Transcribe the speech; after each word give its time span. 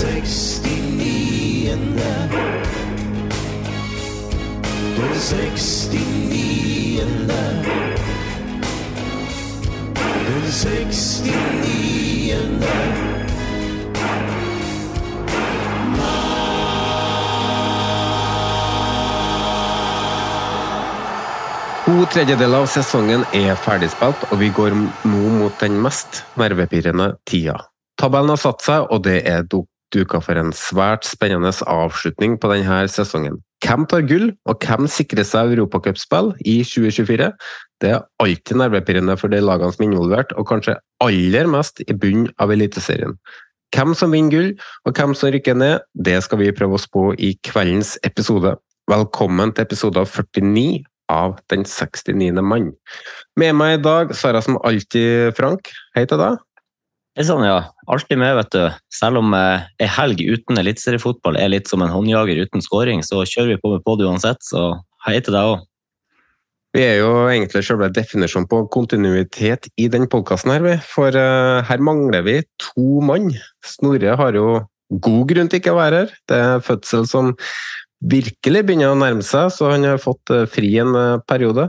To 0.00 0.06
tredjedeler 22.06 22.62
av 22.62 22.68
sesongen 22.72 23.26
er 23.36 23.58
ferdigspilt, 23.60 24.24
og 24.30 24.40
vi 24.40 24.48
går 24.56 24.72
nå 24.72 25.32
mot 25.36 25.52
den 25.60 25.76
mest 25.84 26.22
nervepirrende 26.40 27.10
tida. 27.28 27.58
Tabellen 28.00 28.32
har 28.32 28.40
satt 28.40 28.64
seg, 28.64 28.88
og 28.88 29.04
det 29.04 29.20
er 29.28 29.44
duka 29.94 30.20
for 30.22 30.38
en 30.40 30.52
svært 30.56 31.06
spennende 31.08 31.52
avslutning 31.66 32.36
på 32.40 32.50
denne 32.52 32.82
sesongen. 32.90 33.40
Hvem 33.60 33.84
tar 33.90 34.06
gull, 34.08 34.30
og 34.48 34.64
hvem 34.64 34.88
sikrer 34.88 35.26
seg 35.26 35.52
europacupspill 35.52 36.32
i 36.48 36.60
2024? 36.64 37.28
Det 37.82 37.92
er 37.92 38.06
alltid 38.22 38.56
nervepirrende 38.56 39.16
for 39.20 39.32
de 39.32 39.42
lagene 39.44 39.74
som 39.74 39.84
er 39.84 39.90
involvert, 39.90 40.32
og 40.40 40.48
kanskje 40.48 40.78
aller 41.04 41.50
mest 41.50 41.82
i 41.84 41.96
bunnen 41.96 42.30
av 42.40 42.52
Eliteserien. 42.54 43.18
Hvem 43.74 43.92
som 43.94 44.14
vinner 44.14 44.32
gull, 44.32 44.50
og 44.88 44.96
hvem 44.96 45.12
som 45.14 45.30
rykker 45.30 45.58
ned, 45.58 45.84
det 45.94 46.16
skal 46.24 46.40
vi 46.40 46.54
prøve 46.56 46.80
oss 46.80 46.88
på 46.90 47.10
i 47.18 47.34
kveldens 47.46 47.96
episode. 48.06 48.56
Velkommen 48.90 49.52
til 49.54 49.68
episode 49.68 50.02
49 50.08 50.82
av 51.10 51.36
Den 51.50 51.66
69. 51.66 52.42
mann. 52.42 52.72
Med 53.38 53.54
meg 53.58 53.78
i 53.78 53.82
dag 53.82 54.14
så 54.14 54.30
har 54.30 54.38
jeg 54.40 54.48
som 54.48 54.60
alltid 54.64 55.36
Frank. 55.38 55.70
Hei 55.96 56.06
til 56.08 56.22
deg. 56.22 56.40
Det 57.20 57.26
er 57.26 57.34
sånn, 57.34 57.42
ja. 57.44 57.56
Alltid 57.92 58.16
med, 58.16 58.30
vet 58.38 58.54
du. 58.54 58.76
Selv 58.96 59.20
om 59.20 59.34
eh, 59.36 59.66
helg 59.92 60.22
uten 60.24 60.56
eliteseriefotball 60.56 61.36
er 61.36 61.50
litt 61.52 61.66
som 61.68 61.82
en 61.84 61.90
håndjager 61.92 62.38
uten 62.46 62.62
scoring, 62.64 63.02
så 63.04 63.18
kjører 63.28 63.50
vi 63.50 63.56
på 63.60 63.72
med 63.74 63.82
pod 63.84 64.00
uansett. 64.00 64.38
Så 64.40 64.62
hei 65.04 65.18
til 65.20 65.34
deg 65.36 65.48
òg. 65.50 65.66
Vi 66.72 66.80
er 66.80 66.94
jo 67.02 67.10
egentlig 67.26 67.60
selve 67.68 67.90
definisjonen 67.92 68.46
på 68.48 68.62
kontinuitet 68.72 69.68
i 69.76 69.90
den 69.92 70.08
podkasten 70.08 70.54
her. 70.54 70.80
For 70.88 71.12
eh, 71.12 71.58
her 71.68 71.82
mangler 71.84 72.24
vi 72.24 72.38
to 72.64 73.02
mann. 73.04 73.34
Snorre 73.68 74.14
har 74.16 74.38
jo 74.38 74.46
god 74.88 75.26
grunn 75.28 75.50
til 75.52 75.60
ikke 75.60 75.74
å 75.74 75.80
være 75.82 75.98
her. 76.00 76.14
Det 76.24 76.38
er 76.46 76.64
fødsel 76.64 77.04
som 77.10 77.34
virkelig 78.00 78.62
begynner 78.64 78.94
å 78.94 78.96
nærme 79.02 79.26
seg, 79.28 79.50
så 79.52 79.68
han 79.74 79.84
har 79.84 80.00
fått 80.00 80.32
eh, 80.32 80.46
fri 80.48 80.72
en 80.80 80.96
eh, 80.96 81.20
periode. 81.28 81.68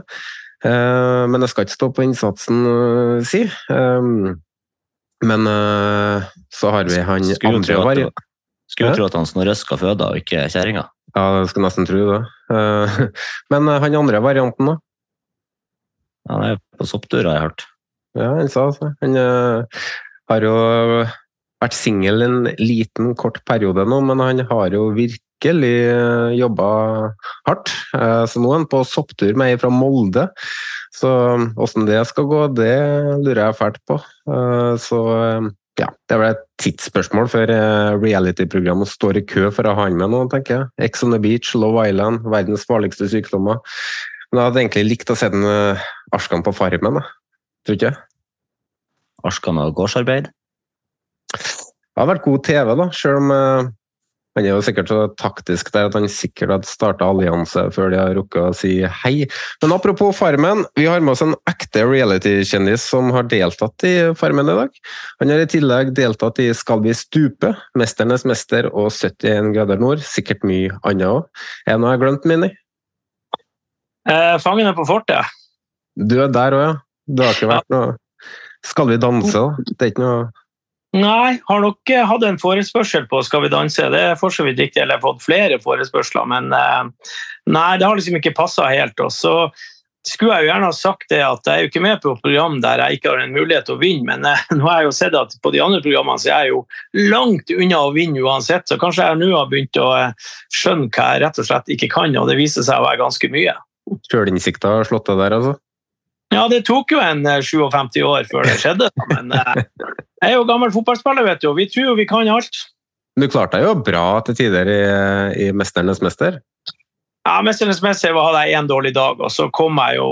Eh, 0.64 1.28
men 1.28 1.44
jeg 1.44 1.52
skal 1.52 1.68
ikke 1.68 1.76
stå 1.76 1.90
på 1.92 2.06
innsatsen, 2.08 2.64
eh, 2.72 3.28
si. 3.28 3.44
Men 5.22 5.46
uh, 5.46 6.28
så 6.52 6.72
har 6.74 6.88
vi 6.90 7.00
han 7.06 7.24
Skulle 7.24 7.60
andre 7.62 7.94
det- 8.02 8.28
skulle 8.72 8.94
tro 8.96 9.04
at 9.04 9.16
han 9.18 9.28
Snorre 9.28 9.54
skal 9.54 9.78
føde, 9.78 10.06
og 10.06 10.16
ikke 10.16 10.46
kjerringa. 10.48 10.86
Ja, 11.12 11.24
jeg 11.42 11.50
skal 11.52 11.66
nesten 11.66 11.86
tro 11.86 12.06
det. 12.08 12.20
Uh, 12.48 13.02
Men 13.52 13.68
eh, 13.68 13.80
han 13.84 13.98
andre 13.98 14.22
varianten, 14.24 14.70
da? 14.70 14.78
Han 16.30 16.46
er 16.46 16.62
på 16.78 16.86
sopptur, 16.88 17.26
har 17.28 17.36
jeg 17.36 17.44
hørt. 17.50 17.66
Ja, 18.16 18.30
han 18.38 18.48
sa 18.52 18.70
altså. 18.70 18.94
Han 19.02 19.18
uh, 19.18 19.82
har 20.32 20.46
jo 20.46 20.54
vært 21.62 21.76
singel 21.76 22.24
en 22.24 22.38
liten, 22.58 23.12
kort 23.18 23.42
periode 23.48 23.84
nå, 23.86 24.00
men 24.08 24.24
han 24.24 24.42
har 24.48 24.74
jo 24.74 24.88
virkelig 24.96 25.20
uh, 25.50 26.30
jobba 26.36 26.66
hardt. 27.48 27.72
Eh, 27.96 28.24
så 28.30 28.40
nå 28.40 28.52
er 28.52 28.60
han 28.60 28.68
på 28.70 28.84
sopptur 28.86 29.34
med 29.34 29.52
ei 29.52 29.58
fra 29.60 29.70
Molde. 29.72 30.28
Så 30.94 31.10
åssen 31.56 31.88
det 31.88 31.98
skal 32.08 32.28
gå, 32.30 32.44
det 32.54 32.76
lurer 33.24 33.46
jeg 33.46 33.58
fælt 33.58 33.80
på. 33.88 33.98
Eh, 34.30 34.74
så 34.80 35.00
eh, 35.16 35.48
ja, 35.80 35.88
det 36.06 36.14
er 36.14 36.20
vel 36.20 36.34
et 36.34 36.44
tidsspørsmål 36.62 37.30
før 37.32 37.50
eh, 37.54 37.96
reality-programmet 38.02 38.90
står 38.90 39.18
i 39.18 39.24
kø 39.26 39.48
for 39.54 39.66
å 39.66 39.74
ha 39.78 39.88
han 39.88 39.98
med 39.98 40.12
nå, 40.12 40.22
tenker 40.32 40.58
jeg. 40.58 40.70
Ex 40.90 41.02
on 41.02 41.16
the 41.16 41.20
Beach, 41.22 41.54
Love 41.58 41.88
Island, 41.88 42.22
verdens 42.30 42.68
farligste 42.68 43.08
sykdommer. 43.10 43.58
Men 44.30 44.40
jeg 44.40 44.48
hadde 44.48 44.62
egentlig 44.62 44.86
likt 44.90 45.12
å 45.12 45.18
se 45.18 45.28
den 45.32 45.44
Askan 46.14 46.44
på 46.44 46.54
Farmen, 46.56 47.00
da. 47.00 47.04
tror 47.66 47.76
ikke 47.78 47.90
jeg. 47.90 48.00
Arskan 49.26 49.60
og 49.62 49.74
gårdsarbeid. 49.78 50.30
Det 51.32 52.00
hadde 52.00 52.08
vært 52.14 52.24
god 52.24 52.44
TV, 52.46 52.72
da, 52.78 52.86
selv 52.96 53.20
om 53.20 53.32
eh, 53.34 53.70
han 54.36 54.46
er 54.46 54.54
jo 54.54 54.62
sikkert 54.64 54.88
så 54.88 54.98
taktisk 55.20 55.68
der 55.74 55.90
at 55.90 55.96
han 55.98 56.08
sikkert 56.08 56.54
hadde 56.54 56.68
starta 56.70 57.08
allianse 57.12 57.66
før 57.74 57.90
de 57.92 57.98
har 58.00 58.14
rukket 58.16 58.40
å 58.40 58.54
si 58.56 58.72
hei. 59.02 59.26
Men 59.60 59.74
apropos 59.76 60.16
Farmen, 60.16 60.64
vi 60.78 60.86
har 60.88 61.04
med 61.04 61.12
oss 61.12 61.24
en 61.24 61.34
ekte 61.50 61.84
reality-kjendis 61.88 62.86
som 62.94 63.12
har 63.12 63.28
deltatt 63.28 63.86
i 63.88 63.94
Farmen 64.16 64.48
i 64.48 64.56
dag. 64.56 64.80
Han 65.20 65.34
har 65.34 65.44
i 65.44 65.50
tillegg 65.52 65.92
deltatt 65.98 66.40
i 66.40 66.48
Skal 66.56 66.80
vi 66.84 66.96
stupe, 66.96 67.52
Mesternes 67.78 68.24
mester 68.28 68.70
og 68.72 68.88
71 68.88 69.52
grader 69.56 69.80
nord. 69.82 70.00
Sikkert 70.06 70.46
mye 70.48 70.72
annet 70.80 71.10
òg. 71.10 71.28
Er 71.66 71.76
det 71.76 71.82
noe 71.82 71.92
jeg 71.92 72.00
har 72.00 72.04
glemt, 72.06 72.28
Mini? 72.28 72.52
Eh, 74.08 74.36
Fangene 74.42 74.72
på 74.74 74.88
fortet. 74.88 75.28
Du 75.92 76.16
er 76.24 76.32
der 76.32 76.56
òg, 76.56 76.64
ja. 76.70 76.72
Du 77.12 77.20
har 77.24 77.36
ikke 77.36 77.50
vært 77.50 77.72
noe 77.74 77.96
Skal 78.62 78.92
vi 78.92 78.96
danse, 79.02 79.34
da? 79.34 79.72
Det 79.74 79.84
er 79.84 79.90
ikke 79.90 80.04
noe 80.04 80.30
Nei, 80.92 81.38
har 81.48 81.62
nok 81.64 81.90
eh, 81.90 82.04
hatt 82.04 82.24
en 82.28 82.38
forespørsel 82.40 83.06
på 83.08 83.22
Skal 83.24 83.46
vi 83.46 83.52
danse. 83.52 83.86
Det 83.94 84.00
er 84.10 84.18
for 84.20 84.34
så 84.34 84.44
vidt 84.44 84.60
riktig, 84.60 84.82
eller 84.82 85.00
fått 85.00 85.22
flere 85.24 85.56
forespørsler, 85.62 86.26
men 86.28 86.52
eh, 86.52 87.14
nei, 87.48 87.70
det 87.80 87.86
har 87.88 87.96
liksom 87.96 88.18
ikke 88.18 88.34
passa 88.36 88.68
helt. 88.68 89.00
Og 89.00 89.08
så 89.14 89.36
skulle 90.04 90.34
jeg 90.34 90.44
jo 90.44 90.50
gjerne 90.50 90.68
ha 90.68 90.74
sagt 90.76 91.06
det 91.12 91.22
at 91.24 91.48
jeg 91.48 91.54
er 91.54 91.64
jo 91.64 91.70
ikke 91.70 91.84
med 91.84 92.02
på 92.02 92.12
program 92.20 92.58
der 92.60 92.82
jeg 92.82 92.98
ikke 92.98 93.12
har 93.12 93.22
en 93.22 93.32
mulighet 93.32 93.68
til 93.70 93.78
å 93.78 93.80
vinne, 93.80 94.04
men 94.10 94.28
eh, 94.28 94.44
nå 94.58 94.68
har 94.68 94.82
jeg 94.82 94.90
jo 94.90 94.94
sett 95.00 95.16
at 95.16 95.34
på 95.40 95.54
de 95.54 95.64
andre 95.64 95.80
programmene 95.84 96.20
så 96.20 96.34
er 96.34 96.46
jeg 96.46 96.52
jo 96.52 96.62
langt 97.08 97.56
unna 97.56 97.82
å 97.86 97.96
vinne 97.96 98.20
uansett, 98.26 98.68
så 98.68 98.80
kanskje 98.82 99.08
jeg 99.08 99.22
nå 99.22 99.32
har 99.32 99.48
begynt 99.48 99.80
å 99.80 99.90
skjønne 100.52 100.92
hva 100.92 101.10
jeg 101.14 101.24
rett 101.24 101.40
og 101.40 101.48
slett 101.48 101.76
ikke 101.76 101.92
kan, 101.96 102.20
og 102.20 102.28
det 102.28 102.40
viser 102.40 102.68
seg 102.68 102.82
å 102.82 102.88
være 102.90 103.04
ganske 103.06 103.32
mye. 103.32 103.56
sjølinnsikta 104.12 104.76
har 104.76 104.90
slått 104.92 105.08
deg 105.08 105.24
der, 105.24 105.40
altså? 105.40 105.56
Ja, 106.32 106.46
det 106.48 106.62
tok 106.68 106.94
jo 106.94 107.00
en 107.02 107.24
eh, 107.28 107.42
57 107.44 108.00
år 108.08 108.28
før 108.30 108.48
det 108.48 108.58
skjedde, 108.62 108.88
men 109.10 109.34
eh, 109.36 109.64
jeg 110.22 110.30
er 110.30 110.38
jo 110.38 110.46
gammel 110.48 110.72
fotballspiller, 110.74 111.26
vet 111.26 111.42
du, 111.42 111.50
og 111.50 111.58
vi 111.58 111.68
tror 111.70 111.92
jo 111.92 111.98
vi 111.98 112.08
kan 112.08 112.30
alt. 112.30 112.64
Du 113.20 113.26
klarte 113.28 113.58
deg 113.58 113.68
jo 113.68 113.76
bra 113.84 114.06
til 114.24 114.38
tider 114.38 114.70
i, 114.72 114.82
i 115.44 115.50
Mesternes 115.52 116.00
mester. 116.04 116.40
Ja, 117.22 117.36
Mesternes 117.46 117.78
mester 117.84 118.16
hadde 118.18 118.40
jeg 118.48 118.58
én 118.58 118.66
dårlig 118.66 118.94
dag, 118.96 119.20
og 119.22 119.30
så 119.30 119.46
kom 119.54 119.76
jeg 119.78 120.00
jo 120.00 120.08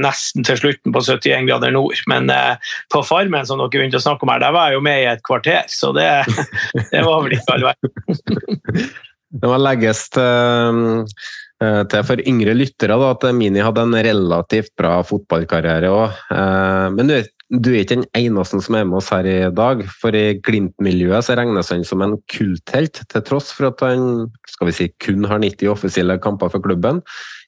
nesten 0.00 0.46
til 0.48 0.56
slutten 0.56 0.94
på 0.94 1.02
71 1.04 1.48
grader 1.50 1.74
nord. 1.74 1.98
Men 2.08 2.30
eh, 2.32 2.70
på 2.92 3.02
Farmen, 3.04 3.44
som 3.44 3.60
dere 3.60 3.72
begynte 3.74 4.00
å 4.00 4.04
snakke 4.04 4.24
om 4.24 4.32
her, 4.32 4.40
der 4.40 4.54
var 4.54 4.70
jeg 4.70 4.78
jo 4.78 4.84
med 4.86 5.02
i 5.02 5.10
et 5.10 5.24
kvarter, 5.28 5.66
så 5.68 5.92
det, 5.96 6.08
det 6.92 7.02
var 7.04 7.26
vel 7.26 7.36
ikke 7.36 7.58
all 7.58 7.68
verden. 7.72 8.88
Det 9.34 9.48
må 9.50 9.56
legges 9.58 10.04
til, 10.14 10.22
eh, 10.22 11.24
til 11.90 12.06
for 12.06 12.22
yngre 12.28 12.56
lyttere 12.56 12.98
da, 13.00 13.12
at 13.14 13.28
Mini 13.36 13.62
hadde 13.64 13.84
en 13.86 13.96
relativt 14.06 14.72
bra 14.78 14.98
fotballkarriere 15.06 15.92
òg. 15.92 16.18
Men 16.94 17.10
du, 17.10 17.16
du 17.52 17.70
er 17.72 17.82
ikke 17.82 17.98
den 17.98 18.06
eneste 18.16 18.60
som 18.64 18.76
er 18.78 18.86
med 18.88 18.98
oss 19.00 19.10
her 19.12 19.28
i 19.28 19.38
dag. 19.54 19.84
For 20.00 20.16
i 20.16 20.38
Glimt-miljøet 20.44 21.26
så 21.26 21.36
regnes 21.38 21.70
han 21.72 21.84
som 21.86 22.02
en 22.04 22.16
kulthelt, 22.32 23.02
til 23.10 23.24
tross 23.26 23.52
for 23.54 23.70
at 23.70 23.84
han 23.84 24.26
skal 24.50 24.70
vi 24.70 24.76
si, 24.76 24.90
kun 25.02 25.26
har 25.28 25.42
90 25.42 25.72
offisielle 25.74 26.18
kamper 26.24 26.52
for 26.52 26.64
klubben. 26.64 27.02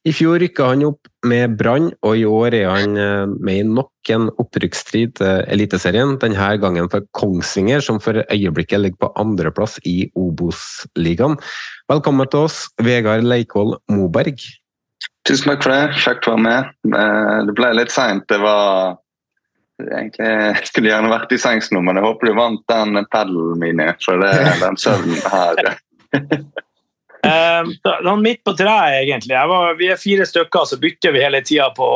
I 0.07 0.13
fjor 0.15 0.39
rykka 0.39 0.69
han 0.71 0.85
opp 0.87 1.09
med 1.27 1.57
Brann, 1.59 1.89
og 2.07 2.19
i 2.21 2.23
år 2.31 2.55
er 2.55 2.69
han 2.71 2.93
eh, 3.01 3.25
med 3.27 3.59
i 3.59 3.63
nok 3.67 4.11
en 4.15 4.29
opprykksstrid 4.39 5.17
til 5.19 5.41
Eliteserien. 5.51 6.13
Denne 6.23 6.51
gangen 6.63 6.87
for 6.93 7.03
Kongsvinger, 7.17 7.83
som 7.83 7.99
for 8.03 8.21
øyeblikket 8.23 8.85
ligger 8.85 9.01
på 9.03 9.09
andreplass 9.19 9.81
i 9.83 10.07
Obos-ligaen. 10.15 11.35
Velkommen 11.91 12.31
til 12.31 12.47
oss, 12.47 12.61
Vegard 12.87 13.27
Leikvoll 13.27 13.75
Moberg. 13.91 14.45
Tusen 15.27 15.51
takk 15.51 15.67
for 15.67 15.75
det. 15.75 15.99
Kjekt 16.05 16.31
å 16.31 16.37
være 16.37 16.45
med. 16.45 16.71
Eh, 16.93 17.41
det 17.49 17.57
ble 17.59 17.73
litt 17.81 17.95
seint. 17.95 18.29
Det 18.31 18.39
var 18.45 19.01
Egentlig 19.77 20.25
jeg 20.25 20.69
skulle 20.71 20.89
gjerne 20.89 21.11
vært 21.13 21.35
i 21.35 21.37
sengs 21.37 21.67
nå, 21.69 21.83
men 21.85 21.99
jeg 21.99 22.07
håper 22.07 22.31
du 22.31 22.39
vant 22.39 22.63
den 22.73 22.97
padelen 23.13 23.59
min, 23.61 23.83
for 24.01 24.23
det 24.23 24.31
er 24.33 24.55
den 24.63 24.79
søvnen 24.81 25.19
her. 25.29 25.75
um, 27.27 28.23
midt 28.23 28.43
på 28.47 28.55
treet, 28.59 29.03
egentlig. 29.03 29.37
Var, 29.53 29.77
vi 29.79 29.91
er 29.93 30.01
fire 30.01 30.27
stykker, 30.29 30.67
så 30.69 30.79
bytter 30.83 31.15
vi 31.15 31.25
hele 31.25 31.43
tida 31.45 31.71
på 31.77 31.89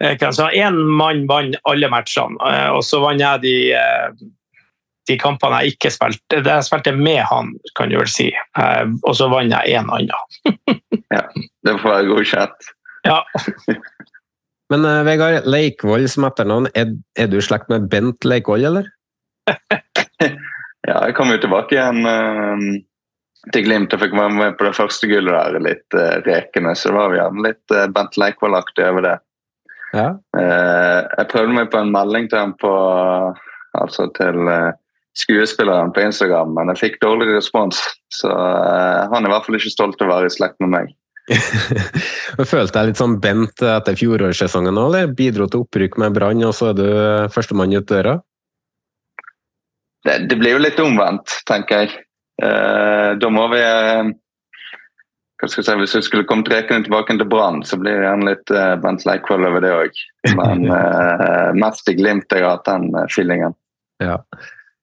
Én 0.00 0.76
uh, 0.76 0.92
mann 0.96 1.26
vant 1.28 1.56
alle 1.68 1.88
matchene, 1.92 2.38
uh, 2.40 2.70
og 2.78 2.84
så 2.86 3.02
vant 3.02 3.20
jeg 3.20 3.42
de, 3.44 3.54
uh, 3.76 4.28
de 5.10 5.16
kampene 5.20 5.60
jeg 5.60 5.76
ikke 5.76 5.92
spilte. 5.92 6.40
Det 6.40 6.54
jeg 6.56 6.68
spilte 6.70 6.94
med 6.96 7.20
han, 7.28 7.52
kan 7.76 7.92
du 7.92 7.98
vel 8.00 8.08
si. 8.08 8.30
og 9.02 9.14
så 9.16 9.28
vant 9.32 9.52
jeg 9.52 9.76
én 9.76 9.92
annen. 9.92 10.60
ja, 11.16 11.24
det 11.66 11.76
får 11.82 11.96
være 11.96 12.12
godkjent. 12.14 12.70
Ja. 13.08 13.22
Men 14.70 14.86
uh, 14.86 15.02
Vegard, 15.06 15.46
Leikvoll 15.50 16.06
som 16.10 16.28
etternavn, 16.28 16.70
er, 16.78 16.94
er 17.18 17.30
du 17.30 17.38
i 17.40 17.44
slekt 17.44 17.70
med 17.72 17.88
Bent 17.90 18.26
Leikvoll, 18.28 18.64
eller? 18.68 18.86
ja, 20.88 20.94
jeg 20.94 21.16
kom 21.18 21.32
jo 21.32 21.40
tilbake 21.42 21.74
igjen 21.74 22.06
uh, 22.06 22.68
til 23.54 23.64
Glimt 23.66 23.94
og 23.96 24.02
fikk 24.02 24.14
være 24.16 24.34
med 24.36 24.58
på 24.58 24.66
det 24.66 24.76
første 24.76 25.08
gullet 25.10 25.32
der, 25.32 25.58
litt 25.64 25.96
uh, 25.96 26.20
rekende. 26.26 26.74
Så 26.76 26.92
var 26.94 27.12
vi 27.12 27.20
gjerne 27.20 27.46
litt 27.46 27.74
uh, 27.74 27.86
Bent 27.94 28.18
Leikvoll-aktig 28.20 28.86
over 28.90 29.06
det. 29.08 29.16
Ja. 29.90 30.12
jeg 30.38 31.26
prøvde 31.32 31.50
meg 31.50 31.72
på 31.72 31.80
en 31.80 31.88
melding 31.90 32.28
til 32.30 32.38
ham 32.38 32.52
på 32.62 32.70
altså 33.74 34.04
til 34.14 34.36
skuespilleren 35.18 35.90
på 35.90 36.04
Instagram, 36.04 36.52
men 36.54 36.70
jeg 36.70 36.78
fikk 36.84 37.00
dårlig 37.02 37.26
respons. 37.32 37.80
Så 38.14 38.30
han 38.30 39.18
er 39.18 39.26
i 39.26 39.32
hvert 39.32 39.48
fall 39.48 39.58
ikke 39.58 39.72
stolt 39.74 39.98
av 39.98 40.06
å 40.06 40.12
være 40.12 40.30
i 40.30 40.36
slekt 40.36 40.62
med 40.62 40.70
meg. 40.76 40.94
Følte 42.52 42.74
deg 42.76 42.90
litt 42.90 43.00
sånn 43.00 43.18
bent 43.22 43.62
etter 43.66 43.98
fjorårssesongen 43.98 44.78
òg, 44.78 44.92
eller? 44.92 45.10
Bidro 45.18 45.46
til 45.50 45.64
opprykk 45.64 45.98
med 46.02 46.14
Brann, 46.16 46.42
og 46.46 46.54
så 46.56 46.70
er 46.70 46.78
du 46.78 46.86
førstemann 47.34 47.74
ut 47.76 47.90
døra? 47.90 48.20
Det, 50.06 50.16
det, 50.30 50.38
blir 50.40 50.56
jo 50.56 50.62
litt 50.62 50.80
omvendt, 50.80 51.40
tenker 51.48 51.84
jeg. 51.84 51.98
Eh, 52.42 53.10
da 53.20 53.30
må 53.32 53.46
vi 53.52 53.60
eh, 53.60 54.10
hva 55.40 55.48
skal 55.48 55.62
jeg 55.62 55.66
si, 55.66 55.76
Hvis 55.80 55.96
vi 55.96 56.02
skulle 56.04 56.28
kommet 56.28 56.50
rekende 56.52 56.88
tilbake 56.88 57.16
til 57.16 57.28
Brann, 57.28 57.62
så 57.64 57.78
blir 57.80 57.96
det 57.96 58.06
gjerne 58.06 58.28
litt 58.28 58.52
eh, 58.52 58.74
Bent 58.82 59.06
Leikvoll 59.08 59.48
over 59.48 59.64
det 59.64 59.72
òg. 59.76 60.00
Men 60.36 60.68
mest 61.62 61.88
i 61.88 61.96
Glimt 61.96 62.32
jeg 62.32 62.44
har 62.44 62.58
hatt 62.58 62.68
den 62.68 62.90
uh, 62.92 63.06
feelingen. 63.08 63.56
Ja. 64.04 64.18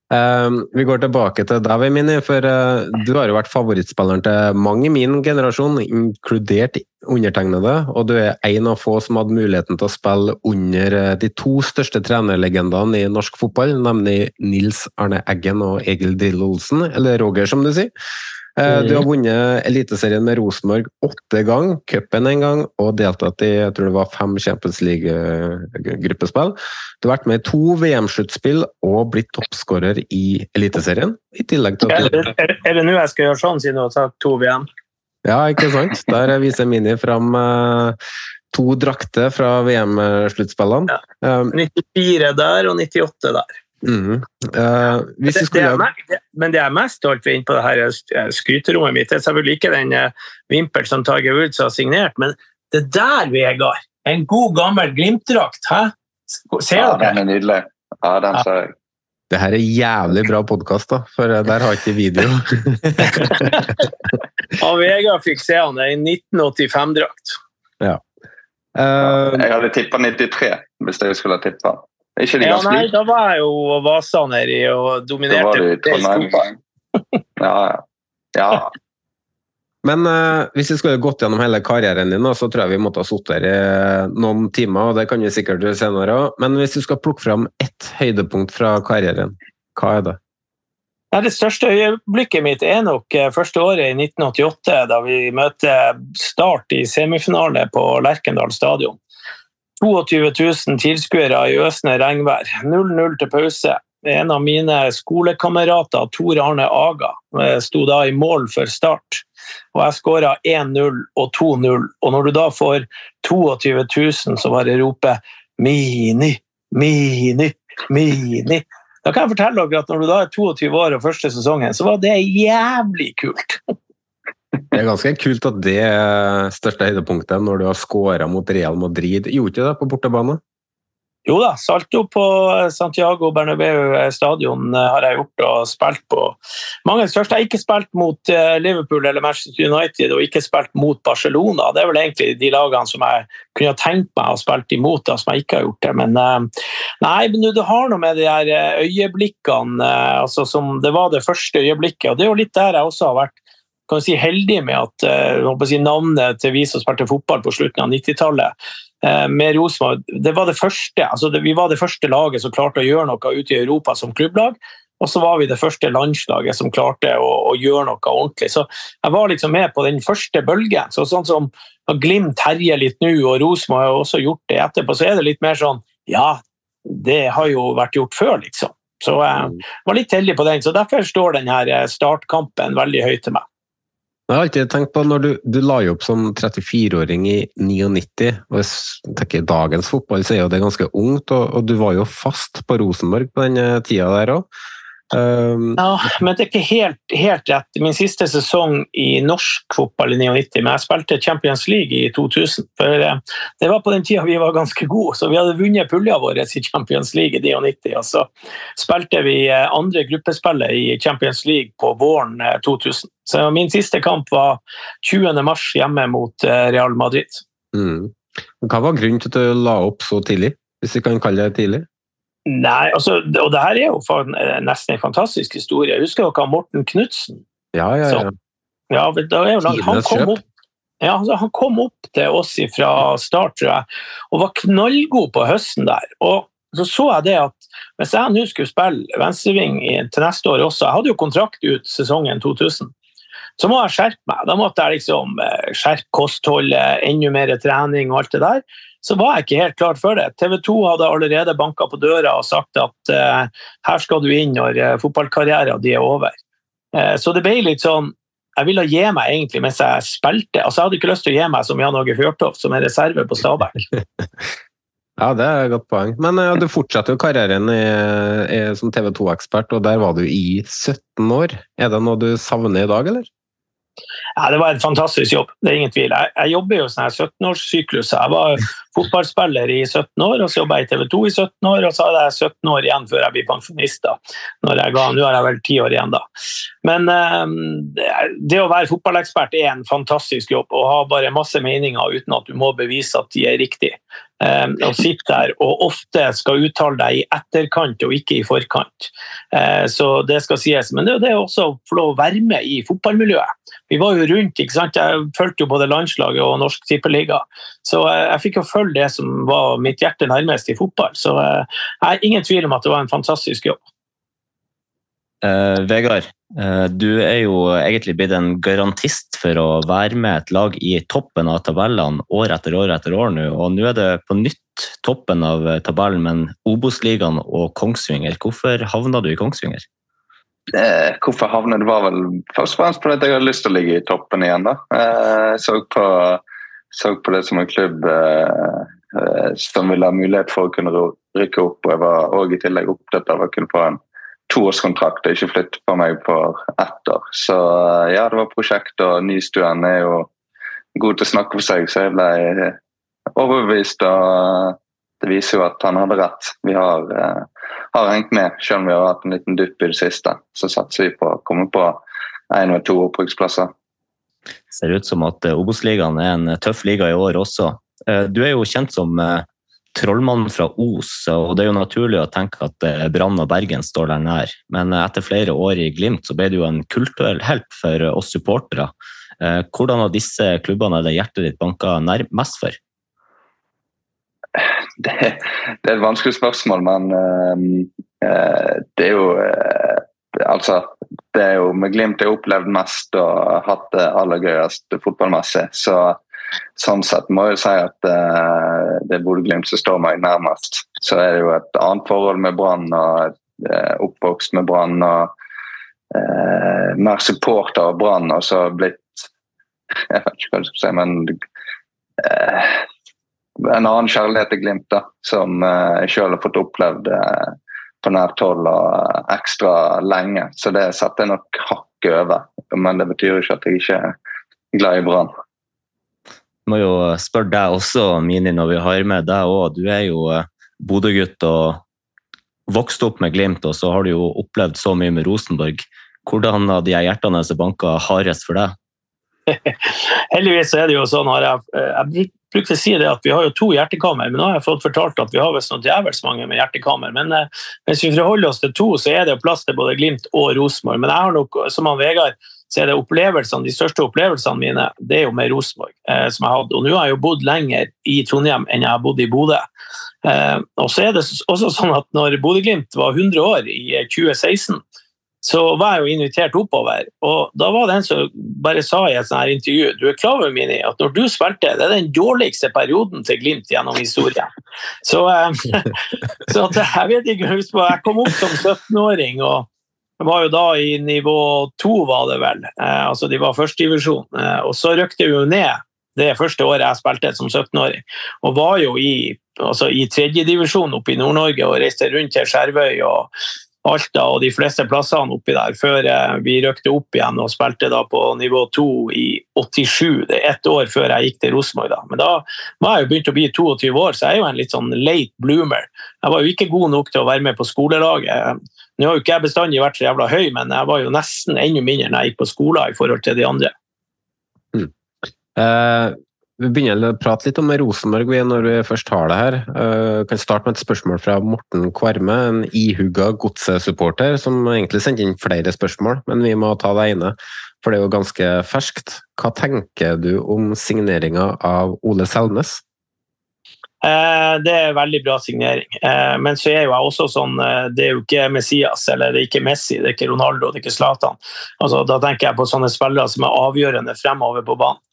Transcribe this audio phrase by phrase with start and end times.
[0.07, 4.55] Uh, vi går tilbake til deg, Mini, for uh, du har jo vært favorittspilleren til
[4.55, 7.73] mange i min generasjon, inkludert undertegnede.
[7.91, 11.31] Og du er en av få som hadde muligheten til å spille under uh, de
[11.35, 17.19] to største trenerlegendene i norsk fotball, nemlig Nils Arne Eggen og Egil Drill Olsen, eller
[17.23, 17.91] Roger, som du sier.
[18.57, 23.51] Eh, du har vunnet Eliteserien med Rosenborg åtte ganger, cupen en gang, og deltatt i
[23.51, 26.55] jeg tror det var fem Champions League-gruppespill.
[26.97, 30.25] Du har vært med i to VM-sluttspill og blitt toppskårer i
[30.57, 31.13] Eliteserien.
[31.37, 32.17] I tillegg til at du...
[32.33, 34.65] Er, er det nå jeg skal gjøre sånn, siden du har tatt to VM?
[35.27, 36.01] Ja, ikke sant?
[36.09, 37.93] Der viser Mini fram uh,
[38.57, 40.97] to drakter fra VM-sluttspillene.
[41.21, 41.37] Ja.
[41.53, 43.63] 94 der og 98 der.
[43.85, 44.23] Mm.
[44.57, 45.77] Uh, det, skulle...
[45.77, 49.11] det er, men det jeg er mest stolt inn på det her eh, skryterommet mitt,
[49.11, 52.33] det er selvfølgelig ikke den uh, vimpel som Tiger Woods har signert, men
[52.73, 55.69] det der, Vegard, en god, gammel Glimt-drakt.
[56.59, 57.61] Ser ja, den er nydelig.
[58.01, 58.75] Ja, den ser jeg.
[59.27, 62.29] Det her er jævlig bra podkast, for der har jeg ikke video.
[64.67, 67.35] Og Vegard fikk se han i 1985-drakt.
[67.83, 67.97] Ja.
[68.77, 70.51] Uh, jeg hadde tippa 93,
[70.85, 71.75] hvis jeg skulle ha tippa.
[72.17, 75.77] Ikke det ganske ja, nei, Da var jeg jo vasa nedi og dominerte.
[75.85, 76.35] Da var du i
[77.37, 77.55] Ja,
[78.37, 78.49] ja.
[78.51, 78.69] ja.
[79.87, 83.03] Men uh, hvis vi skulle gått gjennom hele karrieren din, så tror jeg vi måtte
[83.03, 84.91] ha sittet her i eh, noen timer.
[84.91, 86.41] og det kan vi sikkert gjøre senere også.
[86.43, 89.37] Men hvis du skal plukke fram ett høydepunkt fra karrieren,
[89.79, 90.15] hva er det?
[91.15, 96.01] Ja, det største øyeblikket mitt er nok eh, første året i 1988, da vi møter
[96.19, 98.97] Start i semifinale på Lerkendal stadion.
[99.83, 100.31] 22
[100.67, 102.49] 000 tilskuere i øsende regnvær.
[102.65, 103.75] 0-0 til pause.
[104.07, 109.21] En av mine skolekamerater, Tor Arne Aga, eh, sto da i mål for start.
[109.75, 111.87] Og jeg skåra 1-0 og 2-0.
[112.01, 112.87] Og når du da får
[113.27, 115.19] 22 000 som bare roper
[115.57, 116.37] 'Mini,
[116.71, 117.51] Mini,
[117.89, 118.63] Mini'
[119.07, 121.73] Da kan jeg fortelle dere at når du da er 22 år og første sesongen,
[121.73, 123.61] så var det jævlig kult.
[124.55, 128.77] Det er ganske kult at det er største høydepunktet når du har skåra mot Real
[128.79, 129.27] Madrid.
[129.27, 130.37] Gjorde ikke det på bortebane?
[131.27, 132.23] Jo da, Salto på
[132.71, 136.21] Santiago Bernabeu stadion eh, har jeg gjort og spilt på
[136.87, 137.35] mange største.
[137.35, 141.73] Jeg har ikke spilt mot eh, Liverpool eller Manchester United og ikke spilt mot Barcelona.
[141.75, 143.25] Det er vel egentlig de lagene som jeg
[143.59, 145.93] kunne tenkt meg å spille imot, da, som jeg ikke har gjort det.
[145.99, 146.63] Men eh,
[147.03, 149.91] nei, men du har noe med de her øyeblikkene
[150.23, 153.11] altså, som Det var det første øyeblikket, og det er jo litt der jeg også
[153.11, 153.43] har vært
[153.89, 155.07] kan si, heldig med at
[155.43, 158.67] uh, si, navnet til vi som spilte fotball på slutten av 90-tallet,
[159.05, 162.53] uh, med Rosenborg det var det første, altså det, Vi var det første laget som
[162.55, 164.59] klarte å gjøre noe ute i Europa som klubblag.
[164.97, 168.49] Og så var vi det første landslaget som klarte å, å gjøre noe ordentlig.
[168.49, 168.63] Så
[169.05, 170.93] jeg var liksom med på den første bølgen.
[170.93, 171.51] Så sånn som
[172.01, 175.45] Glimt herjer litt nå, og Rosenborg har også gjort det etterpå, så er det litt
[175.45, 175.77] mer sånn
[176.09, 176.41] Ja,
[176.83, 178.73] det har jo vært gjort før, liksom.
[179.03, 179.57] Så jeg mm.
[179.85, 180.63] var litt heldig på den.
[180.65, 183.45] Så derfor står denne startkampen veldig høyt til meg.
[184.27, 188.33] Jeg har alltid tenkt på når du, du la jo opp som 34-åring i 99,
[188.51, 191.95] og jeg tenker dagens fotball så er jo det ganske ungt, og, og, du var
[191.95, 194.59] jo fast på Rosenborg på den tida der òg.
[195.15, 197.79] Um, ja, men det er ikke helt, helt, rett.
[197.79, 202.67] Min siste sesong i norsk fotball i 99, men jeg spilte Champions League i 2000.
[202.79, 203.21] For eh,
[203.63, 206.41] det var på den tida vi var ganske gode, så vi hadde vunnet pulja vår
[206.43, 207.95] i Champions League i 99.
[207.95, 208.25] Og så
[208.79, 213.11] spilte vi eh, andre gruppespillet i Champions League på våren 2000.
[213.27, 214.59] Så min siste kamp var
[215.07, 215.39] 20.
[215.43, 217.27] mars hjemme mot Real Madrid.
[217.75, 218.07] Mm.
[218.67, 221.57] Hva var grunnen til at du la opp så tidlig, hvis vi kan kalle det
[221.59, 221.81] tidlig?
[222.47, 224.19] Nei, altså, og det her er jo
[224.63, 225.93] nesten en fantastisk historie.
[225.93, 227.41] Jeg husker dere Morten Knutsen?
[227.75, 228.29] Ja, ja, ja.
[228.93, 230.45] ja langt, han, kom opp,
[231.03, 233.97] ja, altså, han kom opp til oss fra start, tror jeg,
[234.31, 236.07] og var knallgod på høsten der.
[236.23, 237.67] Og så så jeg det at
[237.99, 239.79] hvis jeg nå skulle spille venstreving
[240.13, 242.91] til neste år også Jeg hadde jo kontrakt ut sesongen 2000
[243.57, 244.43] så må jeg skjerpe meg.
[244.45, 248.61] Da måtte jeg liksom eh, skjerpe kostholdet, enda mer trening og alt det der.
[249.07, 250.27] Så var jeg ikke helt klar for det.
[250.41, 253.47] TV 2 hadde allerede banka på døra og sagt at eh,
[253.87, 256.35] her skal du inn når eh, fotballkarrieren din er over.
[256.95, 258.13] Eh, så det ble litt sånn
[258.57, 260.63] Jeg ville gi meg egentlig mens jeg spilte.
[260.63, 262.83] Altså, jeg hadde ikke lyst til å gi meg som Jan Åge Fjørtoft, som er
[262.87, 263.77] reserve på Stabæk.
[265.17, 266.11] Ja, det er et godt poeng.
[266.21, 267.79] Men ja, du fortsetter jo karrieren i,
[268.53, 271.55] i, som TV 2-ekspert, og der var du i 17 år.
[271.81, 273.25] Er det noe du savner i dag, eller?
[274.37, 276.11] Ja, det var en fantastisk jobb, det er ingen tvil.
[276.13, 278.11] Jeg, jeg jobber jo sånn 17-årssyklus.
[278.13, 281.69] Jeg var fotballspiller i 17 år, og så jobba jeg i TV 2 i 17
[281.71, 284.03] år, og så hadde jeg 17 år igjen før jeg blir pensjonist.
[284.05, 284.13] da.
[284.61, 286.21] Nå har jeg vel 10 år igjen, da.
[286.87, 292.17] Men eh, det å være fotballekspert er en fantastisk jobb, og ha bare masse meninger
[292.19, 293.97] uten at du må bevise at de er riktige.
[294.37, 299.09] Eh, og sitte der og ofte skal uttale deg i etterkant og ikke i forkant.
[299.55, 300.93] Eh, så det skal sies.
[300.93, 303.73] Men det, det er også å få lov å være med i fotballmiljøet.
[303.89, 304.97] Vi var jo rundt, ikke sant?
[304.97, 307.41] jeg fulgte jo både landslaget og Norsk Tippeliga.
[307.85, 311.13] Så jeg, jeg fikk jo følge det som var mitt hjerte nærmest i fotball.
[311.17, 311.63] Så uh,
[312.01, 313.81] jeg har ingen tvil om at det var en fantastisk jobb.
[315.45, 316.25] Uh, Vegard,
[316.57, 320.95] uh, du er jo egentlig blitt en garantist for å være med et lag i
[321.13, 323.51] toppen av tabellene år etter år etter år nå.
[323.53, 328.39] Og nå er det på nytt toppen av tabellen, men Obos-ligaen og Kongsvinger.
[328.41, 329.85] Hvorfor havna du i Kongsvinger?
[330.75, 333.77] Eh, hvorfor havnet det var vel først og fremst fordi jeg hadde lyst til å
[333.77, 334.67] ligge i toppen igjen.
[334.67, 334.75] da.
[334.95, 336.07] Eh, så, på,
[336.91, 340.91] så på det som en klubb eh, som ville ha mulighet for å kunne
[341.39, 341.79] rykke opp.
[341.85, 344.01] og Jeg var også i tillegg opptatt av å kunne få en
[344.53, 347.29] toårskontrakt og ikke flytte på meg for ett år.
[347.35, 350.19] Så eh, ja, det var prosjekt, og Nystuen er jo
[351.01, 352.71] god til å snakke for seg, så jeg ble
[353.35, 354.03] overbevist.
[354.07, 354.77] og
[355.21, 356.51] Det viser jo at han hadde rett.
[356.65, 359.91] Vi har, uh, har hengt med, selv om vi har hatt en liten dupp i
[359.91, 360.37] det siste.
[360.57, 361.89] Så satser vi på å komme på
[362.55, 363.71] én og to oppbruksplasser.
[364.71, 367.73] Ser ut som at eh, Obos-ligaen er en tøff liga i år også.
[368.31, 369.17] Du er jo kjent som
[369.97, 373.85] trollmannen fra Os, og det er jo naturlig å tenke at eh, Brann og Bergen
[373.85, 374.53] står der nær.
[374.73, 378.03] Men eh, etter flere år i Glimt så ble du jo en kulturell helt for
[378.11, 378.89] oss supportere.
[379.41, 382.77] Eh, hvordan av disse klubbene er det hjertet ditt banka mest for?
[384.97, 385.13] Det,
[385.83, 390.03] det, er et vanskelig spørsmål, men uh, det er jo uh,
[390.45, 390.83] Altså,
[391.33, 395.63] det er jo med Glimt jeg har opplevd mest og hatt det aller gøyest fotballmessig.
[395.73, 395.95] Så
[396.77, 400.83] sånn sett må jeg si at uh, det er Bodø-Glimt som står meg nærmest.
[401.01, 403.33] Så er det jo et annet forhold med Brann og
[404.05, 405.33] oppvokst med Brann og
[407.01, 409.01] mer supporter av Brann og så blitt
[410.11, 411.17] Jeg vet ikke hva jeg skal si, men
[413.63, 417.09] en annen kjærlighet til Glimt, da, som jeg sjøl har fått opplevd
[418.05, 419.73] på nært hold og ekstra
[420.05, 420.45] lenge.
[420.59, 422.45] Så det setter jeg nok hakket over.
[422.77, 424.15] Men det betyr ikke at jeg ikke er
[424.77, 425.33] glad i Brann
[426.67, 429.77] må jo spørre deg også, Mini, når vi har med deg òg.
[429.77, 430.47] Du er jo eh,
[430.83, 431.79] Bodø-gutt og
[432.73, 435.85] vokst opp med Glimt, og så har du jo opplevd så mye med Rosenborg.
[436.27, 438.75] Hvordan har de hjertene som banka hardest for deg?
[440.33, 443.53] Heldigvis er det jo sånn, jeg, jeg brukte å si det at vi har jo
[443.55, 446.47] to hjertekammer, men nå har jeg fått fortalt at vi har visst noe djevelsk mange
[446.49, 447.13] med hjertekammer.
[447.15, 449.97] Men eh, hvis vi forholder oss til to, så er det jo plass til både
[449.99, 451.01] Glimt og Rosenborg.
[451.03, 452.37] Men jeg har nok, som han Vegard,
[452.67, 455.93] så er det opplevelsene, de største opplevelsene mine det er jo med Rosenborg.
[456.11, 456.75] Eh, som jeg hadde.
[456.75, 459.59] Og nå har jeg jo bodd lenger i Trondheim enn jeg har bodd i Bodø.
[460.27, 464.81] Eh, og så er det også sånn at når Bodø-Glimt var 100 år i 2016,
[465.47, 467.07] så var jeg jo invitert oppover.
[467.23, 468.25] Og da var det en som
[468.63, 471.71] bare sa i et sånt intervju du er klar over Mini, at når du spilte,
[471.79, 474.51] det er den dårligste perioden til Glimt gjennom historien.
[475.07, 475.81] Så, eh,
[476.53, 479.41] så jeg vet ikke, jeg kom opp som 17-åring.
[479.41, 479.67] og
[480.17, 481.39] jeg var jo da i nivå
[481.77, 482.63] to, var det vel.
[482.67, 484.25] Eh, altså De var førstedivisjon.
[484.33, 485.85] Eh, og så røkte vi jo ned
[486.17, 488.01] det første året jeg spilte som 17-åring.
[488.43, 493.03] Og var jo i, altså i tredjedivisjon oppe i Nord-Norge og reiste rundt til Skjervøy
[493.05, 493.29] og
[493.87, 497.89] Alta og de fleste plassene oppi der, før eh, vi røkte opp igjen og spilte
[497.93, 500.25] da på nivå 2 i 87.
[500.27, 501.93] Det er ett år før jeg gikk til Rosenborg.
[501.93, 502.01] da.
[502.09, 502.31] Men da
[502.83, 504.91] var jeg jo begynt å bli 22 år, så jeg er jo en litt sånn
[504.95, 505.87] late bloomer.
[506.25, 508.63] Jeg var jo ikke god nok til å være med på skolelaget.
[508.97, 511.59] Nå har jo ikke jeg bestandig vært så jævla høy, men jeg var jo nesten
[511.61, 513.73] enda mindre når jeg gikk på skolen i forhold til de andre.
[514.75, 514.89] Mm.
[515.61, 516.07] Eh,
[516.57, 519.57] vi begynner å prate litt om Rosenborg når vi først har det her.
[519.75, 525.25] Uh, kan starte med et spørsmål fra Morten Kvarme, en ihuga godsesupporter, som egentlig sendte
[525.25, 527.35] inn flere spørsmål, men vi må ta det ene,
[527.85, 529.19] for det er jo ganske ferskt.
[529.37, 532.79] Hva tenker du om signeringa av Ole Selnes?
[534.01, 535.85] Uh, det er en veldig bra signering.
[536.01, 537.55] Uh, men så er jo jeg også sånn
[537.97, 540.81] Det er jo ikke Messias, eller det er ikke Messi, det er ikke Ronaldo, det
[540.81, 541.37] er ikke Zlatan.
[541.77, 545.03] Altså, da tenker jeg på sånne spillere som er avgjørende fremover på banen.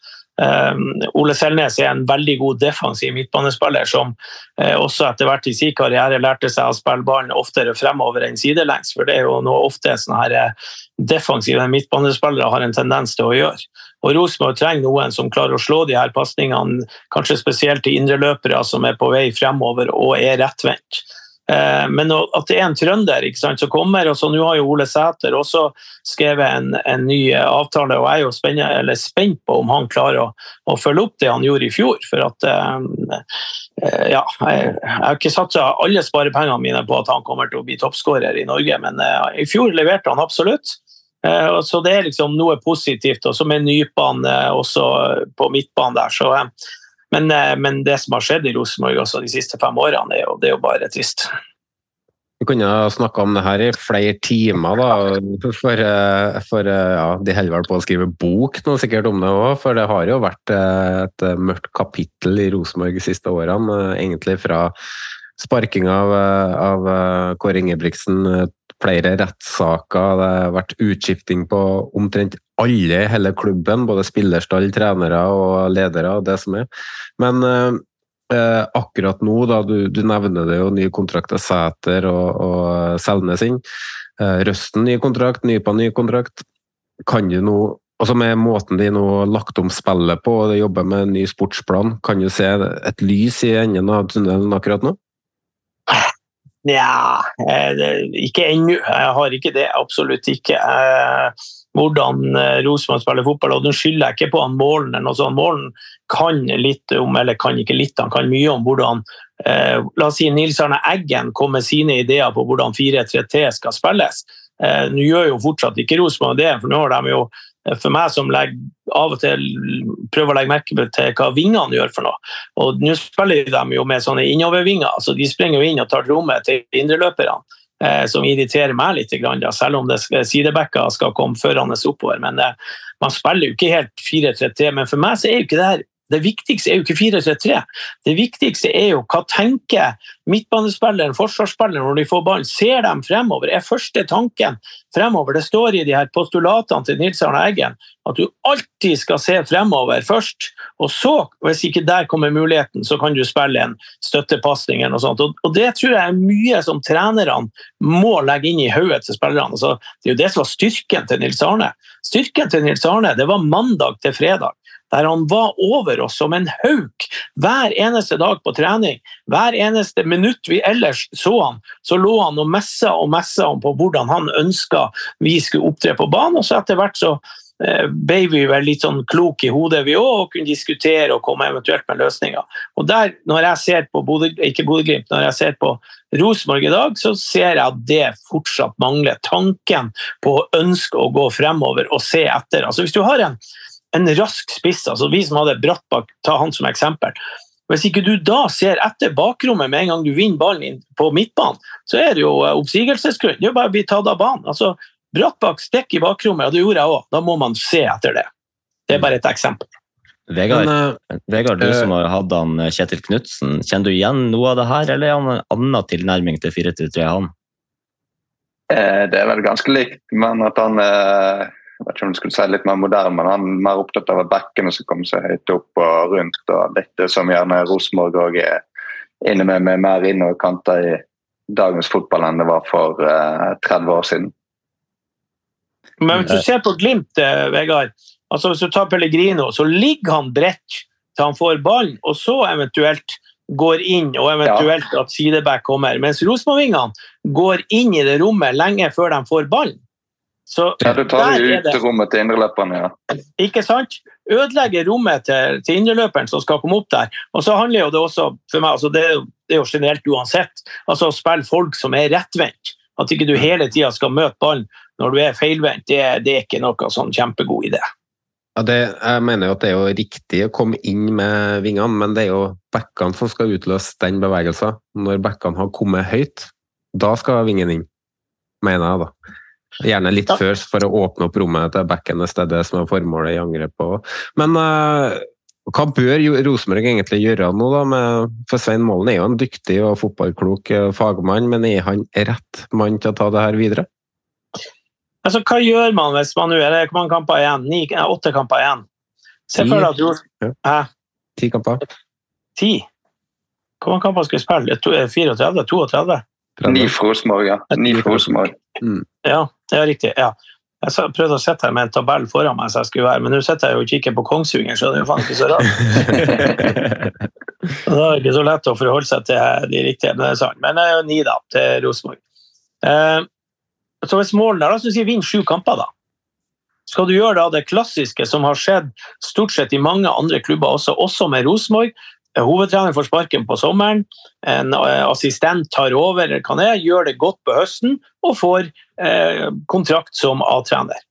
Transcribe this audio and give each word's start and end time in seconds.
Um, 0.43 0.89
Ole 1.15 1.35
Selnes 1.39 1.77
er 1.79 1.93
en 1.93 2.03
veldig 2.09 2.35
god 2.41 2.59
defensiv 2.59 3.13
midtbanespiller 3.15 3.87
som 3.87 4.11
uh, 4.59 4.75
også 4.81 5.07
etter 5.07 5.29
hvert 5.29 5.47
i 5.47 5.55
sin 5.55 5.75
karriere 5.79 6.19
lærte 6.19 6.51
seg 6.51 6.73
å 6.73 6.75
spille 6.75 7.07
ballen 7.07 7.31
oftere 7.35 7.77
fremover 7.79 8.27
enn 8.27 8.39
sidelengs. 8.41 8.97
For 8.97 9.07
det 9.07 9.21
er 9.21 9.29
jo 9.29 9.39
noe 9.47 9.69
ofte 9.69 9.95
sånne 10.01 10.23
her 10.25 10.37
uh, 10.39 10.73
defensive 10.99 11.69
midtbanespillere 11.71 12.51
har 12.51 12.67
en 12.67 12.75
tendens 12.75 13.15
til 13.15 13.31
å 13.31 13.37
gjøre. 13.39 13.69
Og 14.05 14.17
Rosenborg 14.19 14.59
trenger 14.59 14.85
noen 14.85 15.15
som 15.15 15.31
klarer 15.33 15.57
å 15.57 15.63
slå 15.63 15.85
de 15.89 15.97
her 15.97 16.11
pasningene, 16.15 16.85
kanskje 17.15 17.39
spesielt 17.41 17.87
til 17.87 17.97
indreløpere 18.01 18.61
som 18.67 18.85
er 18.85 18.99
på 19.01 19.09
vei 19.15 19.29
fremover 19.37 19.93
og 19.95 20.19
er 20.19 20.43
rettvendt. 20.43 21.05
Eh, 21.53 21.89
men 21.89 22.13
at 22.13 22.47
det 22.49 22.57
er 22.57 22.65
en 22.65 22.77
trønder 22.77 23.27
sant, 23.37 23.61
som 23.61 23.71
kommer. 23.73 24.09
og 24.09 24.17
så 24.17 24.31
Nå 24.33 24.41
har 24.47 24.57
jo 24.57 24.69
Ole 24.73 24.87
Sæter 24.89 25.37
også 25.37 25.67
skrevet 26.07 26.47
en, 26.47 26.71
en, 26.85 27.07
ny 27.07 27.35
avtale, 27.37 27.99
og 28.01 28.09
jeg 28.09 28.23
er 28.23 28.25
jo 28.25 28.33
spennende, 28.33 28.97
spent 28.97 29.41
på 29.47 29.59
om 29.61 29.73
han 29.73 29.89
klarer 29.93 30.23
å, 30.23 30.29
å, 30.71 30.77
følge 30.81 31.05
opp 31.05 31.19
det 31.21 31.33
han 31.33 31.45
gjorde 31.45 31.69
i 31.69 31.75
fjor. 31.75 32.01
For 32.09 32.25
at 32.25 32.49
eh, 32.49 33.19
eh, 33.83 34.07
Ja, 34.15 34.25
jeg, 34.47 34.73
jeg 34.79 35.03
har 35.03 35.19
ikke 35.19 35.35
satsa 35.35 35.69
alle 35.85 36.05
sparepengene 36.07 36.63
mine 36.63 36.85
på 36.89 36.97
at 37.01 37.13
han 37.13 37.27
kommer 37.27 37.51
til 37.51 37.61
å 37.61 37.67
bli 37.67 37.77
toppskårer 37.81 38.41
i 38.41 38.49
Norge, 38.49 38.81
men 38.81 39.01
i 39.37 39.47
fjor 39.49 39.75
leverte 39.77 40.13
han 40.13 40.23
absolutt. 40.23 40.79
Så 41.65 41.79
det 41.81 41.93
er 41.97 42.03
liksom 42.05 42.35
noe 42.37 42.59
positivt. 42.61 43.25
Og 43.25 43.33
så 43.33 43.47
med 43.49 43.65
nypene 43.65 44.35
også 44.53 44.85
på 45.41 45.47
midtbanen 45.55 45.97
der, 45.97 46.13
så 46.13 46.29
men, 47.13 47.31
eh, 47.31 47.57
men, 47.57 47.83
det 47.85 47.99
som 48.03 48.17
har 48.17 48.25
skjedd 48.25 48.47
i 48.49 48.55
Rosenborg 48.57 49.03
de 49.03 49.33
siste 49.33 49.61
fem 49.61 49.77
årene, 49.81 50.17
er 50.17 50.25
jo, 50.25 50.39
det 50.41 50.51
er 50.51 50.57
jo 50.57 50.63
bare 50.63 50.91
trist. 50.93 51.27
Vi 52.43 52.49
kunne 52.51 52.69
snakka 52.91 53.23
om 53.23 53.37
det 53.37 53.45
her 53.47 53.63
i 53.63 53.71
flere 53.79 54.17
timer, 54.25 54.81
da. 54.81 55.51
For, 55.55 55.81
eh, 55.81 56.41
for 56.49 56.69
eh, 56.69 56.95
ja, 56.99 57.09
de 57.23 57.37
holder 57.37 57.57
vel 57.57 57.69
på 57.69 57.79
å 57.79 57.85
skrive 57.85 58.09
bok 58.11 58.59
nå 58.67 58.77
sikkert 58.83 59.09
om 59.09 59.23
det 59.23 59.31
òg. 59.31 59.53
For 59.63 59.79
det 59.79 59.87
har 59.91 60.11
jo 60.11 60.23
vært 60.25 60.55
et 60.55 61.27
mørkt 61.39 61.71
kapittel 61.77 62.43
i 62.43 62.51
Rosenborg 62.57 62.99
de 62.99 63.05
siste 63.05 63.33
årene. 63.33 63.95
Egentlig 63.97 64.41
fra 64.43 64.67
sparking 65.41 65.89
av, 65.91 66.13
av 66.15 66.85
Kåre 67.43 67.63
Ingebrigtsen 67.63 68.51
flere 68.83 69.15
rettssaker, 69.21 70.19
det 70.21 70.29
har 70.31 70.55
vært 70.55 70.77
utskifting 70.83 71.47
på 71.51 71.61
omtrent 71.97 72.37
alle 72.61 73.03
i 73.05 73.11
hele 73.11 73.35
klubben. 73.37 73.87
Både 73.89 74.05
spillerstall, 74.07 74.71
trenere 74.75 75.25
og 75.33 75.75
ledere 75.75 76.17
og 76.19 76.27
det 76.29 76.39
som 76.43 76.59
er. 76.61 76.69
Men 77.23 77.45
eh, 77.49 77.79
eh, 78.37 78.63
akkurat 78.81 79.23
nå, 79.25 79.39
da, 79.51 79.63
du, 79.67 79.89
du, 79.89 80.03
nevner 80.07 80.49
det 80.49 80.61
jo, 80.61 80.73
ny 80.75 80.89
kontrakt 80.95 81.33
til 81.33 81.43
Sæter 81.43 82.09
og, 82.11 82.27
og 82.49 83.01
Selnes 83.03 83.45
inn. 83.47 83.61
Eh, 84.21 84.43
Røsten 84.49 84.87
ny 84.87 84.99
kontrakt, 85.03 85.47
Nypa 85.49 85.75
ny 85.77 85.91
kontrakt. 85.95 86.47
Kan 87.11 87.33
du 87.33 87.41
nå 87.43 87.59
Altså 88.03 88.17
Med 88.19 88.35
måten 88.43 88.75
de 88.77 88.89
nå 88.91 89.01
har 89.21 89.29
lagt 89.31 89.59
om 89.63 89.69
spillet 89.71 90.19
på 90.27 90.33
og 90.43 90.49
de 90.51 90.57
jobber 90.59 90.83
med 90.85 91.05
en 91.05 91.13
ny 91.15 91.23
sportsplan, 91.31 91.93
kan 92.05 92.19
du 92.19 92.27
se 92.29 92.49
et 92.51 93.05
lys 93.07 93.39
i 93.47 93.53
enden 93.61 93.89
av 93.89 94.09
tunnelen 94.11 94.51
akkurat 94.53 94.83
nå? 94.83 94.97
Nja, 96.65 97.21
eh, 97.45 98.07
ikke 98.25 98.47
ennå. 98.49 98.79
Jeg 98.79 99.11
har 99.19 99.37
ikke 99.37 99.53
det. 99.53 99.67
Absolutt 99.77 100.29
ikke. 100.33 100.57
Eh, 100.57 101.45
hvordan 101.77 102.25
eh, 102.41 102.61
Rosenborg 102.65 103.03
spiller 103.03 103.27
fotball, 103.27 103.59
og 103.59 103.67
den 103.67 103.77
skylder 103.77 104.13
jeg 104.13 104.19
ikke 104.19 104.33
på 104.33 104.45
han 104.47 104.57
Målen. 104.57 104.95
eller 104.95 105.05
noe 105.11 105.19
sånt. 105.19 105.37
Målen 105.37 105.69
kan 106.13 106.41
litt 106.49 106.95
om, 106.97 107.17
eller 107.21 107.37
kan 107.37 107.61
ikke 107.61 107.77
litt, 107.77 107.99
han 108.01 108.13
kan 108.13 108.31
mye 108.33 108.49
om 108.53 108.65
hvordan 108.67 109.05
La 109.45 110.07
oss 110.07 110.21
si 110.21 110.29
Nils 110.31 110.61
Arne 110.63 110.77
Eggen 110.87 111.33
kom 111.35 111.51
med 111.57 111.65
sine 111.67 111.97
ideer 112.05 112.31
på 112.33 112.45
hvordan 112.47 112.73
4-3-3 112.73 113.49
skal 113.57 113.75
spilles. 113.75 114.21
Nå 114.95 115.03
gjør 115.03 115.27
jo 115.33 115.41
fortsatt 115.43 115.81
ikke 115.83 115.99
Rosenborg 115.99 116.39
det, 116.39 116.53
for 116.63 116.71
nå 116.71 116.79
har 116.85 116.95
de 116.95 117.11
jo 117.11 117.25
for 117.81 117.93
meg 117.95 118.13
som 118.13 118.31
legger, 118.33 118.61
av 118.95 119.15
og 119.15 119.21
til 119.23 119.41
prøver 120.13 120.35
å 120.35 120.37
legge 120.37 120.53
merke 120.53 120.87
til 120.93 121.15
hva 121.17 121.31
vingene 121.33 121.79
gjør 121.79 121.93
for 121.97 122.07
noe. 122.07 122.33
Og 122.61 122.83
Nå 122.85 122.97
spiller 123.01 123.49
de 123.49 123.79
jo 123.79 123.85
med 123.89 124.05
sånne 124.05 124.27
innovervinger, 124.29 125.01
så 125.01 125.17
de 125.17 125.29
springer 125.29 125.61
jo 125.63 125.71
inn 125.71 125.81
og 125.83 125.89
tar 125.93 126.05
rommet 126.09 126.45
til 126.49 126.65
indreløperne. 126.77 127.41
Eh, 127.83 128.05
som 128.07 128.25
irriterer 128.25 128.73
meg 128.77 128.95
litt, 128.97 129.13
selv 129.53 129.81
om 129.81 129.89
det 129.89 129.99
sidebacker 130.01 130.93
skal 130.95 131.13
komme 131.17 131.37
førende 131.37 131.77
oppover. 131.89 132.21
Men 132.23 132.39
eh, 132.39 132.55
man 133.03 133.13
spiller 133.13 133.51
jo 133.51 133.57
ikke 133.57 133.73
helt 133.73 134.05
4-3-3. 134.07 134.71
Men 134.79 134.89
for 134.89 135.03
meg 135.03 135.19
så 135.19 135.29
er 135.29 135.41
jo 135.41 135.49
ikke 135.49 135.59
det 135.59 135.71
her 135.73 135.83
det 136.13 136.21
viktigste 136.25 136.71
er 136.71 136.81
jo 136.81 136.85
ikke 136.85 136.99
4-3-3. 136.99 137.61
Det 138.05 138.15
viktigste 138.19 138.71
er 138.77 138.91
jo 138.93 139.03
hva 139.09 139.23
tenker 139.31 139.95
midtbanespilleren, 140.29 141.17
forsvarsspilleren, 141.17 141.87
når 141.87 142.01
de 142.01 142.07
får 142.11 142.25
ballen. 142.27 142.49
Ser 142.49 142.85
de 142.85 142.93
fremover? 143.07 143.49
Er 143.49 143.65
første 143.65 144.05
tanken 144.09 144.59
fremover? 144.95 145.39
Det 145.39 145.45
står 145.47 145.81
i 145.81 145.85
de 145.89 145.97
her 145.97 146.11
postulatene 146.15 146.85
til 146.85 147.01
Nils 147.01 147.23
Arne 147.25 147.45
Eggen 147.49 147.79
at 148.05 148.19
du 148.19 148.27
alltid 148.45 148.99
skal 149.01 149.21
se 149.23 149.39
fremover 149.49 150.05
først. 150.05 150.51
Og 150.83 150.91
så, 150.93 151.15
hvis 151.47 151.63
ikke 151.65 151.85
der 151.89 152.09
kommer 152.11 152.33
muligheten, 152.35 152.85
så 152.85 152.99
kan 153.01 153.17
du 153.17 153.23
spille 153.25 153.63
en 153.63 153.77
støttepasning 154.05 154.83
eller 154.83 154.99
noe 154.99 155.05
sånt. 155.05 155.23
Og 155.25 155.55
det 155.57 155.71
tror 155.79 155.97
jeg 155.97 156.03
er 156.03 156.19
mye 156.19 156.61
som 156.67 156.83
trenerne 156.85 157.49
må 157.81 158.19
legge 158.29 158.51
inn 158.51 158.61
i 158.61 158.73
hodet 158.73 159.07
til 159.07 159.17
spillerne. 159.17 159.57
Det 159.57 160.11
er 160.11 160.13
jo 160.13 160.21
det 160.21 160.31
som 160.35 160.45
var 160.45 160.53
styrken 160.53 161.09
til 161.09 161.25
Nils 161.25 161.41
Arne. 161.45 161.73
Styrken 162.05 162.53
til 162.53 162.67
Nils 162.67 162.85
Arne 162.89 163.15
det 163.17 163.29
var 163.31 163.41
mandag 163.41 163.97
til 164.05 164.13
fredag 164.17 164.53
der 164.95 165.05
han 165.05 165.27
var 165.27 165.55
over 165.59 166.01
oss 166.01 166.19
som 166.19 166.33
en 166.33 166.49
hauk 166.63 167.09
hver 167.41 167.75
eneste 167.75 168.19
dag 168.21 168.43
på 168.45 168.55
trening. 168.55 169.01
Hver 169.31 169.57
eneste 169.59 170.05
minutt 170.07 170.51
vi 170.51 170.61
ellers 170.63 171.09
så 171.13 171.35
han, 171.43 171.63
så 171.83 171.99
lå 171.99 172.15
han 172.23 172.39
og 172.39 172.51
messa 172.51 172.95
og 172.95 173.11
messa 173.15 173.51
om 173.51 173.63
på 173.65 173.75
hvordan 173.79 174.13
han 174.13 174.31
ønska 174.39 174.87
vi 175.25 175.41
skulle 175.43 175.73
opptre 175.73 175.97
på 175.99 176.07
banen. 176.13 176.39
og 176.39 176.47
så 176.47 176.61
etter 176.61 176.79
hvert 176.79 176.99
så 176.99 177.17
eh, 177.65 177.89
ble 177.91 178.21
vi 178.31 178.45
vel 178.51 178.67
litt 178.69 178.87
sånn 178.87 179.03
kloke 179.11 179.49
i 179.49 179.53
hodet, 179.55 179.83
vi 179.89 179.97
òg, 179.99 180.13
og 180.21 180.31
kunne 180.33 180.47
diskutere 180.47 181.11
og 181.15 181.25
komme 181.27 181.51
eventuelt 181.51 181.87
med 181.91 182.03
løsninger. 182.05 182.63
Og 182.79 182.87
der, 182.87 183.17
Når 183.27 183.49
jeg 183.49 183.63
ser 183.65 183.89
på 183.91 184.03
Bodø, 184.07 184.31
ikke 184.39 184.67
Bodø-Glimt, 184.69 185.11
når 185.11 185.27
jeg 185.31 185.39
ser 185.41 185.59
på 185.59 185.75
Rosenborg 186.15 186.65
i 186.65 186.71
dag, 186.71 186.99
så 186.99 187.15
ser 187.19 187.57
jeg 187.57 187.67
at 187.67 187.83
det 187.89 188.15
fortsatt 188.31 188.79
mangler. 188.79 189.19
Tanken 189.27 189.91
på 190.23 190.39
å 190.39 190.49
ønske 190.55 190.99
å 190.99 191.11
gå 191.11 191.29
fremover 191.35 191.91
og 191.91 192.03
se 192.03 192.27
etter. 192.31 192.63
Altså 192.63 192.87
Hvis 192.87 192.95
du 192.95 193.03
har 193.03 193.19
en 193.19 193.39
en 193.95 194.11
rask 194.19 194.51
spiss. 194.51 194.87
altså 194.91 195.09
Vi 195.13 195.23
som 195.27 195.39
hadde 195.41 195.61
Brattbakk, 195.63 196.11
ta 196.27 196.39
han 196.41 196.53
som 196.55 196.67
eksempel. 196.69 197.15
Hvis 197.73 197.87
ikke 197.89 198.03
du 198.05 198.17
da 198.21 198.45
ser 198.53 198.81
etter 198.85 199.15
bakrommet 199.17 199.71
med 199.73 199.85
en 199.87 199.93
gang 199.93 200.03
du 200.05 200.11
vinner 200.17 200.41
ballen 200.41 200.67
inn 200.67 200.81
på 200.99 201.09
midtbanen, 201.17 201.61
så 201.89 202.01
er 202.03 202.17
det 202.17 202.25
jo 202.25 202.35
eh, 202.45 202.57
oppsigelsesgrunn. 202.59 203.39
Det 203.41 203.49
er 203.49 203.57
bare 203.57 203.73
å 203.73 203.75
bli 203.75 203.87
tatt 203.89 204.11
av 204.11 204.19
banen. 204.21 204.45
Altså, 204.51 204.75
Brattbakk 205.17 205.63
stikker 205.63 206.01
i 206.01 206.03
bakrommet, 206.05 206.51
og 206.51 206.53
det 206.53 206.61
gjorde 206.61 206.83
jeg 206.83 206.99
òg. 206.99 207.07
Da 207.15 207.23
må 207.25 207.39
man 207.41 207.57
se 207.57 207.85
etter 207.89 208.19
det. 208.19 208.27
Det 208.85 208.99
er 208.99 209.01
bare 209.01 209.21
et 209.21 209.31
eksempel. 209.31 209.71
Vegard, 210.35 210.67
Men, 210.67 210.93
uh, 210.93 211.17
Vegard 211.33 211.61
du 211.61 211.69
uh, 211.69 211.77
som 211.77 211.93
har 211.93 212.09
hatt 212.09 212.33
han 212.33 212.61
Kjetil 212.73 213.01
Knutsen, 213.05 213.59
kjenner 213.65 213.89
du 213.89 213.95
igjen 213.95 214.23
noe 214.33 214.53
av 214.53 214.61
det 214.61 214.69
her, 214.69 214.93
eller 214.97 215.09
er 215.09 215.19
han 215.19 215.33
en 215.35 215.43
annen 215.57 215.89
tilnærming 215.89 216.41
til 216.43 216.53
4-3, 216.53 217.05
han? 217.05 217.33
Det 218.73 219.19
er 219.21 219.29
vel 219.29 219.43
ganske 219.45 219.69
likt, 219.69 220.01
men 220.17 220.41
at 220.43 220.57
han 220.57 220.81
jeg 221.75 221.87
vet 221.87 221.97
ikke 221.97 222.07
om 222.07 222.13
du 222.13 222.19
skulle 222.21 222.35
si 222.37 222.45
litt 222.51 222.67
mer 222.69 222.79
moderne, 222.79 223.17
men 223.19 223.27
han 223.27 223.49
er 223.49 223.65
mer 223.67 223.81
opptatt 223.83 224.11
av 224.13 224.23
bekkene 224.31 224.71
som 224.73 224.87
kommer 224.87 225.09
seg 225.09 225.27
høyt 225.27 225.53
opp 225.57 225.83
og 225.83 226.15
rundt. 226.15 226.39
og 226.55 226.77
Dette 226.77 227.09
som 227.11 227.33
gjerne 227.33 227.65
Rosenborg 227.67 228.19
òg 228.29 228.39
er 228.45 228.63
inne 229.27 229.47
med, 229.49 229.67
med 229.67 229.83
mer 229.83 230.07
innoverkanter 230.07 230.87
i 230.93 230.95
dagens 231.59 231.91
fotball 231.91 232.25
enn 232.29 232.41
det 232.41 232.47
var 232.49 232.65
for 232.71 233.03
uh, 233.03 233.51
eh, 233.51 233.59
30 233.67 233.93
år 233.93 234.09
siden. 234.09 234.31
Men 236.01 236.23
hvis 236.23 236.33
du 236.33 236.47
ser 236.47 236.63
på 236.65 236.75
Glimt, 236.79 237.11
eh, 237.21 237.51
Vegard, 237.55 237.93
altså 238.33 238.53
hvis 238.53 238.63
du 238.65 238.71
tar 238.73 238.89
Pellegrino, 238.91 239.51
så 239.53 239.67
ligger 239.67 240.15
han 240.15 240.33
bredt 240.35 240.81
til 241.15 241.27
han 241.27 241.37
får 241.39 241.61
ballen, 241.63 241.99
og 242.03 242.17
så 242.19 242.41
eventuelt 242.49 243.19
går 243.59 243.83
inn, 243.85 244.15
og 244.17 244.31
eventuelt 244.33 244.95
at 244.99 245.13
sideback 245.13 245.67
kommer. 245.67 245.99
Mens 246.03 246.23
Rosenborg-vingene 246.25 247.35
går 247.37 247.67
inn 247.77 247.93
i 247.95 248.07
det 248.07 248.17
rommet 248.23 248.57
lenge 248.57 248.89
før 248.95 249.13
de 249.13 249.21
får 249.29 249.51
ballen. 249.53 249.79
Så 250.45 250.75
Ja, 250.85 250.93
du 250.93 251.05
tar 251.09 251.39
jo 251.41 251.57
ut 251.57 251.69
rommet 251.81 252.11
til 252.13 252.21
indreløperne, 252.21 252.81
ja. 252.83 253.17
ikke 253.41 253.63
sant? 253.65 253.97
Ødelegger 254.31 254.85
rommet 254.91 255.25
til, 255.25 255.61
til 255.65 255.81
indreløperen 255.81 256.29
som 256.29 256.43
skal 256.45 256.61
komme 256.61 256.83
opp 256.83 256.91
der. 256.93 257.13
Og 257.33 257.45
så 257.47 257.57
handler 257.57 257.87
jo 257.87 257.91
det 257.95 258.01
også 258.01 258.29
for 258.53 258.61
meg, 258.61 258.77
altså 258.77 258.91
det, 258.93 259.05
det 259.49 259.57
er 259.57 259.63
jo 259.63 259.69
generelt 259.69 260.09
uansett, 260.13 260.65
altså 260.85 261.09
å 261.09 261.17
spille 261.17 261.49
folk 261.49 261.79
som 261.79 261.97
er 261.97 262.13
rettvendt. 262.13 262.77
At 263.01 263.11
ikke 263.11 263.27
du 263.27 263.35
hele 263.41 263.67
tida 263.73 263.91
skal 263.95 264.13
møte 264.15 264.37
ballen 264.43 264.69
når 265.03 265.15
du 265.15 265.21
er 265.25 265.39
feilvendt, 265.39 265.89
det, 265.91 266.01
det 266.27 266.35
er 266.35 266.45
ikke 266.45 266.63
noe 266.63 266.91
sånn 266.93 267.13
kjempegod 267.15 267.71
idé. 267.73 267.81
Ja, 268.55 268.63
det, 268.63 268.77
jeg 268.93 269.23
mener 269.27 269.49
jo 269.49 269.55
at 269.57 269.65
det 269.65 269.71
er 269.73 269.81
jo 269.81 269.95
riktig 269.99 270.43
å 270.47 270.53
komme 270.55 270.79
inn 270.87 271.09
med 271.19 271.65
vingene, 271.65 271.91
men 271.91 272.13
det 272.15 272.29
er 272.29 272.31
jo 272.31 272.43
bekkene 272.75 273.17
som 273.19 273.33
skal 273.33 273.51
utløse 273.57 273.97
den 274.05 274.21
bevegelsen. 274.23 274.77
Når 274.95 275.25
bekkene 275.25 275.59
har 275.59 275.73
kommet 275.75 276.07
høyt, 276.13 276.47
da 276.95 277.17
skal 277.19 277.49
vingen 277.49 277.73
inn, 277.75 277.83
mener 278.63 278.87
jeg 278.87 279.03
da. 279.03 279.41
Gjerne 279.83 280.13
litt 280.15 280.31
Ja. 280.31 280.37
før 280.39 280.55
for 280.71 280.87
å 280.87 280.91
åpne 281.03 281.27
opp 281.27 281.37
rommet 281.37 281.73
til 281.75 281.85
hvis 281.89 282.35
det 282.35 282.43
er 282.45 282.51
det 282.53 282.67
som 282.67 282.83
er 282.83 282.87
formålet 282.87 283.35
i 283.35 283.41
angrepet. 283.43 283.81
også. 283.81 284.19
Men 284.39 284.55
uh, 284.57 285.19
hva 285.75 285.87
bør 285.91 286.21
Rosenborg 286.45 286.85
egentlig 286.85 287.23
gjøre 287.25 287.49
nå, 287.57 287.71
da? 287.73 287.83
Med, 287.89 288.31
for 288.51 288.59
Svein 288.61 288.85
Målen 288.85 289.09
er 289.09 289.17
jo 289.19 289.25
en 289.31 289.37
dyktig 289.41 289.81
og 289.83 289.97
fotballklok 289.99 290.71
eh, 290.71 290.91
fagmann, 290.93 291.49
men 291.49 291.65
er 291.65 291.81
han 291.87 292.05
rett 292.15 292.67
mann 292.77 292.99
til 293.01 293.11
å 293.15 293.17
ta 293.17 293.31
det 293.33 293.41
her 293.47 293.57
videre? 293.57 293.87
Altså, 295.25 295.41
hva 295.41 295.57
gjør 295.65 295.95
man 295.97 296.13
hvis 296.19 296.35
man 296.37 296.53
nå 296.53 296.59
er 296.61 296.69
det 296.71 296.83
hvor 296.91 296.99
mange 297.01 297.15
kamper 297.15 297.41
igjen? 297.41 297.65
Ni, 297.65 297.87
nei, 297.89 298.05
åtte 298.13 298.33
kamper 298.37 298.61
igjen. 298.61 298.85
Se 299.49 299.65
for 299.65 299.81
deg 299.81 299.89
at 299.89 299.97
du 299.97 300.45
Ja. 300.45 300.51
Hæ? 300.69 300.77
Ti 301.41 301.49
kamper? 301.51 301.81
Ti? 302.61 302.71
Hvor 303.81 303.95
mange 303.97 304.05
kamper 304.05 304.29
skal 304.29 304.37
vi 304.39 304.45
spille? 304.45 304.77
To- 304.85 304.93
eh, 304.93 305.09
34? 305.09 305.65
32? 305.65 306.21
Ni 306.71 306.85
for 306.93 307.09
Rosenborg, 307.09 307.47
ja. 307.49 307.59
Ni 307.81 307.95
for 307.99 308.13
Rosenborg. 308.15 308.53
Ja, 309.25 309.47
er 309.73 309.87
riktig. 309.89 310.13
ja. 310.17 310.35
Jeg 310.85 311.15
prøvde 311.17 311.39
å 311.39 311.41
sitte 311.41 311.65
her 311.65 311.73
med 311.73 311.89
en 311.89 311.93
tabell 311.95 312.27
foran 312.29 312.59
meg, 312.59 312.69
så 312.69 312.83
jeg 312.83 312.91
skulle 312.91 313.07
være, 313.09 313.23
men 313.25 313.33
nå 313.33 313.41
sitter 313.45 313.71
jeg 313.71 313.79
jo 313.79 313.85
og 313.85 313.89
kikker 313.89 314.15
på 314.19 314.25
Kongsvinger, 314.29 314.77
så 314.77 314.91
det 314.93 314.99
er 314.99 315.05
jo 315.05 315.09
faen 315.09 315.23
ikke 315.23 315.39
så 315.39 315.49
rart. 315.49 315.65
det 317.87 318.03
er 318.05 318.19
ikke 318.21 318.35
så 318.37 318.45
lett 318.45 318.69
å 318.69 318.77
forholde 318.77 319.09
seg 319.09 319.25
til 319.31 319.71
de 319.73 319.85
riktige, 319.87 320.13
men 320.13 320.27
det 320.27 320.31
er 320.35 320.41
sant. 320.43 320.61
Men 320.61 320.77
det 320.77 320.85
er 320.85 320.93
jo 320.93 321.07
ni 321.09 321.23
da, 321.25 321.39
til 321.55 321.87
Rosenborg. 321.87 322.21
Eh, 322.85 323.21
så 324.05 324.21
hvis 324.21 324.35
målet 324.37 324.67
er, 324.67 324.75
da 324.75 324.83
syns 324.83 324.99
jeg 325.01 325.09
vinn 325.09 325.25
sju 325.25 325.41
kamper, 325.49 325.81
da. 325.81 325.89
Skal 326.91 327.09
du 327.09 327.15
gjøre 327.15 327.39
da 327.39 327.47
det 327.55 327.65
klassiske 327.71 328.27
som 328.29 328.45
har 328.45 328.59
skjedd 328.61 328.91
stort 329.25 329.55
sett 329.55 329.73
i 329.73 329.81
mange 329.81 330.11
andre 330.11 330.43
klubber 330.45 330.77
også, 330.77 330.93
også 331.01 331.31
med 331.33 331.49
Rosenborg. 331.49 331.95
Eh, 332.39 332.45
Hovedtrener 332.45 332.93
får 332.93 333.09
sparken 333.09 333.47
på 333.47 333.57
sommeren, 333.57 334.05
en 334.47 334.75
eh, 334.75 335.03
assistent 335.07 335.71
tar 335.75 335.95
over, 335.95 336.27
eller 336.27 336.43
det 336.43 336.69
er, 336.69 336.83
gjør 336.83 337.11
det 337.11 337.19
godt 337.19 337.41
på 337.47 337.57
høsten 337.57 337.99
og 338.27 338.39
får 338.41 338.71
eh, 339.01 339.51
kontrakt 339.71 340.15
som 340.19 340.43
A-trener. 340.43 341.03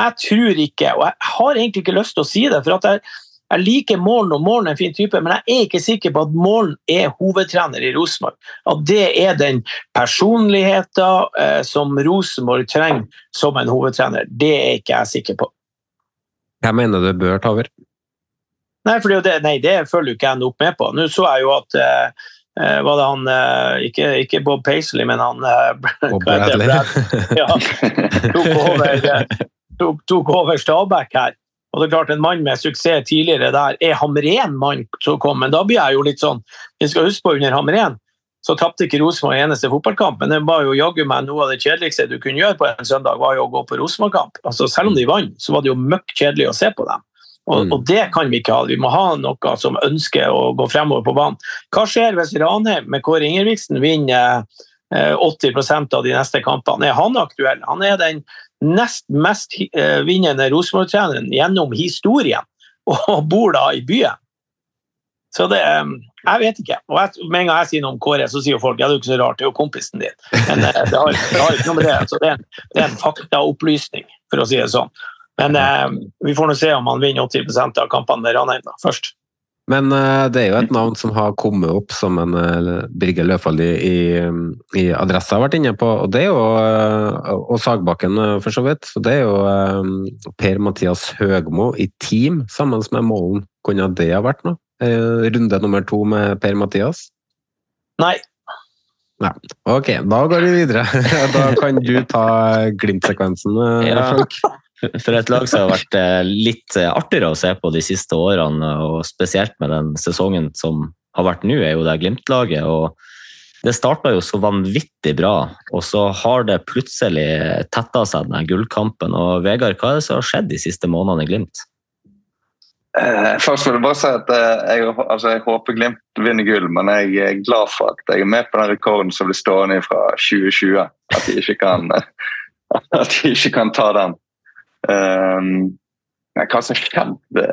Jeg 0.00 0.16
tror 0.22 0.62
ikke, 0.64 0.94
og 0.96 1.04
jeg 1.08 1.32
har 1.34 1.58
egentlig 1.58 1.84
ikke 1.84 1.98
lyst 1.98 2.16
til 2.16 2.24
å 2.24 2.30
si 2.30 2.46
det, 2.48 2.62
for 2.64 2.78
at 2.78 2.86
jeg, 2.88 3.02
jeg 3.50 3.64
liker 3.66 4.00
Målen, 4.00 4.32
og 4.36 4.44
Målen 4.46 4.70
er 4.70 4.76
en 4.76 4.80
fin 4.80 4.94
type, 4.96 5.20
men 5.20 5.34
jeg 5.34 5.56
er 5.56 5.66
ikke 5.66 5.82
sikker 5.82 6.14
på 6.14 6.24
at 6.24 6.34
Målen 6.46 6.76
er 6.88 7.12
hovedtrener 7.18 7.82
i 7.82 7.92
Rosenborg. 7.96 8.38
At 8.70 8.84
det 8.88 9.10
er 9.18 9.36
den 9.36 9.64
personligheten 9.96 11.40
eh, 11.42 11.60
som 11.66 11.98
Rosenborg 11.98 12.70
trenger 12.70 13.26
som 13.36 13.58
en 13.60 13.72
hovedtrener. 13.72 14.30
Det 14.30 14.54
er 14.54 14.80
ikke 14.80 14.94
jeg 14.94 15.14
sikker 15.16 15.40
på. 15.42 15.50
Jeg 16.64 16.76
mener 16.76 17.02
det 17.02 17.16
bør 17.18 17.40
ta 17.42 17.52
over. 17.56 17.68
Nei, 18.88 18.96
for 19.02 19.12
det, 19.12 19.38
nei, 19.44 19.58
det 19.62 19.76
følger 19.90 20.14
jo 20.14 20.18
ikke 20.18 20.30
jeg 20.30 20.46
opp 20.46 20.62
med 20.64 20.76
på. 20.78 20.90
Nå 20.96 21.06
så 21.12 21.26
jeg 21.28 21.44
jo 21.44 21.52
at 21.52 21.76
eh, 21.76 22.28
eh, 22.60 22.78
var 22.86 23.00
det 23.00 23.08
han 23.10 23.30
eh, 23.34 23.86
ikke, 23.90 24.10
ikke 24.24 24.42
Bob 24.46 24.64
Paisley, 24.66 25.06
men 25.08 25.20
han 25.20 25.44
eh, 25.44 25.72
heter? 26.00 26.16
Bradley. 26.24 26.70
ja, 27.40 27.48
tok 28.32 28.50
over, 28.54 29.06
tok, 29.80 30.04
tok 30.08 30.34
over 30.36 30.60
Stabæk 30.60 31.16
her. 31.18 31.36
Og 31.70 31.78
det 31.78 31.86
er 31.86 31.92
klart 31.92 32.08
En 32.10 32.22
mann 32.22 32.40
med 32.42 32.58
suksess 32.58 33.04
tidligere 33.06 33.52
der 33.54 33.76
er 33.78 33.98
Hamren 34.00 34.56
mann 34.58 34.88
som 35.04 35.20
kom, 35.22 35.38
men 35.38 35.52
da 35.54 35.60
blir 35.62 35.78
jeg 35.78 35.94
jo 35.94 36.00
litt 36.02 36.18
sånn 36.18 36.40
Vi 36.82 36.88
skal 36.90 37.06
huske 37.06 37.22
på 37.22 37.36
under 37.36 37.54
Hamren 37.54 38.00
så 38.46 38.56
tapte 38.56 38.86
ikke 38.86 39.00
Rosenborg 39.02 39.36
eneste 39.36 39.68
fotballkamp, 39.68 40.20
men 40.22 40.32
det 40.32 40.40
var 40.48 40.64
jo 40.64 40.76
jaggu 40.76 41.02
meg 41.08 41.26
noe 41.26 41.44
av 41.44 41.52
det 41.52 41.60
kjedeligste 41.60 42.08
du 42.08 42.16
kunne 42.22 42.40
gjøre 42.40 42.56
på 42.56 42.68
en 42.70 42.88
søndag, 42.88 43.20
var 43.20 43.36
jo 43.36 43.44
å 43.44 43.52
gå 43.52 43.64
på 43.68 43.76
Rosenborg-kamp. 43.80 44.40
Altså, 44.48 44.68
selv 44.70 44.92
om 44.92 44.96
de 44.96 45.04
vant, 45.08 45.34
så 45.36 45.52
var 45.52 45.64
det 45.64 45.72
jo 45.72 45.76
møkk 45.76 46.14
kjedelig 46.16 46.48
å 46.48 46.56
se 46.56 46.70
på 46.76 46.86
dem. 46.88 47.04
Og, 47.50 47.66
Mm. 47.66 47.72
og 47.74 47.86
det 47.86 48.02
kan 48.14 48.30
vi 48.30 48.38
ikke 48.40 48.54
ha. 48.54 48.64
Vi 48.68 48.78
må 48.78 48.90
ha 48.92 49.16
noe 49.18 49.54
som 49.58 49.78
ønsker 49.82 50.30
å 50.30 50.52
gå 50.54 50.68
fremover 50.70 51.02
på 51.06 51.16
banen. 51.16 51.38
Hva 51.74 51.82
skjer 51.88 52.14
hvis 52.14 52.36
Ranheim 52.38 52.86
med 52.90 53.02
Kåre 53.02 53.26
Ingebrigtsen 53.26 53.80
vinner 53.82 54.44
eh, 54.94 55.16
80% 55.18 55.96
av 55.98 56.06
de 56.06 56.14
neste 56.14 56.42
kampene? 56.46 56.86
Er 56.86 56.98
han 56.98 57.18
aktuell? 57.18 57.58
Han 57.66 57.82
er 57.82 57.98
den 57.98 58.22
nest 58.62 59.06
mest 59.10 59.56
eh, 59.72 60.00
vinnende 60.06 60.46
Rosenborg-treneren 60.52 61.30
gjennom 61.34 61.74
historien, 61.74 62.46
og 62.90 63.26
bor 63.30 63.56
da 63.56 63.70
i 63.74 63.82
byen. 63.82 64.14
Så 65.34 65.46
det 65.50 65.60
eh, 65.62 65.84
Jeg 66.26 66.40
vet 66.42 66.58
ikke. 66.60 66.78
Og 66.90 66.98
jeg, 67.00 67.28
med 67.30 67.40
en 67.40 67.50
gang 67.50 67.60
jeg 67.62 67.70
sier 67.70 67.84
noe 67.84 67.96
om 67.96 68.00
Kåre, 68.02 68.26
så 68.28 68.42
sier 68.44 68.60
folk 68.62 68.78
ja, 68.78 68.86
det 68.86 68.94
er 68.94 68.98
jo 68.98 69.02
ikke 69.02 69.12
så 69.14 69.20
rart, 69.22 69.38
det 69.38 69.46
er 69.46 69.50
jo 69.50 69.58
kompisen 69.58 70.02
din. 70.02 70.16
Men 70.46 70.66
eh, 70.68 70.82
det 70.86 70.98
har, 70.98 71.14
det 71.16 71.40
har 71.40 71.56
ikke 71.56 71.70
noe 71.70 71.78
med 71.80 71.88
det. 71.88 72.00
Så 72.12 72.18
det, 72.20 72.28
er 72.30 72.38
en, 72.38 72.66
det 72.74 72.82
er 72.82 72.90
en 72.90 73.00
faktaopplysning, 73.00 74.06
for 74.30 74.42
å 74.42 74.46
si 74.50 74.60
det 74.60 74.68
sånn. 74.74 74.92
Men 75.40 75.56
eh, 75.56 75.88
vi 76.26 76.36
får 76.36 76.50
nå 76.50 76.58
se 76.58 76.74
om 76.76 76.90
han 76.90 77.00
vinner 77.02 77.26
80% 77.26 77.80
av 77.80 77.88
kampene 77.92 78.28
der 78.28 78.38
han 78.40 78.52
da, 78.52 78.76
først. 78.82 79.14
Men 79.70 79.92
eh, 79.94 80.26
det 80.32 80.42
er 80.42 80.48
jo 80.50 80.58
et 80.58 80.72
navn 80.74 80.96
som 80.98 81.12
har 81.14 81.36
kommet 81.38 81.70
opp 81.70 81.94
som 81.94 82.18
en 82.18 82.34
uh, 82.34 82.88
Birger 82.98 83.28
Løfald 83.28 83.60
i, 83.62 83.70
i, 83.86 83.98
i 84.80 84.86
Adressa 84.96 85.36
har 85.36 85.44
vært 85.44 85.58
inne 85.60 85.74
på, 85.78 85.86
og 86.04 86.10
det 86.10 86.24
er 86.24 86.30
jo 86.30 86.40
eh, 86.58 87.30
Og 87.52 87.60
Sagbakken, 87.62 88.18
eh, 88.18 88.38
for 88.42 88.56
så 88.56 88.64
vidt. 88.66 88.90
Det 89.04 89.20
er 89.20 89.22
jo 89.28 89.36
eh, 89.46 90.32
Per-Mathias 90.40 91.10
Høgmo 91.20 91.70
i 91.78 91.90
team 92.02 92.42
sammen 92.50 92.82
med 92.96 93.06
Målen. 93.06 93.46
Kunne 93.66 93.90
det 93.94 94.10
ha 94.14 94.24
vært 94.24 94.42
noe? 94.48 94.58
Eh, 94.82 95.30
runde 95.30 95.62
nummer 95.62 95.86
to 95.86 96.02
med 96.08 96.40
Per-Mathias? 96.42 97.06
Nei. 98.00 98.16
Ja. 99.20 99.34
Ok, 99.68 99.92
da 100.08 100.20
går 100.32 100.46
vi 100.46 100.52
videre. 100.62 100.86
da 101.36 101.50
kan 101.60 101.78
du 101.84 101.94
ta 102.08 102.24
Glimt-sekvensen, 102.80 103.60
eh, 103.84 103.90
Ja. 103.92 104.14
For 104.80 105.16
et 105.16 105.28
lag 105.28 105.44
som 105.50 105.66
har 105.66 105.74
vært 105.74 105.96
eh, 105.98 106.22
litt 106.24 106.76
eh, 106.78 106.88
artigere 106.88 107.32
å 107.32 107.38
se 107.38 107.52
på 107.58 107.72
de 107.74 107.82
siste 107.84 108.16
årene, 108.16 108.70
og 108.80 109.02
spesielt 109.04 109.52
med 109.60 109.72
den 109.74 109.94
sesongen 110.00 110.48
som 110.56 110.88
har 111.18 111.26
vært 111.26 111.44
nå, 111.44 111.58
er 111.60 111.74
jo 111.74 111.84
det 111.84 111.98
Glimt-laget. 112.00 112.64
og 112.64 112.96
Det 113.66 113.74
starta 113.76 114.14
jo 114.14 114.22
så 114.24 114.40
vanvittig 114.40 115.12
bra, 115.18 115.50
og 115.74 115.84
så 115.84 116.06
har 116.22 116.46
det 116.48 116.62
plutselig 116.70 117.28
tetta 117.74 118.06
seg, 118.08 118.30
den 118.32 118.48
gullkampen. 118.48 119.16
og 119.16 119.44
Vegard, 119.44 119.76
hva 119.80 119.92
er 119.92 120.00
det 120.00 120.06
som 120.08 120.20
har 120.20 120.30
skjedd 120.30 120.48
de 120.52 120.62
siste 120.62 120.88
månedene 120.88 121.26
i 121.26 121.32
Glimt? 121.32 121.66
Eh, 122.98 123.36
først 123.38 123.68
vil 123.68 123.76
jeg 123.76 123.84
bare 123.84 123.98
si 124.00 124.08
at 124.10 124.30
eh, 124.34 124.78
jeg, 124.80 124.94
altså, 125.04 125.34
jeg 125.36 125.44
håper 125.44 125.76
Glimt 125.76 126.24
vinner 126.24 126.46
gull, 126.46 126.66
men 126.74 126.88
jeg 126.90 127.20
er 127.22 127.44
glad 127.44 127.70
for 127.70 127.92
at 127.92 128.00
jeg 128.10 128.24
er 128.24 128.32
med 128.32 128.48
på 128.50 128.58
den 128.58 128.72
rekorden 128.72 129.12
som 129.14 129.28
blir 129.28 129.38
stående 129.38 129.78
fra 129.84 130.08
2020. 130.16 130.88
At 131.14 131.28
de 131.28 131.36
ikke 131.38 131.60
kan, 131.60 131.86
at 133.02 133.14
de 133.20 133.36
ikke 133.36 133.54
kan 133.60 133.70
ta 133.76 133.92
den. 133.94 134.16
Um, 134.88 135.76
hva 136.40 136.62
som 136.64 136.78
skjedde 136.78 137.18
det, 137.36 137.48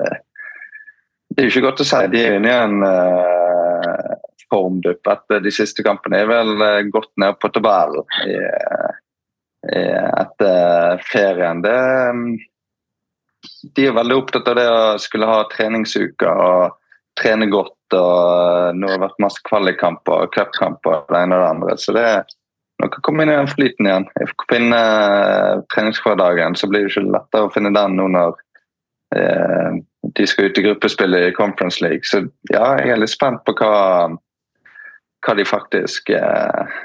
er 1.37 1.47
jo 1.47 1.51
ikke 1.51 1.65
godt 1.67 1.83
å 1.83 1.87
si. 1.87 2.03
De 2.13 2.21
er 2.23 2.37
inne 2.37 2.51
i 2.51 2.55
en 2.55 2.77
uh, 2.85 4.13
formdupp 4.47 5.11
etter 5.11 5.43
de 5.43 5.53
siste 5.53 5.83
kampene. 5.85 6.23
er 6.23 6.29
vel 6.31 6.53
uh, 6.61 6.85
gått 6.93 7.11
ned 7.19 7.39
på 7.41 7.51
tabellen 7.55 8.07
etter 9.67 11.01
ferien. 11.09 11.59
Det 11.65 11.79
um, 12.13 12.37
de 13.75 13.87
er 13.87 13.95
veldig 13.95 14.17
opptatt 14.17 14.47
av 14.51 14.57
det 14.57 14.67
å 14.69 14.81
skulle 15.01 15.29
ha 15.29 15.45
treningsuker 15.51 16.43
og 16.43 16.77
trene 17.19 17.47
godt. 17.51 17.75
og 17.95 18.77
Nå 18.77 18.89
har 18.89 18.97
det 18.97 19.05
vært 19.05 19.23
masse 19.23 19.43
kvalikkamper 19.47 20.25
og 20.25 20.33
cupkamper 20.35 21.05
det 21.09 21.21
ene 21.21 21.37
og 21.37 21.43
det 21.43 21.51
andre. 21.55 21.77
Så 21.81 21.95
det 21.95 22.05
er 22.09 22.35
å 22.85 22.89
komme 23.05 23.25
inn 23.25 23.31
i 23.33 23.37
den 23.37 23.49
flyten 23.49 23.89
igjen. 23.89 24.07
Jeg 24.19 24.29
får 24.31 24.49
finne 24.51 24.81
uh, 24.81 25.63
treningshverdagen, 25.73 26.57
så 26.57 26.69
blir 26.69 26.85
det 26.85 26.91
ikke 26.93 27.07
lettere 27.07 27.47
å 27.47 27.53
finne 27.53 27.73
den 27.73 27.97
nå 27.97 28.09
når 28.13 28.35
eh, 29.17 29.79
de 30.17 30.27
skal 30.29 30.49
ut 30.49 30.59
i 30.59 30.65
gruppespillet 30.67 31.29
i 31.29 31.35
Conference 31.35 31.81
League. 31.83 32.05
Så 32.05 32.25
ja, 32.53 32.75
jeg 32.81 32.93
er 32.93 33.01
litt 33.01 33.13
spent 33.13 33.41
på 33.47 33.55
hva, 33.57 34.11
hva 35.25 35.35
de 35.37 35.47
faktisk 35.47 36.11
eh, 36.13 36.77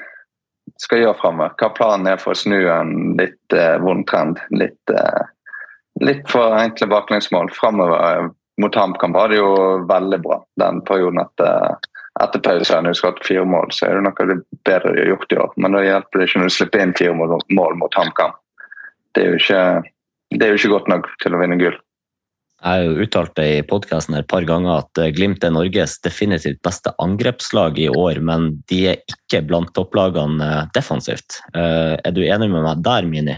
skal 0.81 1.05
gjøre 1.05 1.21
framover. 1.21 1.55
Hva 1.61 1.71
planen 1.77 2.09
er 2.11 2.23
for 2.23 2.33
å 2.33 2.41
snu 2.41 2.59
en 2.73 3.13
litt 3.21 3.57
vond 3.85 4.07
trend. 4.09 4.41
Litt 4.57 4.97
litt 6.01 6.31
for 6.31 6.57
enkle 6.57 6.89
baklengsmål. 6.91 7.51
Framover 7.55 8.31
mot 8.61 8.75
HamKam 8.75 9.13
var 9.13 9.29
det 9.29 9.41
jo 9.41 9.53
veldig 9.89 10.21
bra 10.23 10.39
den 10.61 10.81
perioden 10.89 11.23
etter, 11.23 11.77
etter 12.21 12.43
pause. 12.45 12.81
Når 12.83 12.99
du 12.99 13.07
ha 13.07 13.13
fire 13.25 13.45
mål, 13.49 13.73
så 13.73 13.89
er 13.89 13.97
det 13.97 14.05
noe 14.07 14.25
av 14.25 14.33
det 14.33 14.39
bedre 14.67 14.93
de 14.95 15.05
har 15.05 15.15
gjort 15.15 15.33
i 15.33 15.41
år. 15.45 15.55
Men 15.57 15.77
da 15.77 15.85
hjelper 15.87 16.21
det 16.21 16.29
ikke 16.29 16.43
når 16.43 16.51
du 16.51 16.57
slipper 16.57 16.85
inn 16.85 16.99
fire 16.99 17.15
mål, 17.17 17.39
mål 17.55 17.79
mot 17.81 17.97
HamKam. 17.99 18.37
Det, 19.17 19.25
det 20.33 20.45
er 20.45 20.53
jo 20.53 20.61
ikke 20.61 20.75
godt 20.77 20.93
nok 20.93 21.09
til 21.23 21.37
å 21.37 21.41
vinne 21.41 21.61
gull. 21.61 21.79
Jeg 22.63 22.79
har 22.79 22.85
jo 22.87 23.03
uttalt 23.03 23.33
det 23.35 23.45
i 23.57 23.63
podkasten 23.67 24.15
et 24.15 24.29
par 24.31 24.45
ganger 24.47 24.85
at 24.85 24.99
eh, 25.03 25.11
Glimt 25.11 25.43
er 25.43 25.51
Norges 25.51 25.97
definitivt 26.05 26.61
beste 26.63 26.93
angrepslag 27.03 27.81
i 27.83 27.89
år, 27.91 28.21
men 28.23 28.53
de 28.71 28.85
er 28.93 29.01
ikke 29.11 29.41
blant 29.49 29.73
topplagene 29.75 30.47
eh, 30.47 30.69
defensivt. 30.77 31.41
Eh, 31.59 31.97
er 31.99 32.15
du 32.15 32.23
enig 32.23 32.53
med 32.53 32.63
meg 32.63 32.85
der, 32.87 33.09
Mini? 33.11 33.35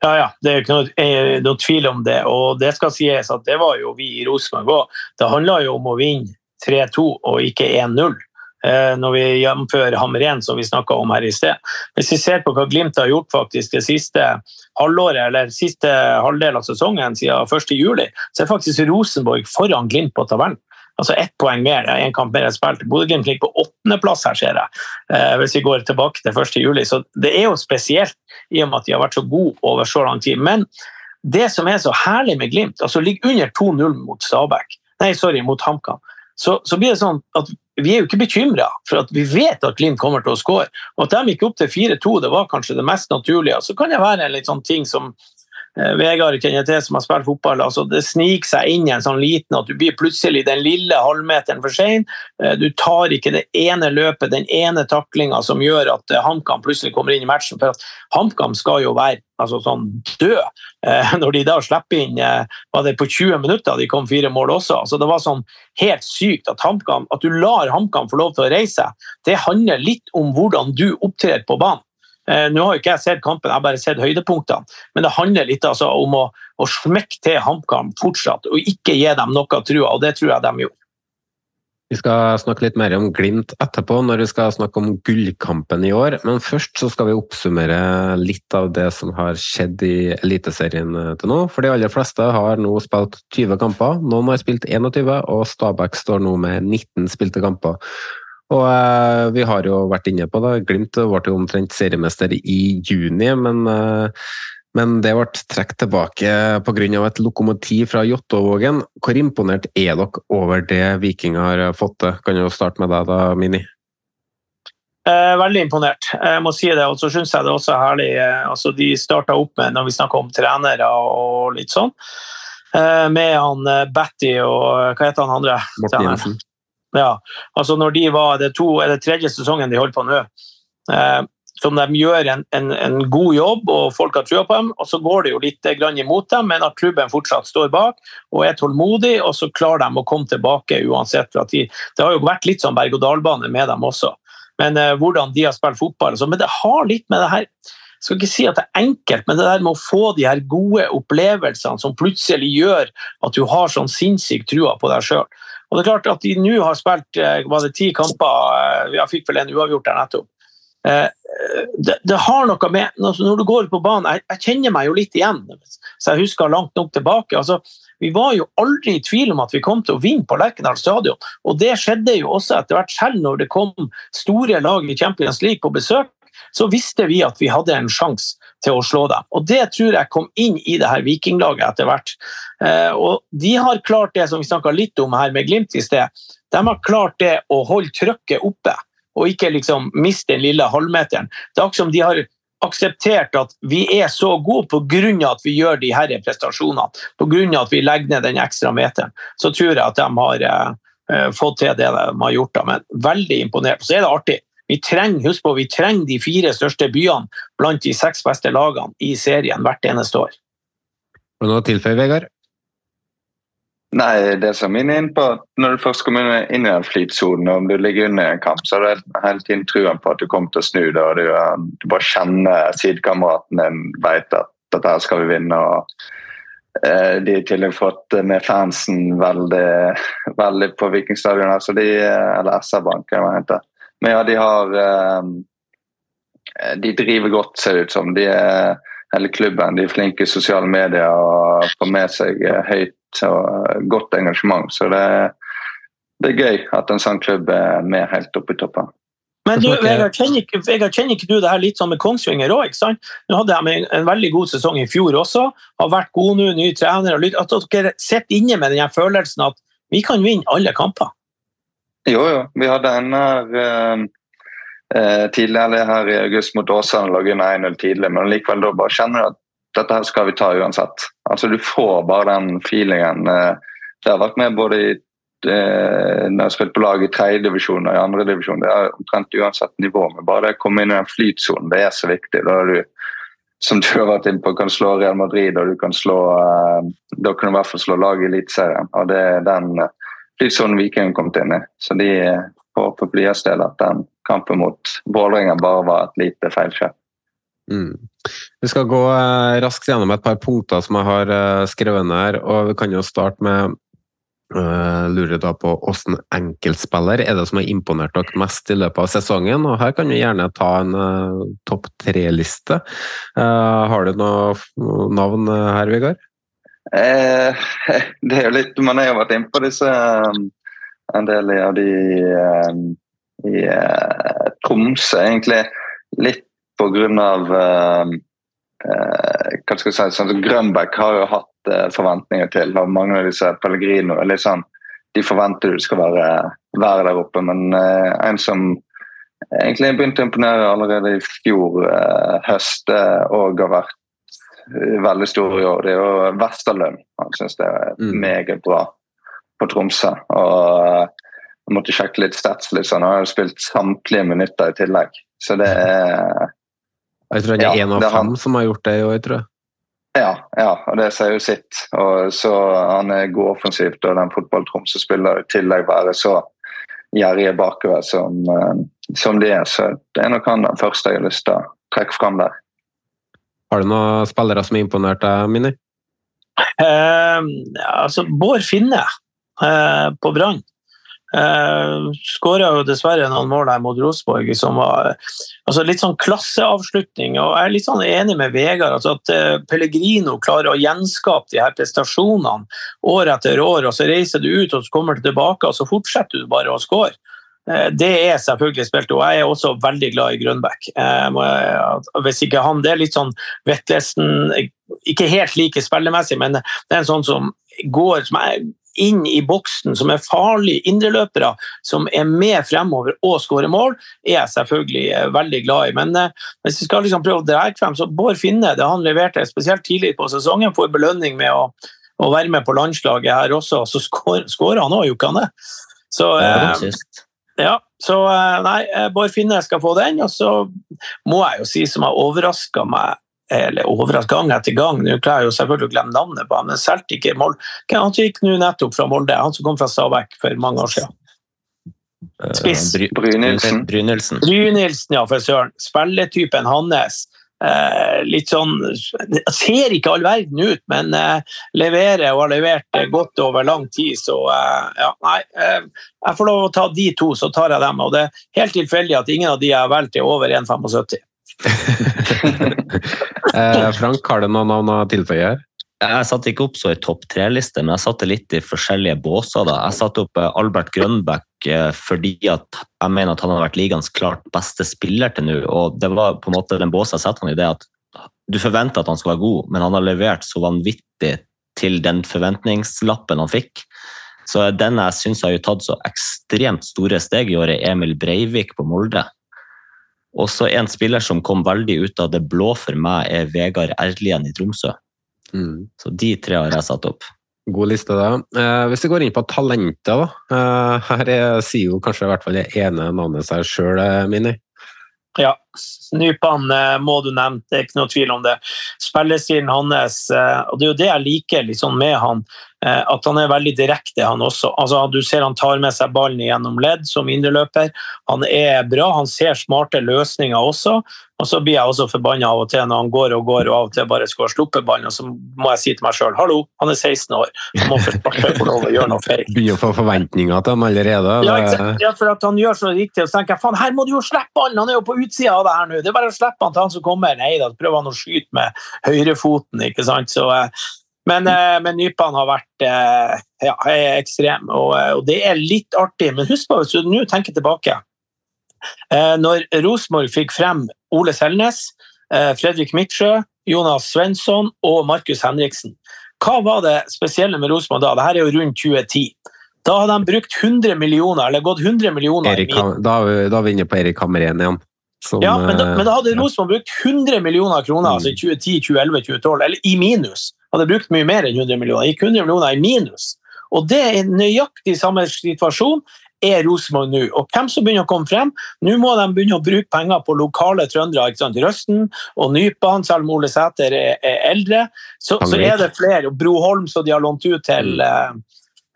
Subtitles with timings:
[0.00, 0.30] Ja, ja.
[0.40, 1.12] Det er ikke noe,
[1.44, 2.22] noe, tvil om det.
[2.28, 5.04] Og det skal sies at det var jo vi i Rosenborg òg.
[5.20, 6.32] Det handla jo om å vinne
[6.64, 8.16] 3-2 og ikke 1-0.
[8.64, 11.58] Eh, når vi gjennomfører Hamren, som vi snakka om her i sted.
[11.98, 14.28] Hvis vi ser på hva Glimt har gjort faktisk det siste
[14.80, 15.90] halvåret, eller siste
[16.24, 20.56] halvdel av sesongen siden 1.7, så er faktisk Rosenborg foran Glimt på tabellen.
[20.96, 22.84] Altså ett poeng mer, én kamp mer spilt.
[22.86, 24.82] Bodø-Glimt ligger på åttendeplass her, ser jeg.
[25.12, 26.84] Eh, hvis vi går tilbake til 1.7.
[26.86, 28.16] Så det er jo spesielt
[28.54, 30.38] i og med at de har vært så gode over så lang tid.
[30.38, 30.64] Men
[31.26, 35.42] det som er så herlig med Glimt, altså ligger under 2-0 mot Stabæk, nei, sorry,
[35.42, 35.98] mot HamKam,
[36.34, 37.50] så, så, blir det sånn at
[37.82, 40.68] vi er jo ikke bekymra, for at vi vet at Glimt kommer til å skåre.
[40.98, 43.60] Og at de gikk opp til 4-2, det var kanskje det mest naturlige.
[43.66, 45.12] Så kan det være en litt sånn ting som
[45.74, 47.62] Vegard kjenner til som har spilt fotball.
[47.64, 50.94] altså Det sniker seg inn i en sånn liten at du blir plutselig den lille
[50.94, 52.06] halvmeteren for sein.
[52.42, 56.62] Eh, du tar ikke det ene løpet, den ene taklinga som gjør at eh, HamKam
[56.62, 57.58] plutselig kommer inn i matchen.
[57.58, 59.88] For at HamKam skal jo være altså sånn
[60.22, 60.44] død.
[60.86, 64.30] Eh, når de da slipper inn eh, var det på 20 minutter de kom fire
[64.30, 64.78] mål også.
[64.84, 65.42] Altså det var sånn
[65.82, 68.86] helt sykt at, at du lar HamKam få lov til å reise.
[69.26, 71.82] Det handler litt om hvordan du opptrer på banen.
[72.30, 74.64] Eh, nå har ikke jeg sett kampen, jeg har bare sett høydepunktene.
[74.96, 79.12] Men det handler litt altså, om å, å smekke til HamKam fortsatt, og ikke gi
[79.18, 80.80] dem noe trua, og det tror jeg de gjorde.
[81.92, 85.92] Vi skal snakke litt mer om Glimt etterpå, når vi skal snakke om gullkampen i
[85.94, 86.16] år.
[86.24, 87.76] Men først så skal vi oppsummere
[88.18, 91.38] litt av det som har skjedd i Eliteserien til nå.
[91.52, 94.00] For de aller fleste har nå spilt 20 kamper.
[94.00, 97.76] Noen har spilt 21, og Stabæk står nå med 19 spilte kamper.
[98.52, 102.58] Og eh, vi har jo vært inne på det, Glimt ble jo omtrent seriemester i
[102.84, 104.26] juni, men eh,
[104.74, 106.30] men det ble trukket tilbake
[106.66, 106.86] pga.
[107.06, 108.82] et lokomotiv fra Jåttåvågen.
[108.98, 112.16] Hvor imponert er dere over det Viking har fått til?
[112.26, 113.62] Kan jo starte med deg, da, Mini?
[115.04, 116.84] Eh, veldig imponert, jeg må si det.
[116.88, 119.90] Og så syns jeg det også er herlig eh, altså De starta opp med, når
[119.90, 121.92] vi snakker om trenere og litt sånn,
[122.74, 125.58] eh, med han eh, Batty og hva heter han andre?
[125.84, 126.38] Morten Jensen.
[126.94, 127.18] Ja,
[127.58, 130.24] altså når de var, det, to, eller tredje sesongen de holdt på nå.
[130.92, 131.22] Eh,
[131.62, 134.72] som de gjør en, en, en, god jobb, og folk har trua på dem.
[134.78, 138.00] og Så går det jo litt grann imot dem, men at klubben fortsatt står bak
[138.34, 141.30] og er tålmodig, og så klarer de å komme tilbake uansett.
[141.32, 141.64] for de,
[141.96, 144.12] Det har jo vært litt sånn berg-og-dal-bane med dem også.
[144.58, 146.18] Men eh, hvordan de har spilt fotball.
[146.18, 147.48] Så, men det har litt med det her
[148.04, 150.26] jeg skal ikke si at det er enkelt, men det der med å få de
[150.28, 152.90] her gode opplevelsene som plutselig gjør
[153.24, 155.24] at du har sånn sinnssykt trua på deg sjøl.
[155.74, 159.00] Og det er klart at de nå har spilt eh, var det ti kamper, vi
[159.02, 160.28] har fikk vel en uavgjort der nettopp.
[160.86, 161.08] Eh,
[161.82, 164.94] det, det, har noe med Når du går på banen jeg, jeg, kjenner meg jo
[164.94, 165.40] litt igjen,
[165.98, 167.34] så jeg husker langt nok tilbake.
[167.34, 167.58] altså
[168.02, 170.76] vi var jo aldri i tvil om at vi kom til å vinne på Lerkendal
[170.76, 171.16] stadion.
[171.48, 173.72] Og det skjedde jo også etter hvert selv når det kom
[174.14, 176.10] store lag i Champions League på besøk.
[176.54, 179.26] Så visste vi at vi hadde en sjanse til å slå dem.
[179.36, 182.14] Og det tror jeg kom inn i det her vikinglaget etter hvert.
[182.64, 185.84] Eh, og de har klart det som vi snakka litt om her med Glimt i
[185.84, 186.08] sted.
[186.54, 188.76] De har klart det å holde trykket oppe
[189.14, 191.28] og ikke liksom miste den lille halvmeteren.
[191.54, 192.22] Det er akkurat som de har
[192.64, 195.30] akseptert at vi er så gode pga.
[195.30, 197.60] at vi gjør de her prestasjonene, pga.
[197.60, 199.12] at vi legger ned den ekstra meteren.
[199.36, 202.54] Så tror jeg at de har eh, fått til det de har gjort.
[202.54, 202.64] Da.
[202.64, 203.84] Men veldig imponert.
[203.84, 204.40] Så er det artig.
[204.68, 207.28] Vi trenger, husk på, vi trenger de fire største byene
[207.60, 210.32] blant de seks beste lagene i serien hvert eneste år.
[211.42, 212.30] Og nå tilføyer Vegard?
[213.94, 215.24] Nei, det som er inn på
[215.60, 218.64] Når du først kommer inn i den flytsonen, og om du ligger under en kamp,
[218.66, 221.02] så har du hele tiden truen på at du kommer til å snu det.
[221.02, 225.60] og Du, du bare kjenner sidekameraten din vet at dette her skal vi vinne.
[225.60, 226.08] og
[226.82, 229.68] eh, De har i tillegg fått med fansen veldig,
[230.40, 233.70] veldig på Vikingstadion, altså de, eller SR-banken, hva det heter.
[234.04, 235.22] Men ja, de har eh,
[236.76, 238.12] De driver godt, ser det ut som.
[238.14, 238.76] De er
[239.14, 239.78] hele klubben.
[239.78, 244.68] De er flinke i sosiale medier og får med seg eh, høyt og godt engasjement.
[244.74, 245.06] Så det,
[246.20, 248.92] det, er gøy at en sånn klubb er med helt oppe i toppen.
[249.48, 252.52] Men du, Vegard, kjenner, ikke, Vegard, kjenner ikke du det her litt sånn med Kongsvinger
[252.52, 252.76] òg?
[252.80, 255.48] Nå hadde de en, en, veldig god sesong i fjor også.
[255.80, 257.20] Har vært gode nå, ny trener.
[257.40, 259.60] At dere sitter inne med den følelsen at
[259.92, 261.12] vi kan vinne alle kamper?
[262.04, 262.42] Jo, jo.
[262.54, 263.54] Vi hadde en her
[264.94, 268.92] eh, tidligere her i august mot Åsane, lå under 1-0 tidlig, men likevel da bare
[268.92, 269.40] kjenner du at
[269.74, 271.08] dette her skal vi ta uansett.
[271.30, 273.26] Altså Du får bare den feelingen.
[273.28, 273.56] Eh,
[274.04, 277.88] det har vært med både i eh, når jeg har spilt på lag i tredjedivisjon
[277.88, 278.60] og i andredivisjon.
[278.62, 280.06] Det er omtrent uansett nivå.
[280.14, 282.44] Men bare det å komme inn i den flytsonen, det er så viktig.
[282.46, 282.78] Da er du
[283.64, 286.84] som du har vært inne på, kan slå Real Madrid, og du kan slå uh,
[287.24, 288.90] Da kan du i hvert fall slå lag i Eliteserien.
[288.92, 290.03] Og det er den uh,
[290.42, 291.60] litt sånn Viking kom inn i.
[291.78, 292.10] Så de
[292.74, 296.94] håper på deres del at den kampen mot Vålerenga bare var et lite feilskjær.
[297.72, 297.96] Mm.
[298.60, 302.20] Vi skal gå uh, raskt gjennom et par punkter som jeg har uh, skrevet ned
[302.20, 302.38] her.
[302.42, 303.76] og Vi kan jo starte med
[304.56, 309.00] uh, lurer da på hvilken enkeltspiller er det som har imponert dere mest i løpet
[309.06, 309.64] av sesongen?
[309.68, 312.80] og Her kan du gjerne ta en uh, topp tre-liste.
[313.36, 316.20] har du noe navn her, Vegard?
[316.92, 320.50] det er jo litt Man har jo vært inne på disse um,
[321.16, 321.88] en del av de
[322.68, 322.84] um,
[323.44, 323.64] i
[324.64, 325.62] Tromsø, egentlig.
[326.22, 326.46] Litt
[326.80, 328.12] på grunn av uh,
[328.88, 333.18] uh, hva skal jeg si, sånn, Grønbæk har jo hatt uh, forventninger til, og mange
[333.20, 334.64] av disse Pellegrino liksom,
[335.14, 336.28] de forventer du skal være,
[336.80, 337.42] være der oppe.
[337.44, 338.72] Men en som
[339.60, 341.84] egentlig begynte å imponere allerede i fjor
[342.48, 343.94] høst og har vært
[345.04, 347.02] veldig stor i år, det er jo Westerlund.
[347.20, 348.14] Han syns det er mm.
[348.20, 348.84] meget bra
[349.60, 350.14] på Tromsø.
[350.34, 351.10] og
[351.64, 352.72] jeg måtte sjekke litt stats.
[352.76, 353.00] Liksom.
[353.00, 355.16] Han har jo spilt samtlige minutter i tillegg.
[355.40, 356.52] Så det er
[357.34, 359.38] jeg tror det er én ja, av fem som har gjort det i år, tror
[359.40, 359.46] jeg.
[360.14, 361.80] Ja, ja, og det sier jo sitt.
[361.98, 366.36] Og så Han er god offensivt, og den fotball Tromsø spiller i tillegg være så
[367.14, 368.84] gjerrige bakover som, eh,
[369.18, 369.64] som de er.
[369.64, 372.54] Så det er nok han den første jeg har lyst til å trekke fram der.
[373.72, 375.74] Har du noen spillere som har imponert deg, Mini?
[376.82, 377.40] Eh,
[377.88, 380.62] altså, Bård Finne eh, på Brann.
[381.34, 385.16] Eh, Skåra jo dessverre noen mål her mot Rosenborg som var
[385.66, 387.38] altså litt sånn klasseavslutning.
[387.42, 391.50] og Jeg er litt sånn enig med Vegard altså at uh, Pellegrino klarer å gjenskape
[391.50, 392.68] de her prestasjonene
[393.10, 393.88] år etter år.
[393.88, 396.70] og Så reiser du ut og så kommer du tilbake, og så fortsetter du bare
[396.70, 397.16] å skåre.
[397.70, 400.90] Uh, det er selvfølgelig spilt, og jeg er også veldig glad i Grønbæk.
[402.26, 403.32] Hvis ikke han, Det er litt sånn
[403.64, 404.52] Vetlesen
[405.08, 407.52] Ikke helt like spillemessig, men det er en sånn som
[407.90, 408.64] går som er
[409.00, 411.52] inn i boksen, som er farlige indreløpere,
[411.86, 413.96] som er med fremover og skårer mål,
[414.26, 415.96] er jeg selvfølgelig eh, veldig glad i.
[415.98, 419.04] Men eh, hvis vi skal liksom prøve å dra frem, så Bård Finne, det han
[419.06, 421.68] leverte spesielt tidlig på sesongen, får belønning med å,
[422.22, 425.48] å være med på landslaget her også, så skårer han òg, gjorde han det?
[426.14, 427.23] Så, eh, ja,
[428.02, 428.78] så eh, nei,
[429.14, 430.22] Bård Finne skal få den.
[430.24, 430.54] Og så
[431.30, 433.20] må jeg jo si som har overraska meg
[433.52, 435.02] eller overrasket gang etter gang.
[435.04, 437.56] Nå klarer jeg jo selvfølgelig å glemme navnet på ham, men Celtic er mål.
[437.92, 440.94] Han som gikk nå nettopp fra Molde, han som kom fra Stabæk for mange år
[440.94, 441.12] siden.
[442.42, 442.92] Eh, Spiss.
[443.14, 444.40] Brynildsen.
[444.44, 445.74] Brynildsen, ja, for søren.
[445.82, 447.26] Spilletypen hans.
[447.64, 448.72] Eh, litt sånn
[449.54, 454.18] Ser ikke all verden ut, men eh, leverer og har levert godt over lang tid.
[454.20, 455.40] Så eh, ja, nei.
[455.56, 458.02] Eh, jeg får lov å ta de to, så tar jeg dem.
[458.04, 461.22] Og det er helt tilfeldig at ingen av de jeg har valgt, er over 1,75.
[463.54, 465.62] eh, Frank, har du noen navn å tilføye her?
[466.04, 469.64] Jeg satte ikke opp så i topp tre-liste, men jeg satte litt i forskjellige båser.
[469.68, 469.78] da.
[469.86, 473.78] Jeg satte opp eh, Albert Grønbæk eh, fordi at jeg mener at han har vært
[473.80, 475.58] ligaens klart beste spiller til nå.
[475.70, 477.86] og Det var på en måte den båsen jeg satte han i, det at
[478.50, 481.34] du forventer at han skal være god, men han har levert så vanvittig
[481.80, 483.84] til den forventningslappen han fikk.
[484.50, 488.76] Så den jeg syns har tatt så ekstremt store steg i år, er Emil Breivik
[488.76, 489.24] på Molde.
[490.36, 494.44] Også en spiller som kom veldig ut av det blå for meg, er Vegard Erlien
[494.46, 494.92] i Tromsø.
[495.54, 495.88] Mm.
[496.00, 497.26] Så de tre har jeg satt opp.
[497.74, 498.42] God liste, da.
[498.60, 500.26] Eh, hvis vi går inn på talenter, da.
[500.52, 504.26] Eh, her er, sier jo kanskje i hvert fall det ene navnet seg sjøl, eh,
[504.28, 504.52] Mini.
[505.40, 505.54] Ja,
[506.14, 508.54] Nypan eh, må du nevne, det er ikke noe tvil om det.
[509.02, 512.44] Spillestilen hans, eh, og det er jo det jeg liker liksom med han,
[512.84, 514.74] eh, at han er veldig direkte, han også.
[514.80, 517.90] Altså, du ser han tar med seg ballen gjennom ledd som indreløper.
[518.30, 521.00] Han er bra, han ser smarte løsninger også.
[521.42, 523.74] Og så blir jeg også forbanna av og til når han går og går og
[523.74, 526.36] av og til bare skal sluppe ballen, og så må jeg si til meg sjøl
[526.38, 529.42] hallo, han er 16 år, han må få lov å gjøre noe feil.
[529.50, 531.34] Begynner å få forventninger til ham allerede?
[531.48, 531.56] Ja,
[532.00, 534.14] ja, for at han gjør så riktig, og så tenker jeg faen, her må du
[534.14, 536.02] jo slippe ballen, han er jo på utsida det her nå.
[536.02, 537.38] Det er bare å slippe han til han som kommer.
[537.38, 540.32] Nei da, prøver han å skyte med høyrefoten, ikke sant.
[540.32, 540.86] Så, eh,
[541.30, 543.76] men, eh, men nypene har vært eh, ja,
[544.18, 546.34] ekstrem, og, og, det er litt artig.
[546.36, 548.00] Men husk på, hvis du nå tenker tilbake
[549.40, 550.82] Når Rosenborg fikk frem
[551.16, 551.86] Ole Selnes,
[552.60, 553.38] Fredrik Midtsjø,
[553.70, 555.94] Jonas Svensson og Markus Henriksen.
[556.44, 558.12] Hva var det spesielle med Rosenborg da?
[558.18, 559.32] Dette er jo rundt 2010.
[559.84, 563.16] Da hadde de brukt 100 millioner, eller gått 100 millioner Erik, da,
[563.52, 564.78] da er vi inne på Erik Hamren igjen.
[565.24, 568.16] Som, ja, men da, men da hadde Rosenborg brukt 100 millioner kroner mm.
[568.18, 570.50] altså i 2010, 2011, 2012, eller i minus.
[570.74, 572.10] Hadde brukt mye mer enn 100 millioner.
[572.10, 573.32] Gikk 100 millioner i minus.
[573.74, 576.04] Og det er nøyaktig samme situasjon.
[576.44, 577.22] er Rosenborg nå.
[577.38, 578.50] Og hvem som begynner å komme frem?
[578.84, 581.30] Nå må de begynne å bruke penger på lokale trøndere.
[581.30, 581.56] ikke sant?
[581.62, 582.02] Røsten
[582.36, 584.82] og Nypan, selv om Ole Sæter er, er, eldre.
[585.16, 586.26] Så, så, er det flere.
[586.28, 588.44] og Bro Holm, som de har lånt ut til, mm.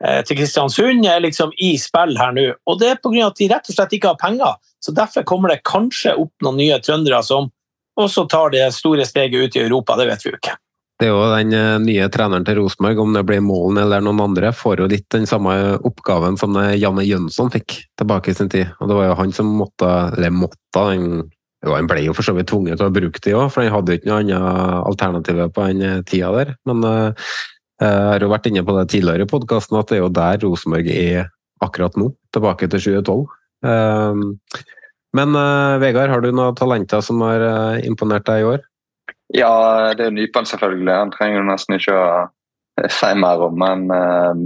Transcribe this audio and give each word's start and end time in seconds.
Eh, 0.04 0.20
til 0.26 0.38
Kristiansund, 0.40 1.06
er 1.06 1.24
liksom 1.24 1.52
i 1.64 1.74
spill 1.80 2.16
her 2.18 2.34
nå. 2.36 2.48
Og 2.68 2.80
det 2.80 2.92
er 2.92 3.02
pga. 3.02 3.26
at 3.28 3.40
de 3.40 3.50
rett 3.50 3.70
og 3.70 3.78
slett 3.78 3.94
ikke 3.98 4.12
har 4.12 4.20
penger. 4.20 4.56
Så 4.84 4.94
Derfor 4.94 5.26
kommer 5.26 5.52
det 5.52 5.64
kanskje 5.66 6.14
opp 6.16 6.32
noen 6.42 6.60
nye 6.60 6.78
trøndere 6.82 7.22
som 7.26 7.50
også 7.98 8.28
tar 8.30 8.54
det 8.54 8.68
store 8.74 9.06
steget 9.06 9.34
ut 9.34 9.56
i 9.56 9.64
Europa. 9.66 9.96
Det 9.98 10.06
vet 10.06 10.24
vi 10.24 10.30
jo 10.30 10.38
ikke. 10.38 10.58
Det 10.98 11.06
er 11.06 11.14
jo 11.14 11.26
den 11.30 11.54
eh, 11.54 11.78
nye 11.82 12.10
treneren 12.10 12.46
til 12.46 12.58
Rosenborg, 12.58 12.98
om 13.02 13.14
det 13.14 13.24
blir 13.26 13.42
Målen 13.44 13.78
eller 13.84 14.02
noen 14.02 14.22
andre, 14.24 14.50
får 14.54 14.82
jo 14.82 14.88
litt 14.90 15.06
den 15.14 15.28
samme 15.30 15.54
oppgaven 15.86 16.38
som 16.38 16.56
Janne 16.74 17.06
Jønsson 17.06 17.52
fikk 17.54 17.84
tilbake 17.98 18.32
i 18.32 18.38
sin 18.38 18.50
tid. 18.50 18.72
Og 18.80 18.90
det 18.90 18.96
var 18.98 19.10
jo 19.10 19.18
han 19.20 19.34
som 19.34 19.52
måtte, 19.60 19.90
eller 20.16 20.34
måtte, 20.34 20.78
han, 20.78 21.28
jo, 21.66 21.74
han 21.74 21.90
ble 21.90 22.02
jo 22.08 22.16
for 22.18 22.26
så 22.26 22.34
vidt 22.34 22.50
tvunget 22.50 22.80
til 22.80 22.90
å 22.90 22.94
bruke 22.94 23.22
det 23.22 23.36
òg, 23.38 23.46
for 23.54 23.62
han 23.62 23.74
hadde 23.76 23.94
jo 23.94 24.00
ikke 24.00 24.10
noe 24.10 24.24
annet 24.24 24.90
alternativ 24.90 25.44
på 25.54 25.68
den 25.70 25.86
eh, 25.86 26.02
tida 26.06 26.32
der. 26.34 26.56
Men 26.66 26.82
jeg 27.78 28.06
har 28.10 28.24
jo 28.24 28.30
vært 28.32 28.48
inne 28.50 28.64
på 28.66 28.74
det 28.74 28.88
tidligere 28.90 29.26
i 29.26 29.30
podkasten, 29.30 29.78
at 29.78 29.90
det 29.90 29.98
er 29.98 30.02
jo 30.02 30.14
der 30.14 30.40
Rosenborg 30.42 30.88
er 30.90 31.28
akkurat 31.62 31.94
nå, 31.98 32.08
tilbake 32.34 32.66
til 32.72 32.82
2012. 33.02 33.20
Uh, 33.66 34.58
men 35.18 35.38
uh, 35.38 35.78
Vegard, 35.82 36.10
har 36.10 36.22
du 36.22 36.32
noen 36.32 36.58
talenter 36.58 37.02
som 37.04 37.22
har 37.24 37.44
imponert 37.86 38.26
deg 38.26 38.42
i 38.42 38.50
år? 38.56 38.66
Ja, 39.34 39.94
det 39.94 40.06
er 40.06 40.10
Nypan, 40.10 40.46
selvfølgelig. 40.48 40.92
Han 40.92 41.12
trenger 41.12 41.42
jo 41.42 41.48
nesten 41.50 41.76
ikke 41.76 41.96
å 41.96 42.04
eh, 42.80 42.88
si 42.92 43.10
mer 43.20 43.42
om. 43.44 43.58
Men 43.60 43.84
uh, 43.92 44.40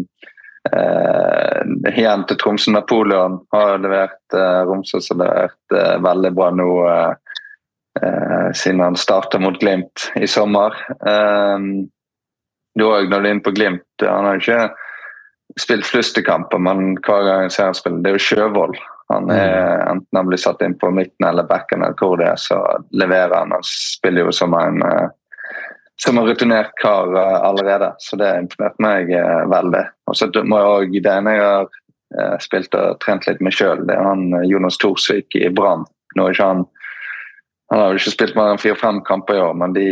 uh, 0.72 1.60
igjen 1.92 2.24
til 2.26 2.40
Tromsø. 2.40 2.72
Napoleon 2.74 3.38
har 3.54 3.78
levert 3.82 4.36
uh, 4.36 4.62
Romsøs 4.66 5.12
har 5.12 5.20
levert 5.22 5.76
uh, 5.76 5.98
veldig 6.02 6.34
bra 6.38 6.52
nå 6.54 6.70
siden 8.56 8.80
han 8.80 8.94
starta 8.96 9.36
mot 9.38 9.58
Glimt 9.60 10.06
i 10.16 10.24
sommer. 10.26 10.72
Um, 11.04 11.90
du 12.78 12.86
òg, 12.88 13.10
når 13.10 13.20
du 13.20 13.26
er 13.26 13.34
inne 13.34 13.44
på 13.44 13.52
Glimt 13.54 14.04
Han 14.06 14.24
har 14.24 14.40
ikke 14.40 14.62
spilt 15.60 15.84
fleste 15.84 16.22
kamper, 16.24 16.60
men 16.62 16.94
hver 17.04 17.26
gang 17.26 17.42
jeg 17.44 17.52
ser 17.52 17.68
han 17.68 17.76
spille, 17.76 18.00
det 18.00 18.12
er 18.12 18.16
jo 18.16 18.26
Sjøvold 18.26 18.78
han 19.12 19.30
er, 19.30 19.82
mm. 19.82 19.90
Enten 19.90 20.16
han 20.16 20.28
blir 20.28 20.40
satt 20.40 20.62
inn 20.64 20.78
på 20.78 20.90
midten 20.90 21.26
eller 21.28 21.44
backen, 21.44 21.82
eller 21.82 21.96
hvor 21.98 22.16
det 22.20 22.30
er, 22.30 22.38
så 22.40 22.60
leverer 22.96 23.34
han. 23.36 23.52
Han 23.52 23.66
spiller 23.66 24.26
jo 24.26 24.32
som 24.32 24.54
en, 24.56 24.82
eh, 24.86 25.08
som 26.00 26.18
en 26.18 26.26
rutinert 26.26 26.72
kar 26.80 27.12
eh, 27.12 27.38
allerede, 27.48 27.92
så 28.00 28.16
det 28.20 28.30
imponerte 28.40 28.84
meg 28.84 29.12
eh, 29.12 29.42
veldig. 29.52 29.84
Og 30.08 30.18
så 30.18 30.30
må 30.48 30.60
jeg 30.62 31.02
Det 31.02 31.12
ene 31.12 31.36
jeg 31.36 31.48
har 31.50 32.38
spilt 32.44 32.74
og 32.76 32.98
trent 33.00 33.24
litt 33.24 33.40
med 33.40 33.54
sjøl, 33.56 33.86
det 33.88 33.94
er 33.96 34.04
han 34.04 34.26
Jonas 34.44 34.76
Thorsvik 34.80 35.32
i 35.38 35.48
Brann. 35.48 35.86
Nå 36.16 36.26
er 36.26 36.34
ikke 36.34 36.48
han 36.50 36.66
han 37.72 37.80
har 37.80 37.94
jo 37.94 38.00
ikke 38.02 38.12
spilt 38.12 38.34
mer 38.36 38.50
enn 38.52 38.60
fire-fem 38.60 38.98
kamper 39.08 39.38
i 39.38 39.40
år, 39.40 39.54
men 39.56 39.72
de, 39.72 39.86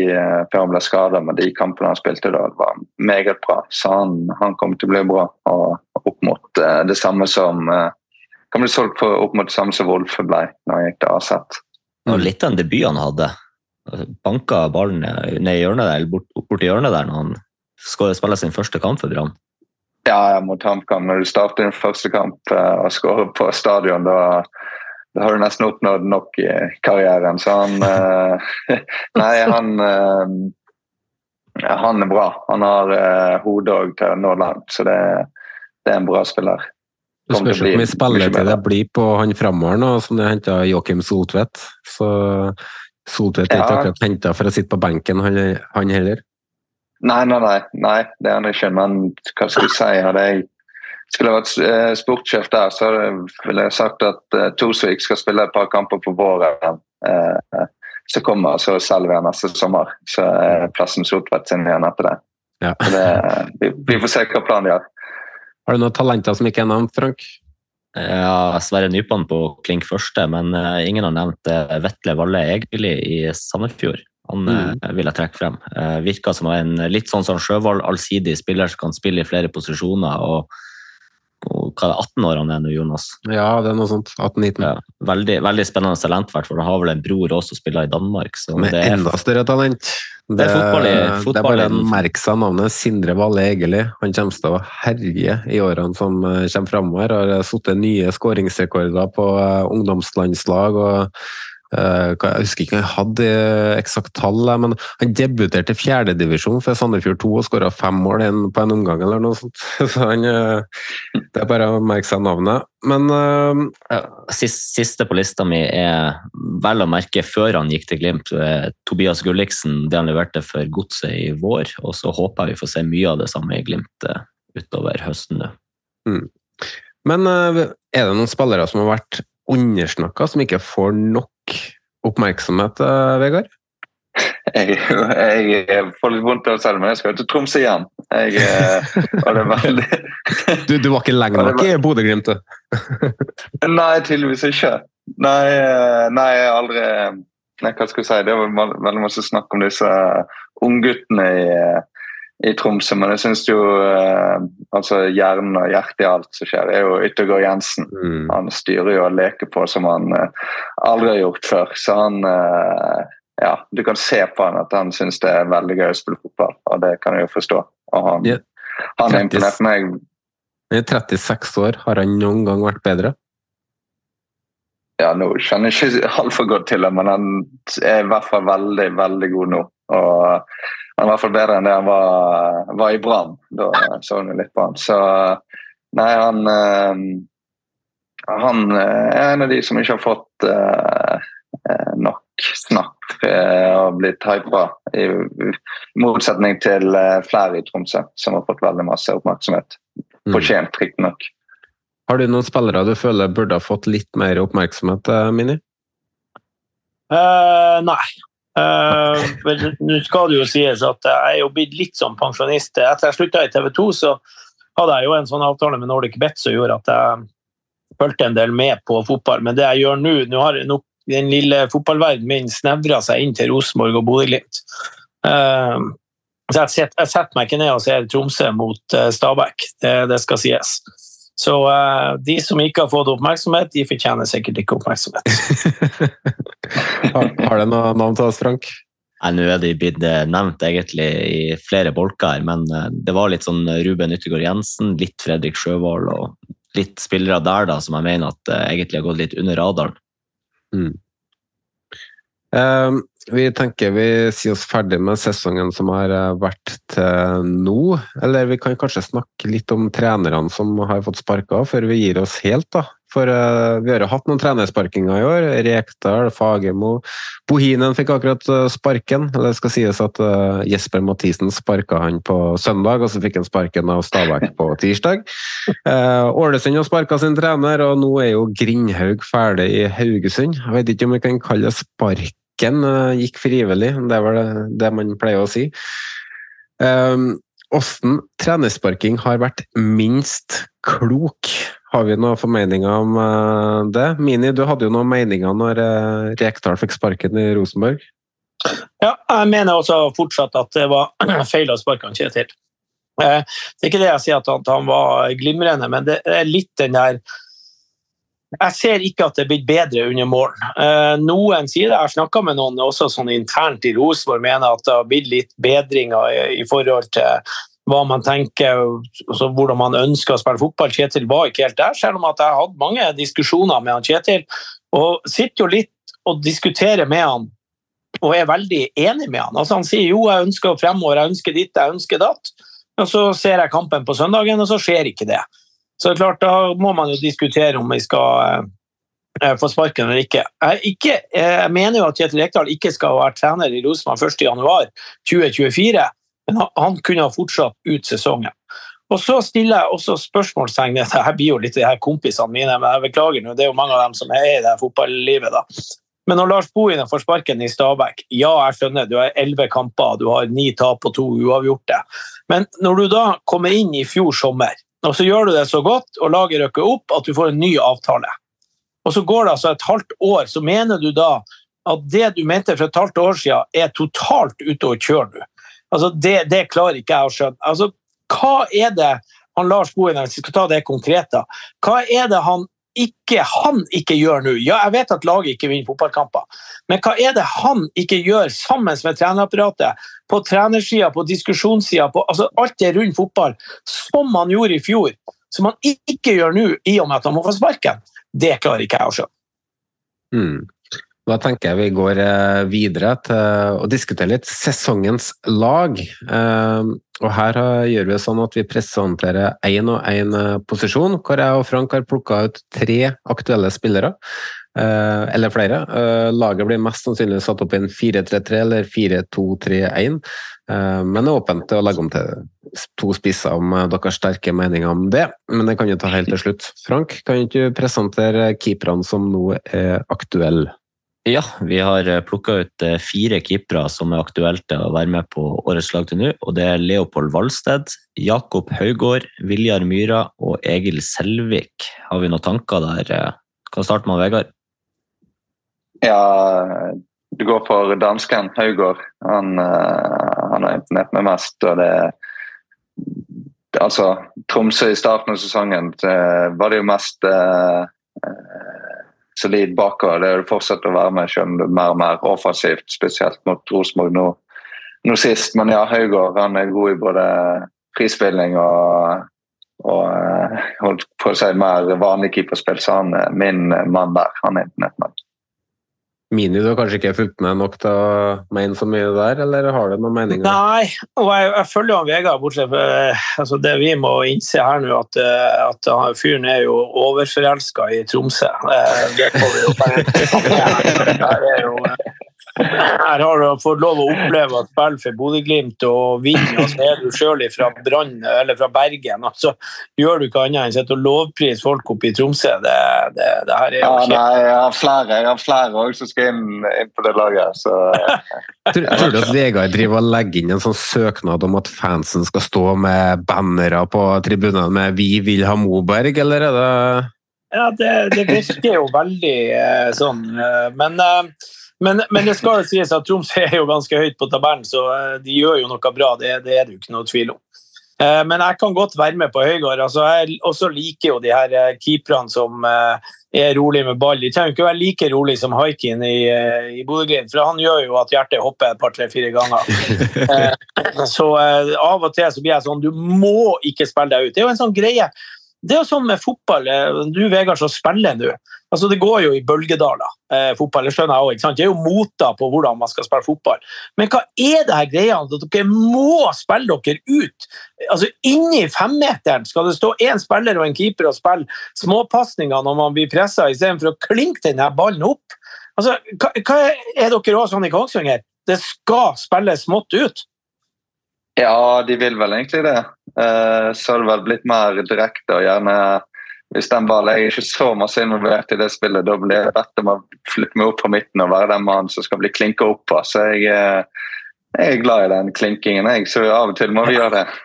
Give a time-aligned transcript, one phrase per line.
[0.53, 1.21] før han ble skada.
[1.25, 3.63] Men de kampene han spilte da, var meget bra.
[3.73, 5.23] Så han, han kommer til å bli bra.
[5.49, 7.89] Og opp mot uh, det samme som uh,
[8.53, 11.15] kan bli solgt for opp mot det samme som Wolfe ble når han gikk til
[11.15, 11.63] AZ.
[12.05, 13.31] Det var litt av en debut han hadde.
[14.29, 17.33] Banka ballen ned i hjørnet der, bort, bort i hjørnet der når han
[17.81, 19.33] skulle spille sin første kamp for Brann.
[20.05, 21.09] Ja, mot HamKam.
[21.09, 24.45] Når du starter din første kamp uh, og skårer på stadion, da,
[25.15, 26.49] da, har du nesten oppnådd nok i
[26.87, 27.39] karrieren.
[27.43, 28.51] Så han uh,
[29.21, 30.27] Nei, han uh,
[31.61, 32.29] Han er bra.
[32.49, 34.99] Han har uh, hodet til å nå langt, så det,
[35.85, 36.69] det er en bra spiller.
[37.31, 41.03] Det spørs hvor mye spilletid det blir på han framover nå, som de henta Joakim
[41.05, 41.63] Soltvedt.
[41.87, 42.09] Så
[43.11, 43.83] Soltvedt er ikke ja.
[43.83, 45.39] akkurat henta for å sitte på benken, han,
[45.77, 46.25] han, heller.
[47.07, 48.73] Nei, nei, nei, nei, det er han ikke.
[48.77, 48.97] Men
[49.39, 49.93] hva skal jeg si?
[50.07, 50.43] Hadde jeg
[51.15, 52.91] skulle vært uh, sportssjef der, så
[53.47, 56.81] ville jeg sagt at uh, Tosvik skal spille et par kamper på våren.
[57.07, 57.67] Uh,
[58.11, 59.93] så kommer så selger vi neste sommer.
[60.09, 62.17] Så er plassen Soltvedt sin igjen etter det.
[62.61, 62.73] Ja.
[62.93, 63.05] det
[63.61, 64.83] vi, vi, får se hva planen gjør.
[64.85, 65.77] har.
[65.77, 67.25] Du noen talenter som ikke er nevnt, Frank?
[67.97, 72.93] Ja, Sverre Nypan på klink første, men uh, ingen har nevnt uh, Vetle Valle Egeli
[73.03, 74.03] i Sandefjord.
[74.31, 74.83] Han mm.
[74.95, 75.57] vil jeg trekke frem.
[76.05, 80.23] virker som en litt sånn som Sjøvold, allsidig spiller som kan spille i flere posisjoner.
[80.23, 80.47] og
[81.49, 83.07] hva er det, 18 år han er nå, Jonas?
[83.25, 84.13] Ja, det er noe sånt.
[84.19, 84.65] 18-19.
[84.67, 84.73] Ja,
[85.09, 88.37] veldig, veldig, spennende talent, for han har vel en bror også som spiller i Danmark.
[88.61, 89.93] Med enda større talent.
[90.31, 93.81] Det, er fotball i, fotball det er bare å merke seg navnet Sindre Valle Egeli.
[94.03, 97.15] Han kommer til å herje i årene som eh, kommer framover.
[97.17, 100.79] Har satt nye skåringsrekorder på eh, ungdomslandslag.
[100.79, 101.25] og
[101.71, 103.27] jeg husker ikke om jeg hadde
[103.79, 108.65] eksakt tall, men han debuterte i fjerdedivisjon for Sandefjord 2 og skåra fem mål på
[108.65, 109.63] en omgang eller noe sånt.
[109.93, 110.67] Så han, uh,
[111.15, 112.67] det er bare å merke seg navnet.
[112.91, 113.63] Men uh,
[114.35, 116.19] Siste på lista mi er
[116.65, 118.35] vel å merke før han gikk til Glimt,
[118.89, 121.77] Tobias Gulliksen, det han leverte for Godset i vår.
[121.85, 124.11] Og så håper jeg vi får se mye av det samme i Glimt
[124.59, 125.51] utover høsten nå.
[126.09, 126.25] Mm.
[127.09, 131.57] Men er det noen spillere som har vært undersnakka, som ikke får nok
[132.07, 133.51] oppmerksomhet, eh, Vegard?
[134.55, 134.77] Jeg,
[135.69, 137.85] jeg, får litt vondt av å selv, det, men jeg skal jo til Tromsø igjen.
[138.11, 138.97] Jeg, eh,
[139.37, 139.87] det veldig
[140.67, 142.41] du, du var ikke lenge nok i Bodø-Glimt, du?
[143.79, 144.73] nei, tydeligvis ikke.
[145.23, 146.83] Nei, jeg har aldri
[147.65, 148.19] nei, Hva skal jeg si?
[148.27, 149.89] Det var veldig masse snakk om disse
[150.65, 151.49] ungguttene i
[152.43, 154.41] i Tromsø, men jeg syns jo eh,
[154.77, 157.89] altså hjernen og hjertet i alt som skjer, er jo Yttergård Jensen.
[157.93, 158.31] Mm.
[158.33, 160.47] Han styrer jo og leker på som han eh,
[160.89, 161.75] aldri har gjort før.
[161.77, 165.77] Så han eh, Ja, du kan se på han at han syns det er veldig
[165.79, 167.61] gøy å spille fotball, og det kan jeg jo forstå.
[167.97, 168.43] Og han, yeah.
[169.01, 169.95] han har imponert meg.
[170.71, 173.15] I 36 år, har han noen gang vært bedre?
[175.01, 177.31] Ja, nå kjenner jeg ikke altfor godt til det, men han
[177.81, 179.65] er i hvert fall veldig, veldig god nå.
[179.97, 180.61] Og
[181.01, 183.35] han var i hvert fall bedre enn det han var, var i Brann.
[183.57, 183.71] Da
[184.05, 184.77] så vi litt på han.
[184.77, 184.97] Så
[185.97, 187.05] nei, han uh,
[188.29, 191.31] Han er en av de som ikke har fått uh,
[191.97, 194.63] nok snakk og blitt hypa,
[194.97, 195.09] i
[196.01, 196.95] motsetning til
[197.27, 199.77] flere i Tromsø, som har fått veldig masse oppmerksomhet.
[199.99, 200.37] Mm.
[200.37, 201.27] Fortjent, riktignok.
[202.11, 205.55] Har du noen spillere du føler burde ha fått litt mer oppmerksomhet, eh, Mini?
[207.13, 208.03] Uh, nei.
[208.59, 209.15] Uh,
[209.79, 212.75] Nå skal det jo sies at jeg er jo blitt litt som pensjonist.
[212.79, 214.15] Etter jeg slutta i TV 2, så
[214.79, 217.29] hadde jeg jo en sånn avtale med Nordic Bet som gjorde at jeg
[218.01, 219.45] fulgte en del med på fotball.
[219.45, 223.33] Men det jeg gjør nå Nå har nok den lille fotballverdenen min snevra seg inn
[223.35, 224.63] til Rosenborg og Bodø-Glimt.
[225.27, 225.91] Uh,
[226.51, 229.95] så jeg setter, jeg setter, meg ikke ned og ser Tromsø mot uh, Stabæk, det,
[230.11, 230.77] det, skal sies.
[231.41, 235.25] Så uh, de som ikke har fått oppmerksomhet, de fortjener sikkert ikke oppmerksomhet.
[237.15, 238.69] har, har det noe navn til oss, Frank?
[239.21, 242.65] Nei, Nå er de blitt nevnt egentlig i flere bolker, men
[243.05, 247.77] det var litt sånn Ruben Yttergård Jensen, litt Fredrik Sjøvold og litt spillere der da,
[247.85, 249.99] som jeg mener at egentlig har gått litt under radaren.
[250.73, 250.95] Mm.
[252.57, 257.99] Um, vi tenker vi sier oss ferdig med sesongen som har eh, vært til nå.
[258.25, 262.23] Eller vi kan kanskje snakke litt om trenerne som har fått sparka, før vi gir
[262.23, 262.71] oss helt.
[262.73, 262.87] da.
[263.11, 265.47] For uh, vi har jo hatt noen trenersparkinger i år.
[265.67, 267.01] Rekdal, Fagermo.
[267.51, 269.27] Bohinen fikk akkurat uh, sparken.
[269.35, 273.41] Eller det skal sies at uh, Jesper Mathisen sparka han på søndag, og så fikk
[273.41, 275.27] han sparken av Stabæk på tirsdag.
[275.91, 280.63] Ålesund har sparka sin trener, og nå er jo Grindhaug ferdig i Haugesund.
[280.63, 284.39] Jeg vet ikke om vi kan kalle det spark Bekken eh, gikk frivillig, det vel
[284.77, 285.71] det, man pleier å si.
[286.81, 291.49] Åssen um, trenersparking har vært minst klok?
[291.95, 294.21] Har vi noen formeninger om uh, det?
[294.21, 298.05] Mini, du hadde jo noen meninger når uh, Rekdal fikk sparken i Rosenborg?
[299.01, 301.15] Ja, jeg mener også fortsatt at det var
[301.53, 302.53] feil å sparke han Kjetil.
[303.21, 306.93] Det er ikke det jeg sier at han var glimrende, men det er litt den
[306.97, 307.25] der
[308.59, 310.63] jeg ser ikke at det er blitt bedre under målen.
[310.83, 314.75] Eh, noen sier det, jeg har snakka med noen også sånn internt i Rosenborg, mener
[314.75, 317.53] at det har blitt litt bedringer i, forhold til
[317.91, 318.83] hva man tenker,
[319.31, 320.91] hvordan man ønsker å spille fotball.
[320.95, 324.07] Kjetil var ikke helt der, selv om at jeg har hatt mange diskusjoner med han
[324.07, 324.45] Kjetil.
[324.99, 327.49] Og sitter jo litt og diskuterer med han
[328.21, 329.57] og er veldig enig med han.
[329.57, 332.51] Altså Han sier jo jeg ønsker fremover, jeg ønsker ditt, jeg ønsker datt.
[333.01, 335.41] Og så ser jeg kampen på søndagen, og så skjer ikke det.
[336.01, 338.69] Så det er klart, da må man jo diskutere om vi skal
[339.43, 340.47] eh, få sparken eller ikke.
[340.49, 346.07] Jeg, ikke, jeg mener jo at Kjetil Rekdal ikke skal være trener i Rosenborg 1.1.2024,
[346.49, 348.55] men han kunne ha fortsatt ut sesongen.
[349.11, 352.55] Og så stiller jeg også spørsmålstegn ved det her blir jo litt de her kompisene
[352.55, 354.77] mine, men jeg beklager nå, det er jo mange av dem som er i det
[354.81, 355.53] fotballivet.
[355.53, 355.65] da.
[356.31, 360.17] Men når Lars Bohine får sparken i Stabæk, ja, jeg skjønner, du har elleve kamper,
[360.21, 361.99] du har ni tap og to uavgjorte.
[362.53, 365.81] Men når du da kommer inn i fjor sommer og så gjør du det så
[365.85, 368.29] godt og laget rykker opp at du får en ny avtale.
[369.09, 371.41] Og så går det altså et halvt år, så mener du da
[371.89, 375.47] at det du mente for et halvt år siden, er totalt ute å kjøre nå.
[375.91, 377.59] Altså, det, det, klarer ikke jeg å skjønne.
[377.67, 377.89] Altså,
[378.31, 379.15] hva er det
[379.59, 381.43] han Lars Bohin hvis vi skal ta det konkret, da,
[381.85, 382.69] hva er det han
[382.99, 384.55] ikke, han ikke gjør nå?
[384.59, 388.51] Ja, jeg vet at laget ikke vinner fotballkamper, men hva er det han ikke gjør
[388.55, 393.55] sammen med trenerapparatet på trenersida, på diskusjonssida, på altså alt det rundt fotball,
[393.87, 395.15] som han gjorde i fjor,
[395.55, 398.87] som han ikke gjør nå, i og med at han må få sparken, det klarer
[398.87, 399.37] ikke jeg å skjønne.
[400.31, 400.61] Mm.
[401.29, 405.99] Da tenker jeg vi går eh, videre til å diskutere litt sesongens lag.
[406.01, 407.59] Eh, og her
[407.91, 411.93] gjør vi sånn at vi presenterer én og én eh, posisjon, hvor jeg og Frank
[411.97, 414.15] har plukka ut tre aktuelle spillere.
[414.81, 415.81] Eller flere.
[416.31, 420.21] Laget blir mest sannsynlig satt opp i en 4-3-3 eller 4-2-3-1,
[420.71, 422.45] Men det er åpent til å legge om til
[422.95, 425.27] to spisser om dere har sterke meninger om det.
[425.51, 426.71] Men det kan jo ta helt til slutt.
[426.87, 430.71] Frank, kan ikke du presentere keeperne som nå er aktuelle?
[431.29, 435.43] Ja, vi har plukka ut fire keepere som er aktuelle til å være med på
[435.69, 436.31] årets lag til nå.
[436.41, 441.91] og Det er Leopold Valsted, Jakob Haugård, Viljar Myra og Egil Selvik.
[442.09, 443.37] Har vi noen tanker der?
[443.69, 444.49] Kan starte med Vegard.
[446.01, 446.25] Ja,
[447.37, 449.05] du går for dansken Haugård.
[449.29, 451.61] Han, han har imponert meg mest.
[451.69, 451.93] og det
[453.79, 454.15] altså,
[454.49, 457.87] Tromsø i starten av sesongen var det jo mest uh,
[459.41, 460.23] solid bakover.
[460.23, 464.15] Det er fortsatt å være med, selv er mer og mer offensivt, spesielt mot Rosenborg
[464.17, 464.27] nå,
[465.09, 465.57] nå, sist.
[465.59, 467.27] Men ja, Haugård han er god i både
[467.99, 469.25] frispilling og,
[469.89, 474.33] og holdt på å si mer vanlig keeperspill, så han er min mann der.
[474.45, 475.27] Han er imponert meg.
[476.31, 478.11] Mini, du har kanskje ikke fulgt med nok til å
[478.55, 480.45] mene så mye der, eller har du noen meninger?
[480.47, 480.87] Nei,
[481.19, 482.85] og jeg, jeg følger jo Vegard, bortsett fra
[483.43, 488.05] altså det vi må innse her nå, at, eh, at fyren er jo overforelska i
[488.07, 488.47] Tromsø.
[488.47, 489.99] Eh, det får vi jo bare
[492.59, 496.83] her har du fått lov å oppleve å spille for Bodø-Glimt og vinne, og så
[496.83, 499.53] er du sjøl fra Brann eller fra Bergen, og så
[500.01, 502.57] gjør du ikke annet enn sitte og lovprise folk oppe i Tromsø.
[502.65, 502.75] Det,
[503.17, 506.11] det, det her er jo Ja, nei, jeg har flere jeg har flere også som
[506.11, 506.43] skal inn,
[506.83, 507.61] inn på det laget.
[507.61, 507.77] Så
[508.75, 512.27] Tror, tror du at Vegard driver og legger inn en sånn søknad om at fansen
[512.29, 516.75] skal stå med bannere på tribunene med 'Vi vil ha Moberg', eller er det
[517.51, 520.23] Ja, det, det virker jo veldig eh, sånn.
[520.39, 521.51] eh, men, eh,
[521.81, 524.85] men, men det skal jo sies at Troms er jo ganske høyt på tabellen, så
[524.95, 526.13] eh, de gjør jo noe bra.
[526.21, 527.41] Det, det er det jo ikke noe tvil om.
[528.01, 529.81] Eh, Men jeg kan godt være med på Høygård.
[529.81, 534.21] Altså, jeg også liker jo de her eh, keeperne som er rolig med ball.
[534.21, 536.29] De trenger ikke være like rolig som Haikin i,
[536.81, 539.69] i Bodø-Glimt, for han gjør jo at hjertet hopper et par, tre, fire ganger.
[541.15, 544.35] Så av og til så blir jeg sånn Du må ikke spille deg ut.
[544.35, 545.07] Det er jo en sånn greie.
[545.61, 546.69] Det er jo sånn med fotball.
[546.69, 548.33] eh, Du Vegard, som spiller nå.
[548.71, 550.87] Altså, det går jo i bølgedaler, eh, fotball.
[550.87, 551.57] Det skjønner jeg òg.
[551.57, 553.59] Det er jo moter på hvordan man skal spille fotball.
[553.99, 557.49] Men hva er det her greia at dere må spille dere ut?
[557.91, 561.47] Altså, Inni femmeteren skal det stå én spiller og en keeper og spille
[561.83, 565.37] småpasninger når man blir pressa, istedenfor å klinke denne ballen opp.
[565.77, 566.59] Altså, hva, hva
[566.97, 568.23] Er dere også sånn i Kongsvinger?
[568.47, 570.27] Det skal spilles smått ut.
[571.37, 572.85] ja, de vil vel egentlig det.
[573.19, 575.77] Eh, Så har det vel blitt mer direkte og gjerne
[576.51, 579.07] hvis den ballen Jeg er ikke så masse involvert i det spillet.
[579.07, 580.01] Da blir det bedt om å
[580.33, 582.99] flytte meg opp på midten og være den mannen som skal bli klinka opp på.
[583.07, 583.85] Så jeg, eh,
[584.59, 586.09] jeg er glad i den klinkingen, jeg.
[586.11, 587.29] Så av og til må vi gjøre det.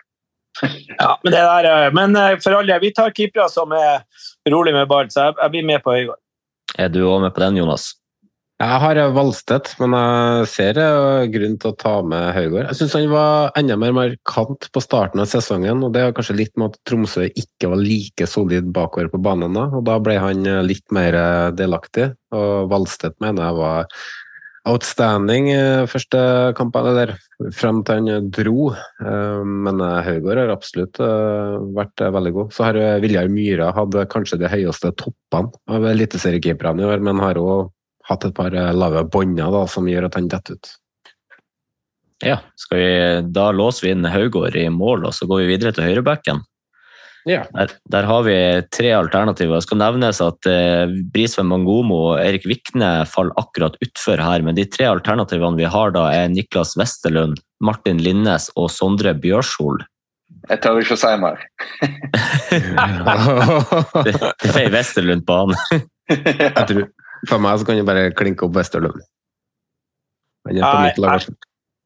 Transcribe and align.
Ja, 0.56 1.18
Men, 1.22 1.32
det 1.34 1.40
der, 1.44 1.66
eh, 1.68 1.90
men 1.92 2.16
for 2.40 2.56
alle, 2.56 2.78
vi 2.80 2.90
tar 2.96 3.12
keepere 3.12 3.44
som 3.52 3.74
er 3.76 4.06
rolig 4.48 4.72
med 4.72 4.88
ball, 4.88 5.10
så 5.12 5.28
jeg, 5.28 5.36
jeg 5.42 5.52
blir 5.52 5.66
med 5.68 5.82
på 5.84 5.92
Høygaard. 5.92 6.22
Er 6.80 6.88
du 6.88 7.02
òg 7.04 7.20
med 7.22 7.34
på 7.36 7.44
den, 7.44 7.58
Jonas? 7.60 7.90
Jeg 8.56 8.80
har 8.80 8.98
Valstedt, 9.12 9.74
men 9.82 9.92
jeg 9.92 10.46
ser 10.48 10.78
eh, 10.80 11.26
grunn 11.28 11.58
til 11.60 11.74
å 11.74 11.76
ta 11.76 11.98
med 12.08 12.30
Høygård. 12.32 12.70
Jeg 12.70 12.78
syns 12.78 12.94
han 12.96 13.10
var 13.10 13.50
enda 13.60 13.76
mer 13.76 13.92
markant 13.92 14.70
på 14.72 14.80
starten 14.80 15.20
av 15.20 15.28
sesongen, 15.28 15.82
og 15.84 15.92
det 15.92 16.06
er 16.06 16.14
kanskje 16.16 16.38
litt 16.38 16.54
med 16.56 16.72
at 16.72 16.80
Tromsø 16.88 17.26
ikke 17.28 17.68
var 17.74 17.82
like 17.82 18.28
solid 18.32 18.70
bakover 18.72 19.12
på 19.12 19.20
banen 19.20 19.58
da, 19.58 19.66
og 19.76 19.84
da 19.84 19.98
ble 20.00 20.16
han 20.22 20.48
eh, 20.48 20.62
litt 20.64 20.86
mer 20.88 21.18
eh, 21.20 21.50
delaktig. 21.58 22.14
Og 22.32 22.72
Valstedt 22.72 23.20
mener 23.20 23.44
jeg 23.44 23.58
var 23.60 23.92
outstanding 24.66 25.52
første 25.86 26.24
kampen, 26.56 26.88
eller 26.90 27.12
frem 27.54 27.84
til 27.86 28.08
han 28.08 28.32
dro. 28.34 28.72
Men 28.98 29.78
Høygård 30.02 30.40
har 30.40 30.50
absolutt 30.50 30.98
vært 31.76 32.02
veldig 32.02 32.32
god. 32.34 32.50
Så 32.50 32.66
har 32.66 32.80
Viljar 33.04 33.30
Myhra 33.30 33.68
hatt 33.76 33.94
kanskje 34.10 34.40
de 34.42 34.50
høyeste 34.50 34.90
toppene 34.98 35.54
av 35.70 35.86
eliteseriekeeperne 35.92 36.82
i 36.82 36.88
år, 36.90 37.04
men 37.06 37.22
har 37.22 37.38
òg 37.38 37.70
hatt 38.08 38.26
et 38.26 38.34
par 38.36 38.54
eh, 38.54 38.72
lave 38.74 39.04
bånder 39.12 39.54
da, 39.54 39.64
som 39.70 39.88
gjør 39.90 40.08
at 40.08 40.18
han 40.18 40.28
detter 40.32 40.58
ut. 40.58 40.74
Ja, 42.24 42.38
skal 42.56 42.80
vi, 42.80 42.90
Da 43.36 43.50
låser 43.52 43.86
vi 43.86 43.92
inn 43.92 44.06
Haugård 44.08 44.56
i 44.56 44.68
mål, 44.72 45.08
og 45.08 45.16
så 45.16 45.28
går 45.28 45.42
vi 45.42 45.50
videre 45.54 45.74
til 45.76 45.84
høyrebacken. 45.84 46.44
Ja. 47.26 47.40
Der, 47.50 47.72
der 47.90 48.06
har 48.06 48.22
vi 48.22 48.36
tre 48.70 48.92
alternativer. 48.94 49.58
Det 49.58 49.66
skal 49.66 49.80
nevnes 49.82 50.20
at 50.22 50.46
eh, 50.46 50.86
Brisveen 51.12 51.48
Mangomo 51.50 51.98
og 52.12 52.20
Erik 52.22 52.46
Vikne 52.46 53.02
faller 53.10 53.34
akkurat 53.40 53.74
utfor 53.82 54.22
her, 54.22 54.44
men 54.46 54.54
de 54.56 54.64
tre 54.70 54.86
alternativene 54.92 55.58
vi 55.58 55.66
har 55.66 55.90
da 55.96 56.06
er 56.14 56.30
Niklas 56.30 56.76
Westerlund, 56.78 57.42
Martin 57.58 57.98
Linnes 57.98 58.46
og 58.54 58.70
Sondre 58.70 59.16
Bjørshol. 59.18 59.82
Jeg 60.46 60.62
tør 60.62 60.78
ikke 60.78 60.94
å 60.94 61.00
si 61.00 61.10
mer. 61.18 61.42
Det, 64.06 64.12
det 64.14 64.50
er 64.52 64.70
Westerlund 64.70 65.24
på 65.26 65.34
han. 65.40 65.50
Jeg 66.14 66.66
tror, 66.68 66.84
for 67.28 67.38
meg 67.42 67.58
så 67.60 67.66
kan 67.68 67.76
du 67.80 67.84
bare 67.88 68.10
klinke 68.16 68.46
opp 68.46 68.56
Westerlund. 68.58 69.02
Han 70.46 70.56
er 70.56 70.62
på 70.72 70.80
mitt 70.86 70.98
lag. 71.02 71.26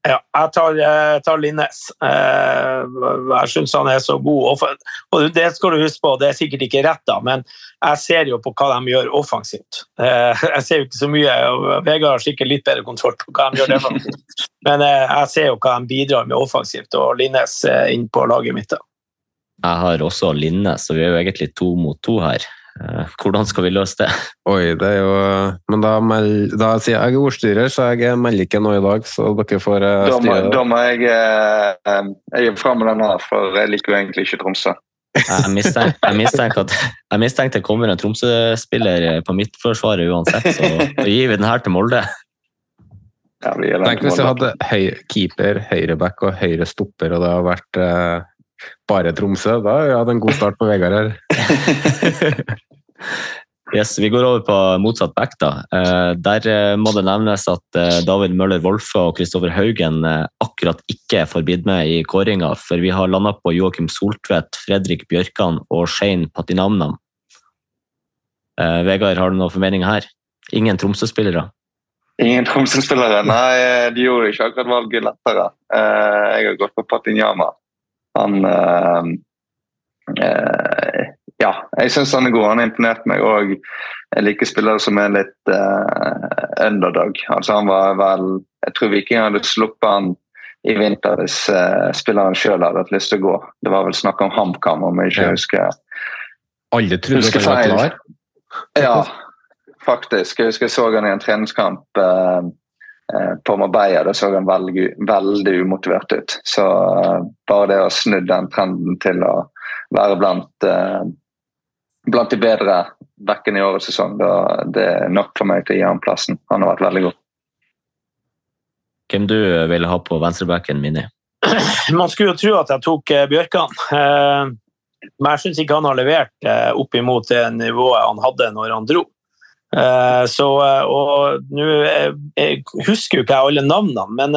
Ja, 0.01 0.15
jeg 0.33 0.49
tar, 0.55 0.73
jeg 0.79 1.21
tar 1.27 1.37
Linnes. 1.37 1.79
Eh, 2.01 2.85
Jeg 3.37 3.49
syns 3.51 3.73
han 3.77 3.85
er 3.91 3.99
så 4.01 4.15
god. 4.17 4.43
Og 4.51 4.55
for- 4.57 4.77
Og 5.13 5.27
det 5.33 5.43
skal 5.55 5.75
du 5.75 5.83
huske 5.83 6.01
på, 6.01 6.15
det 6.19 6.29
er 6.29 6.33
sikkert 6.39 6.63
ikke 6.65 6.81
rett, 6.87 7.01
da, 7.05 7.19
men 7.21 7.43
jeg 7.83 7.97
ser 8.01 8.25
jo 8.25 8.39
på 8.41 8.53
hva 8.57 8.79
de 8.79 8.89
gjør 8.95 9.11
offensivt. 9.13 9.83
Eh, 9.99 10.33
Jeg 10.55 10.63
ser 10.63 10.77
jo 10.79 10.85
ikke 10.87 11.01
så 11.03 11.09
mye, 11.11 11.35
og 11.53 11.85
Vegard 11.85 12.15
har 12.17 12.23
sikkert 12.25 12.47
litt 12.49 12.63
bedre 12.65 12.83
kontroll 12.83 13.13
på 13.21 13.29
hva 13.37 13.51
de 13.51 13.61
gjør 13.61 13.75
defensivt. 13.75 14.45
Men 14.65 14.81
eh, 14.81 15.05
jeg 15.19 15.27
ser 15.35 15.45
jo 15.51 15.57
hva 15.61 15.75
de 15.79 15.85
bidrar 15.93 16.25
med 16.25 16.37
offensivt, 16.37 16.93
og 16.97 17.17
Linnes 17.21 17.59
inn 17.93 18.07
på 18.09 18.25
laget 18.29 18.53
mitt. 18.57 18.69
da. 18.73 18.77
Jeg 19.61 19.77
har 19.85 19.97
også 20.01 20.33
Linnes, 20.33 20.81
så 20.87 20.95
vi 20.97 21.03
er 21.05 21.09
jo 21.13 21.21
egentlig 21.21 21.53
to 21.55 21.75
mot 21.77 22.01
to 22.01 22.17
her. 22.21 22.41
Eh, 22.79 23.07
Hvordan 23.19 23.47
skal 23.47 23.65
vi 23.67 23.73
løse 23.75 23.97
det? 23.99 24.07
Oi, 24.47 24.71
det 24.79 24.87
er 24.87 25.01
jo 25.01 25.15
Men 25.73 25.83
da, 25.83 25.95
meld, 25.99 26.53
da 26.59 26.71
sier 26.79 26.95
jeg 26.95 27.01
jeg 27.01 27.17
er 27.17 27.25
ordstyrer, 27.25 27.73
så 27.73 27.89
jeg 27.91 28.19
melder 28.19 28.47
ikke 28.47 28.61
noe 28.63 28.77
i 28.79 28.85
dag, 28.85 29.03
så 29.09 29.33
dere 29.41 29.59
får 29.59 29.87
eh, 29.87 30.05
Da 30.07 30.21
må, 30.21 30.37
styre 30.37 30.53
da 30.53 30.63
må 30.69 30.79
jeg 30.85 31.03
eh, 31.11 32.07
Jeg 32.37 32.53
er 32.53 32.57
fram 32.61 32.79
med 32.79 32.93
den 32.93 33.03
her, 33.03 33.21
for 33.27 33.59
jeg 33.59 33.73
liker 33.73 33.93
jo 33.93 33.99
egentlig 33.99 34.25
ikke 34.27 34.41
Tromsø. 34.45 34.75
Jeg 35.19 35.51
mistenker, 35.51 35.97
jeg 36.07 36.15
mistenker 36.15 36.61
at 36.63 36.73
jeg 37.11 37.19
mistenker 37.19 37.59
det 37.59 37.67
kommer 37.67 37.91
en 37.91 37.99
Tromsø-spiller 37.99 39.07
på 39.27 39.35
midtforsvaret 39.35 40.07
uansett, 40.07 40.47
så 40.55 40.69
gir 41.03 41.33
vi 41.33 41.35
den 41.35 41.43
her 41.43 41.59
til 41.59 41.75
Molde. 41.75 42.05
Ja, 43.41 43.55
Tenk 43.57 44.03
hvis 44.05 44.19
vi 44.19 44.25
hadde 44.25 44.51
høy, 44.69 44.83
keeper, 45.09 45.59
høyreback 45.71 46.21
og 46.27 46.35
høyre 46.37 46.67
stopper, 46.69 47.15
og 47.15 47.23
det 47.23 47.31
hadde 47.33 47.47
vært 47.47 47.79
eh, 47.81 48.30
bare 48.89 49.13
Tromsø. 49.17 49.59
Da 49.63 49.77
har 49.79 49.87
vi 49.87 49.95
hatt 49.99 50.09
en 50.13 50.19
god 50.23 50.33
start 50.37 50.57
på 50.59 50.67
Vegard 50.69 50.93
her. 50.97 51.09
Yes, 53.71 53.93
Vi 54.03 54.09
går 54.11 54.25
over 54.27 54.41
på 54.43 54.55
motsatt 54.83 55.13
back. 55.15 55.37
da. 55.39 55.63
Eh, 55.71 56.13
Der 56.19 56.43
eh, 56.51 56.75
må 56.75 56.91
det 56.91 57.05
nevnes 57.07 57.45
at 57.47 57.77
eh, 57.79 58.01
David 58.03 58.33
Møller 58.35 58.59
Wolfe 58.59 58.99
og 58.99 59.13
Kristoffer 59.15 59.47
Haugen 59.55 60.01
akkurat 60.43 60.81
ikke 60.91 61.23
får 61.31 61.45
blitt 61.47 61.63
med 61.65 61.87
i 61.87 62.01
kåringa, 62.03 62.49
for 62.59 62.83
vi 62.83 62.91
har 62.91 63.07
landa 63.07 63.31
på 63.39 63.53
Joakim 63.55 63.87
Soltvedt, 63.87 64.59
Fredrik 64.65 65.07
Bjørkan 65.07 65.61
og 65.71 65.87
Shane 65.87 66.27
Patinamnam. 66.35 66.97
Eh, 68.59 68.81
Vegard, 68.89 69.15
har 69.17 69.31
du 69.31 69.39
noen 69.39 69.53
formeninger 69.55 69.87
her? 69.87 70.09
Ingen 70.51 70.75
Tromsø-spillere? 70.75 71.47
Ingen 72.19 72.43
Tromsø-spillere. 72.51 73.23
Nei, 73.23 73.87
de 73.95 74.03
gjorde 74.03 74.33
ikke 74.33 74.49
akkurat 74.51 74.67
valget 74.75 75.07
lettere. 75.07 75.47
Eh, 75.71 76.27
Jeg 76.41 76.49
har 76.51 76.59
gått 76.59 76.75
på 76.75 76.83
Patinyama. 76.91 77.53
Han 78.19 78.45
eh, 78.45 79.11
eh, 80.25 81.11
Ja, 81.41 81.53
jeg 81.79 81.93
syns 81.93 82.13
han 82.13 82.27
er 82.29 82.35
god. 82.35 82.49
Han 82.51 82.61
har 82.61 82.69
imponert 82.69 83.05
meg 83.09 83.23
òg. 83.25 83.55
Jeg 84.13 84.25
liker 84.25 84.45
spillere 84.45 84.81
som 84.83 84.99
er 85.01 85.13
litt 85.15 85.49
uh, 85.49 86.27
underdog. 86.61 87.17
Altså 87.33 87.55
han 87.57 87.69
var 87.71 87.95
vel 87.97 88.43
Jeg 88.67 88.75
tror 88.77 88.91
Viking 88.93 89.23
hadde 89.23 89.41
sluppet 89.47 89.87
han 89.87 90.11
i 90.69 90.75
vinter 90.77 91.17
hvis 91.17 91.39
uh, 91.49 91.89
spilleren 91.97 92.37
sjøl 92.37 92.61
hadde 92.61 92.83
hatt 92.83 92.93
lyst 92.93 93.09
til 93.09 93.23
å 93.23 93.25
gå. 93.25 93.35
Det 93.65 93.73
var 93.73 93.87
vel 93.87 93.97
snakk 93.97 94.21
om 94.21 94.33
HamKam, 94.35 94.83
om 94.85 95.01
jeg 95.01 95.15
ikke 95.15 95.25
Ja. 95.25 95.33
husker 95.33 95.69
Alle 96.77 96.97
trodde 97.01 97.31
han 97.41 97.55
var 97.55 97.63
klar. 97.65 97.97
Ja, 98.77 98.95
faktisk. 99.81 100.39
Jeg 100.39 100.51
husker 100.51 100.67
jeg 100.67 100.75
så 100.75 100.91
han 100.93 101.07
i 101.07 101.13
en 101.15 101.23
treningskamp 101.23 101.97
eh, 101.97 102.51
på 103.45 103.57
Marbella. 103.57 104.03
Da 104.03 104.13
så 104.13 104.31
han 104.33 104.47
veldig, 104.47 104.87
veldig 105.07 105.55
umotivert 105.61 106.13
ut. 106.13 106.39
Så 106.43 106.65
eh, 107.03 107.19
bare 107.49 107.69
det 107.71 107.79
å 107.85 107.89
snu 107.93 108.19
den 108.25 108.49
trenden 108.53 108.99
til 109.03 109.23
å 109.25 109.35
være 109.95 110.17
blant, 110.21 110.51
eh, 110.67 111.01
blant 112.11 112.33
de 112.33 112.41
bedre 112.41 112.81
backene 113.21 113.61
i 113.61 113.65
årets 113.65 113.91
sesong, 113.91 114.17
da, 114.17 114.63
det 114.65 114.85
er 114.87 115.11
nok 115.13 115.35
for 115.37 115.49
meg 115.49 115.65
til 115.67 115.77
å 115.77 115.79
gi 115.79 115.87
ham 115.87 116.01
plassen. 116.03 116.39
Han 116.53 116.63
har 116.63 116.73
vært 116.73 116.87
veldig 116.87 117.05
god. 117.09 117.19
Hvem 119.11 119.27
du 119.27 119.39
vil 119.67 119.85
ha 119.91 119.99
på 119.99 120.19
venstrebacken, 120.23 120.79
Mini? 120.81 121.03
Man 121.99 122.09
skulle 122.09 122.33
jo 122.33 122.39
tro 122.39 122.57
at 122.61 122.71
jeg 122.71 122.85
tok 122.85 123.13
eh, 123.13 123.27
Bjørkan, 123.29 123.79
eh, 123.97 124.51
men 125.17 125.33
jeg 125.33 125.41
syns 125.41 125.59
ikke 125.61 125.79
han 125.79 125.87
har 125.89 125.97
levert 125.97 126.45
eh, 126.45 126.69
opp 126.77 126.93
imot 126.93 127.25
det 127.31 127.41
nivået 127.55 128.03
han 128.05 128.21
hadde 128.21 128.51
når 128.53 128.75
han 128.75 128.87
dro. 128.89 129.07
Eh, 129.77 130.25
så, 130.27 130.47
eh, 130.65 130.83
og 130.83 131.45
nå 131.55 131.67
eh, 131.87 132.59
husker 132.87 133.21
jo 133.21 133.23
ikke 133.23 133.37
jeg 133.37 133.51
alle 133.51 133.63
navnene, 133.63 134.07
men 134.17 134.35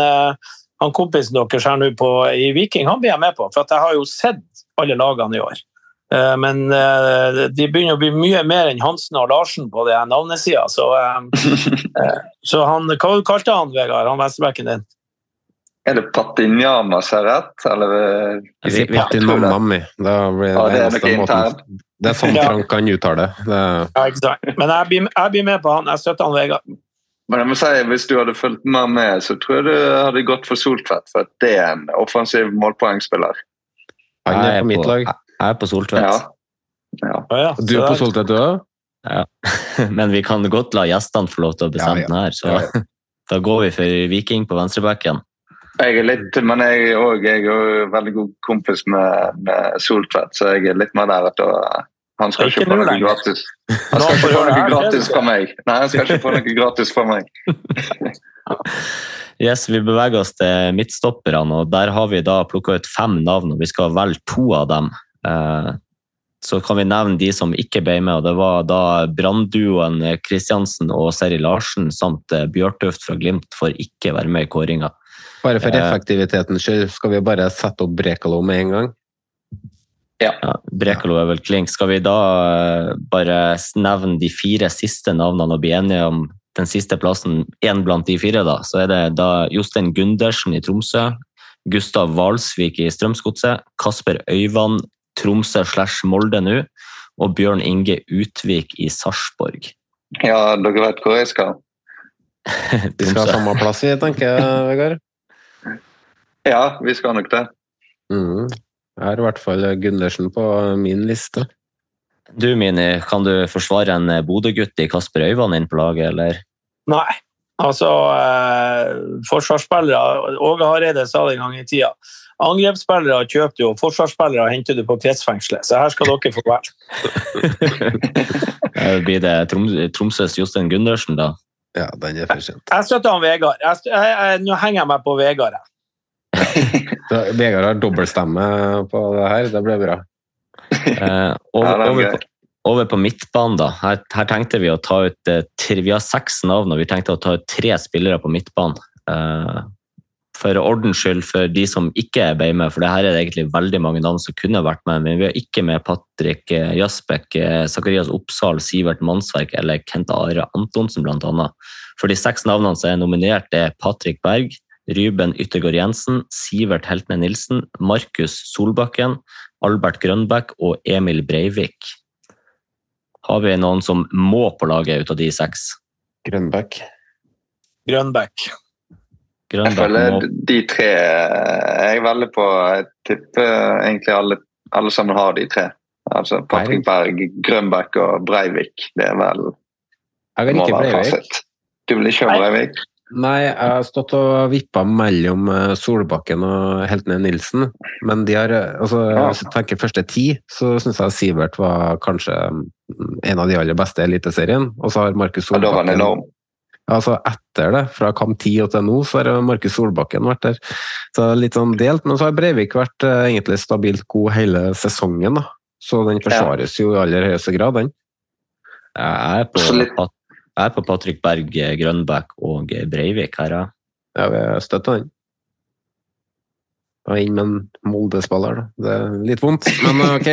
han 0.83 0.95
kompisen 0.95 1.37
deres 1.37 1.67
her 1.67 1.79
nå 1.81 1.91
på, 1.99 2.11
i 2.31 2.53
Viking 2.55 2.89
han 2.91 3.01
blir 3.03 3.15
jeg 3.15 3.23
med 3.23 3.37
på, 3.39 3.49
for 3.55 3.67
jeg 3.67 3.83
har 3.83 3.95
jo 3.97 4.05
sett 4.09 4.43
alle 4.81 4.99
lagene 4.99 5.39
i 5.39 5.43
år. 5.43 5.63
Men 6.39 6.69
de 6.69 7.65
begynner 7.73 7.97
å 7.97 7.99
bli 7.99 8.11
mye 8.15 8.43
mer 8.47 8.69
enn 8.71 8.83
Hansen 8.83 9.17
og 9.19 9.33
Larsen 9.33 9.71
på 9.73 9.87
det 9.89 9.97
navnesida. 10.07 10.67
Så, 10.71 10.85
så 12.51 12.61
han, 12.69 12.93
hva 12.93 13.15
kalte 13.27 13.55
han 13.57 13.73
Vegard, 13.75 14.11
han 14.11 14.21
venstrebacken 14.21 14.69
din? 14.69 14.85
Er 15.85 15.99
det 15.99 16.03
Patinyama 16.17 17.03
som 17.05 17.19
har 17.19 17.25
rett, 17.29 17.65
eller? 17.69 17.91
Vi 18.65 18.71
sier 18.73 18.89
Patinamami. 18.89 19.83
Det, 20.01 20.15
blir 20.39 20.55
Ja, 20.55 20.69
det 20.73 20.81
er 20.81 21.09
internt. 21.13 21.61
Det 22.01 22.13
er 22.13 22.17
sånn 22.17 22.39
Frank 22.39 22.69
kan 22.73 22.89
uttale 22.89 23.27
det. 23.27 23.45
det. 23.49 23.61
Ja. 23.93 24.33
Men 24.57 24.73
jeg 24.73 24.89
blir, 24.89 25.09
jeg 25.11 25.35
blir 25.35 25.47
med 25.51 25.61
på 25.65 25.75
han. 25.77 25.91
Jeg 25.93 26.01
støtter 26.05 26.25
han 26.25 26.37
Vegard. 26.37 26.77
Men 27.33 27.41
jeg 27.41 27.49
må 27.49 27.57
si, 27.57 27.73
hvis 27.89 28.07
du 28.09 28.15
hadde 28.19 28.35
fulgt 28.37 28.65
mer 28.69 28.89
med, 28.91 29.25
så 29.25 29.37
tror 29.41 29.61
jeg 29.61 29.67
du 29.69 29.77
hadde 29.77 30.25
gått 30.29 30.49
for 30.49 30.61
Soltvedt. 30.61 31.09
For 31.13 31.29
det 31.45 31.53
er 31.57 31.71
en 31.73 31.87
offensiv 31.97 32.53
målpoengspiller. 32.53 33.45
Han 34.29 34.41
er 34.41 34.61
på 34.61 34.71
mitt 34.73 34.89
lag. 34.89 35.05
Jeg 35.09 35.49
er 35.49 35.61
på 35.61 35.69
Soltvedt. 35.69 36.05
Ja. 36.05 37.05
ja. 37.05 37.21
Ja, 37.29 37.39
ja, 37.41 37.53
Du 37.61 37.77
er 37.77 37.87
på 37.89 38.01
Soltvedt, 38.01 38.29
du 38.33 38.37
òg? 38.39 38.65
Ja. 39.05 39.25
Men 39.99 40.13
vi 40.17 40.25
kan 40.25 40.45
godt 40.53 40.77
la 40.77 40.87
gjestene 40.89 41.29
få 41.29 41.45
lov 41.45 41.57
til 41.61 41.69
å 41.69 41.75
bestemme 41.77 42.05
Ja, 42.05 42.07
ja. 42.07 42.09
den 42.09 42.21
her, 42.23 42.37
så 42.37 42.53
Ja, 42.53 42.61
ja. 42.65 42.85
da 43.33 43.41
går 43.41 43.63
vi 43.65 43.71
for 43.73 43.97
Viking 44.13 44.45
på 44.49 44.57
venstrebacken. 44.57 45.21
Jeg 45.81 45.99
er 45.99 46.07
litt, 46.07 46.37
men 46.47 46.63
jeg 46.63 46.93
er 46.93 47.01
òg 47.03 47.25
veldig 47.91 48.13
god 48.15 48.31
kompis 48.47 48.85
med, 48.87 49.41
med 49.43 49.81
Soltvedt, 49.83 50.37
så 50.39 50.53
jeg 50.55 50.71
er 50.71 50.79
litt 50.79 50.95
mer 50.95 51.11
der 51.11 51.27
at 51.33 51.41
da, 51.41 51.49
han 52.23 52.31
skal 52.35 52.51
Ikke 52.51 52.69
få 52.69 52.79
noe 52.79 52.95
gratis. 53.03 53.43
Han 53.91 54.05
skal 54.05 54.15
ikke 54.15 54.29
få 54.31 54.45
noe 54.47 54.69
gratis 54.71 55.11
fra 55.11 55.23
meg. 55.27 55.55
Nei, 55.67 55.79
han 55.83 55.91
skal 55.91 56.07
ikke 56.07 56.23
få 56.23 56.35
noe 56.37 56.55
gratis 56.55 56.95
fra 56.95 57.07
meg. 57.11 57.29
Yes, 59.43 59.65
Vi 59.67 59.81
beveger 59.83 60.21
oss 60.21 60.31
til 60.39 60.77
midtstopperne, 60.79 61.63
og 61.65 61.71
der 61.73 61.91
har 61.91 62.07
vi 62.07 62.21
da 62.23 62.45
plukka 62.47 62.77
ut 62.79 62.87
fem 62.87 63.17
navn, 63.27 63.51
og 63.51 63.59
vi 63.59 63.67
skal 63.67 63.91
velge 63.97 64.23
to 64.31 64.53
av 64.55 64.69
dem. 64.71 64.93
Eh, 65.27 65.73
Så 66.45 66.61
kan 66.61 66.77
vi 66.77 66.85
nevne 66.85 67.17
de 67.19 67.33
som 67.33 67.55
ikke 67.57 67.81
ble 67.81 67.97
med, 68.05 68.21
og 68.21 68.27
det 68.29 68.35
var 68.37 68.67
da 68.69 69.07
brannduoen 69.09 69.97
Kristiansen 70.23 70.93
og 70.93 71.09
Seri 71.17 71.39
Larsen 71.41 71.89
samt 71.91 72.31
eh, 72.37 72.45
Bjørtuft 72.47 73.03
fra 73.03 73.17
Glimt 73.17 73.49
for 73.57 73.73
ikke 73.73 74.13
være 74.15 74.29
med 74.29 74.47
i 74.47 74.51
kåringa. 74.53 74.93
Bare 75.45 75.61
for 75.61 75.69
Eh. 75.69 75.81
effektivitetens 75.81 76.63
skyld, 76.65 76.91
skal 76.91 77.11
vi 77.13 77.21
bare 77.21 77.51
sette 77.53 77.85
opp 77.85 77.97
Brekalo 77.97 78.41
med 78.43 78.61
en 78.63 78.71
gang? 78.71 78.95
Ja, 80.23 80.33
Brekalo 80.73 81.19
er 81.21 81.27
vel 81.27 81.43
klink. 81.45 81.69
Skal 81.69 81.91
vi 81.91 81.99
da 82.01 82.17
eh, 82.55 82.95
bare 83.11 83.57
nevne 83.77 84.19
de 84.19 84.31
fire 84.33 84.71
siste 84.73 85.13
navnene 85.13 85.59
og 85.59 85.61
bli 85.61 85.75
enige 85.77 86.07
om 86.07 86.25
den 86.57 86.69
siste 86.71 86.97
plassen, 86.97 87.45
én 87.67 87.83
blant 87.85 88.07
de 88.07 88.17
fire, 88.17 88.45
da, 88.47 88.61
så 88.63 88.85
er 88.85 88.91
det 88.91 89.17
da 89.19 89.49
Jostein 89.51 89.93
Gundersen 89.95 90.55
i 90.55 90.61
Tromsø, 90.63 91.09
Gustav 91.71 92.15
Valsvik 92.15 92.79
i 92.79 92.91
Strømsgodset, 92.95 93.65
Kasper 93.83 94.21
Øyvand, 94.31 94.85
Tromsø 95.19 95.65
slash 95.67 96.07
Molde 96.07 96.41
nå, 96.45 96.61
og 97.19 97.35
Bjørn 97.35 97.63
Inge 97.63 98.01
Utvik 98.07 98.77
i 98.79 98.89
Sarpsborg. 98.91 99.73
Ja, 100.23 100.55
dere 100.63 100.87
vet 100.87 101.03
hvor 101.03 101.19
jeg 101.19 101.31
skal? 101.31 101.57
du 102.99 103.07
skal 103.09 103.25
ha 103.25 103.27
samme 103.33 103.57
plass, 103.59 103.83
i, 103.83 103.95
tenker 103.99 104.29
jeg, 104.29 104.55
Vegard. 104.71 105.04
Ja, 106.49 106.79
vi 106.85 106.95
skal 106.95 107.17
nok 107.17 107.31
det. 107.33 107.47
Mm. 108.13 108.49
Jeg 108.95 109.05
har 109.09 109.19
i 109.21 109.25
hvert 109.27 109.41
fall 109.43 109.65
Gundersen 109.83 110.31
på 110.35 110.43
min 110.79 111.07
liste. 111.09 111.47
Du 112.41 112.51
Mini, 112.57 113.01
kan 113.05 113.25
du 113.27 113.33
forsvare 113.51 113.95
en 113.97 114.11
Bodø-gutt 114.27 114.81
i 114.81 114.89
Kasper 114.89 115.27
Øyvand 115.27 115.57
inn 115.57 115.69
på 115.69 115.77
laget, 115.81 116.13
eller? 116.13 116.43
Nei. 116.91 117.09
Altså, 117.63 117.87
eh, 118.19 118.97
forsvarsspillere 119.31 120.37
Åge 120.43 120.67
Hareide 120.67 121.05
sa 121.07 121.23
det 121.29 121.37
en 121.37 121.45
gang 121.45 121.59
i 121.61 121.67
tida. 121.69 121.93
Angrepsspillere 122.43 123.29
kjøper 123.31 123.55
du, 123.61 123.65
og 123.69 123.79
forsvarsspillere 123.79 124.49
henter 124.51 124.75
du 124.75 124.83
på 124.89 124.97
kretsfengselet. 125.05 125.63
Så 125.69 125.79
her 125.79 125.93
skal 125.95 126.11
dere 126.11 126.35
få 126.35 126.43
være. 126.49 126.75
Eh, 128.75 128.99
Blir 129.07 129.21
det 129.23 129.31
Trom 129.53 129.69
Tromsøs 129.95 130.35
Jostein 130.35 130.67
Gundersen, 130.69 131.15
da? 131.17 131.29
Ja, 131.79 131.87
den 132.03 132.17
er 132.19 132.27
for 132.27 132.43
sent. 132.43 132.59
Jeg 132.67 132.87
støtter 132.89 133.15
han 133.15 133.23
Vegard. 133.23 133.61
Jeg, 133.63 133.79
jeg, 133.87 134.09
jeg, 134.11 134.41
nå 134.43 134.57
henger 134.59 134.81
jeg 134.81 134.89
meg 134.91 135.05
på 135.07 135.15
Vegard. 135.21 135.55
jeg. 135.55 135.74
Vegard 137.39 137.69
har 137.69 137.81
dobbeltstemme 137.83 138.47
på 138.91 139.03
det 139.17 139.27
her, 139.31 139.51
det 139.53 139.65
ble 139.67 139.77
bra. 139.83 139.99
Eh, 140.71 141.33
over, 141.59 141.71
er 141.71 141.85
over, 141.91 142.17
på, 142.17 142.51
over 142.73 142.89
på 142.91 143.01
midtbanen, 143.01 143.59
da. 143.61 143.71
Her, 143.83 144.03
her 144.15 144.29
tenkte 144.31 144.63
vi 144.63 144.73
å 144.73 144.81
ta 144.81 145.05
ut 145.09 145.31
eh, 145.31 145.45
Vi 145.81 145.95
har 145.95 146.03
seks 146.05 146.43
navn, 146.49 146.73
og 146.73 146.83
vi 146.83 146.89
tenkte 146.91 147.17
å 147.17 147.21
ta 147.21 147.37
ut 147.39 147.47
tre 147.51 147.75
spillere 147.81 148.21
på 148.23 148.33
midtbanen. 148.33 148.81
Eh, 149.11 149.65
for 150.35 150.59
ordens 150.59 150.99
skyld, 150.99 151.23
for 151.27 151.51
de 151.51 151.63
som 151.71 151.91
ikke 151.99 152.33
ble 152.39 152.51
med, 152.59 152.73
for 152.75 152.83
det 152.83 152.91
her 152.91 153.07
er 153.07 153.15
det 153.15 153.23
egentlig 153.23 153.47
veldig 153.55 153.81
mange 153.85 154.03
navn 154.03 154.19
som 154.21 154.35
kunne 154.39 154.65
vært 154.67 154.83
med, 154.89 155.05
men 155.07 155.21
vi 155.21 155.29
har 155.29 155.39
ikke 155.39 155.63
med 155.67 155.85
Patrick 155.87 156.51
eh, 156.53 156.75
Jasbekk, 156.79 157.29
eh, 157.39 157.63
Zakarias 157.71 158.11
Oppsal, 158.13 158.59
Sivert 158.63 159.03
Mannsverk 159.05 159.55
eller 159.61 159.83
Kent 159.91 160.11
Are 160.15 160.49
Antonsen, 160.59 161.07
annet. 161.07 161.71
For 162.01 162.11
de 162.11 162.19
seks 162.19 162.47
navnene 162.49 162.75
som 162.79 162.91
er 162.91 163.01
nominert, 163.01 163.47
er 163.55 163.77
Patrick 163.79 164.19
Berg, 164.27 164.57
Ryben 164.91 165.33
Yttergård 165.41 165.77
Jensen, 165.77 166.23
Sivert 166.33 166.87
Heltne 166.87 167.17
Nilsen, 167.23 167.65
Markus 167.81 168.37
Solbakken, 168.53 169.17
Albert 169.65 170.01
Grønbæk 170.03 170.53
og 170.61 170.77
Emil 170.85 171.23
Breivik. 171.25 171.89
Har 173.25 173.41
vi 173.41 173.55
noen 173.57 173.81
som 173.85 174.05
må 174.13 174.51
på 174.61 174.69
laget 174.69 175.07
ut 175.07 175.15
av 175.15 175.21
de 175.21 175.31
seks? 175.33 175.71
Grønbæk. 176.29 176.83
Grønbæk. 177.89 178.51
Jeg 179.55 179.77
føler 179.77 180.11
må 180.17 180.21
de 180.49 180.57
tre 180.67 180.87
jeg 180.89 182.03
veldig 182.05 182.29
på. 182.35 182.45
Jeg 182.75 182.87
tipper 183.07 183.51
egentlig 183.85 184.15
alle, 184.15 184.39
alle 184.75 184.93
sammen 184.93 185.17
har 185.17 185.37
de 185.37 185.47
tre. 185.53 185.69
Altså 186.13 186.43
Patrick 186.51 186.85
Berg, 186.85 187.21
Grønbæk 187.47 187.97
og 188.03 188.27
Breivik. 188.29 188.91
Det 188.99 189.07
er 189.07 189.15
vel 189.21 189.47
Jeg 190.39 190.47
vil 190.47 190.61
ikke 190.61 190.81
Breivik. 190.81 191.39
Du 191.89 191.97
vil 192.01 192.11
ikke 192.11 192.29
ha 192.29 192.37
Breivik? 192.41 192.83
Nei, 193.13 193.45
jeg 193.45 193.57
har 193.61 193.83
stått 193.85 194.15
og 194.17 194.49
vippa 194.49 194.81
mellom 194.89 195.49
eh, 195.53 195.73
Solbakken 195.77 196.41
og 196.47 196.87
Heltene 196.89 197.19
Nilsen. 197.21 197.67
Men 198.09 198.25
de 198.25 198.37
har, 198.39 198.53
eh, 198.55 198.79
altså, 198.81 199.03
Ja. 199.13 199.27
hvis 199.29 199.43
jeg 199.45 199.53
tenker 199.53 199.81
første 199.83 200.05
ti, 200.09 200.25
så 200.49 200.79
syns 200.81 201.03
jeg 201.03 201.13
Sivert 201.13 201.59
var 201.61 201.99
kanskje 202.01 202.33
mm, 202.51 203.19
en 203.29 203.43
av 203.45 203.51
de 203.51 203.59
aller 203.61 203.77
beste 203.77 204.01
i 204.01 204.09
Eliteserien. 204.09 204.71
Og 204.81 204.91
så 204.91 205.05
har 205.05 205.19
Markus 205.21 205.51
Solbakken 205.51 206.01
ja, 206.01 206.15
Altså 206.95 207.19
etter 207.25 207.73
det, 207.73 207.85
fra 207.97 208.11
kamp 208.13 208.39
10 208.39 208.65
og 208.65 208.73
til 208.73 208.83
nå, 208.85 208.97
så 209.09 209.21
har 209.23 209.45
Markus 209.45 209.77
Solbakken 209.77 210.25
vært 210.29 210.43
der. 210.49 210.59
Så 211.17 211.29
litt 211.37 211.57
sånn 211.57 211.77
delt, 211.81 212.05
men 212.09 212.19
så 212.21 212.29
har 212.29 212.37
Breivik 212.37 212.77
vært 212.77 213.05
eh, 213.05 213.29
egentlig 213.31 213.61
stabilt 213.61 214.09
god 214.09 214.33
hele 214.37 214.65
sesongen, 214.77 215.41
da. 215.41 215.47
Så 215.81 216.01
den 216.09 216.25
forsvares 216.25 216.77
jo 216.81 216.95
i 216.95 217.01
aller 217.05 217.29
høyeste 217.29 217.53
grad, 217.57 217.77
den. 217.77 217.93
Jeg 218.97 219.45
er 219.45 219.49
på, 219.51 219.61
at 220.05 220.14
jeg 220.55 220.69
er 220.69 220.75
på 220.75 220.85
Patrick 220.87 221.19
Berg, 221.25 221.51
Grønbæk 221.51 222.37
og 222.39 222.75
Breivik 222.91 223.41
her. 223.41 223.59
ja. 223.59 223.65
Ja, 224.15 224.29
vi 224.31 224.41
støtter 224.63 225.01
den. 225.01 225.09
Og 227.11 227.19
inn 227.21 227.35
med 227.37 227.45
en 227.45 227.57
Molde-spiller, 227.91 228.61
da. 228.61 228.65
Det 228.81 228.93
er 228.95 229.17
litt 229.29 229.43
vondt, 229.43 229.67
men 229.83 230.01
eh, 230.05 230.15
ok. 230.15 230.29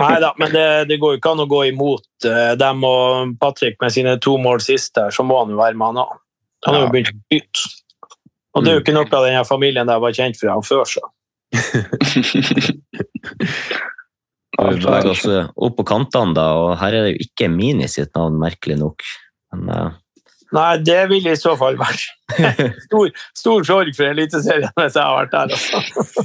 Nei 0.00 0.16
da, 0.22 0.30
men 0.38 0.52
det, 0.54 0.66
det 0.88 1.00
går 1.02 1.16
jo 1.16 1.18
ikke 1.18 1.32
an 1.34 1.42
å 1.42 1.50
gå 1.50 1.60
imot 1.72 2.28
eh, 2.30 2.52
dem 2.60 2.84
og 2.86 3.34
Patrick 3.42 3.76
med 3.82 3.90
sine 3.92 4.14
to 4.22 4.36
mål 4.40 4.62
sist 4.64 4.94
der, 4.96 5.10
så 5.12 5.22
må 5.26 5.34
han 5.42 5.52
jo 5.52 5.58
være 5.58 5.76
med 5.76 5.86
han 5.90 6.02
òg. 6.04 6.12
Han 6.66 6.76
har 6.76 6.82
jo 6.86 6.92
begynt 6.94 7.12
å 7.12 7.14
bytte. 7.34 7.60
Og 8.54 8.58
det 8.64 8.70
er 8.70 8.76
jo 8.78 8.84
ikke 8.84 8.94
noe 8.94 9.10
av 9.10 9.26
denne 9.26 9.48
familien 9.48 9.88
der 9.88 9.96
jeg 9.98 10.06
var 10.06 10.16
kjent 10.16 10.40
fra 10.40 10.52
før, 10.64 10.84
så. 10.94 11.02
Vi 14.58 14.80
beveger 14.82 15.12
oss 15.12 15.24
eh, 15.30 15.50
opp 15.54 15.76
på 15.78 15.86
kantene, 15.86 16.34
da, 16.36 16.50
og 16.58 16.78
her 16.80 16.96
er 16.96 17.06
det 17.06 17.14
jo 17.14 17.26
ikke 17.28 17.50
Mini 17.52 17.86
sitt 17.90 18.10
navn, 18.18 18.38
merkelig 18.40 18.80
nok. 18.80 19.04
Men 19.54 19.70
uh... 19.70 19.98
Nei, 20.50 20.80
det 20.82 21.04
vil 21.12 21.28
i 21.30 21.36
så 21.38 21.52
fall 21.58 21.76
være 21.78 22.64
stor, 22.86 23.10
stor 23.38 23.66
sorg 23.68 23.92
for 23.94 24.10
Eliteserien 24.10 24.72
hvis 24.74 24.96
jeg 24.98 25.04
har 25.04 25.14
vært 25.14 25.34
der. 25.36 25.54
Altså. 25.54 26.24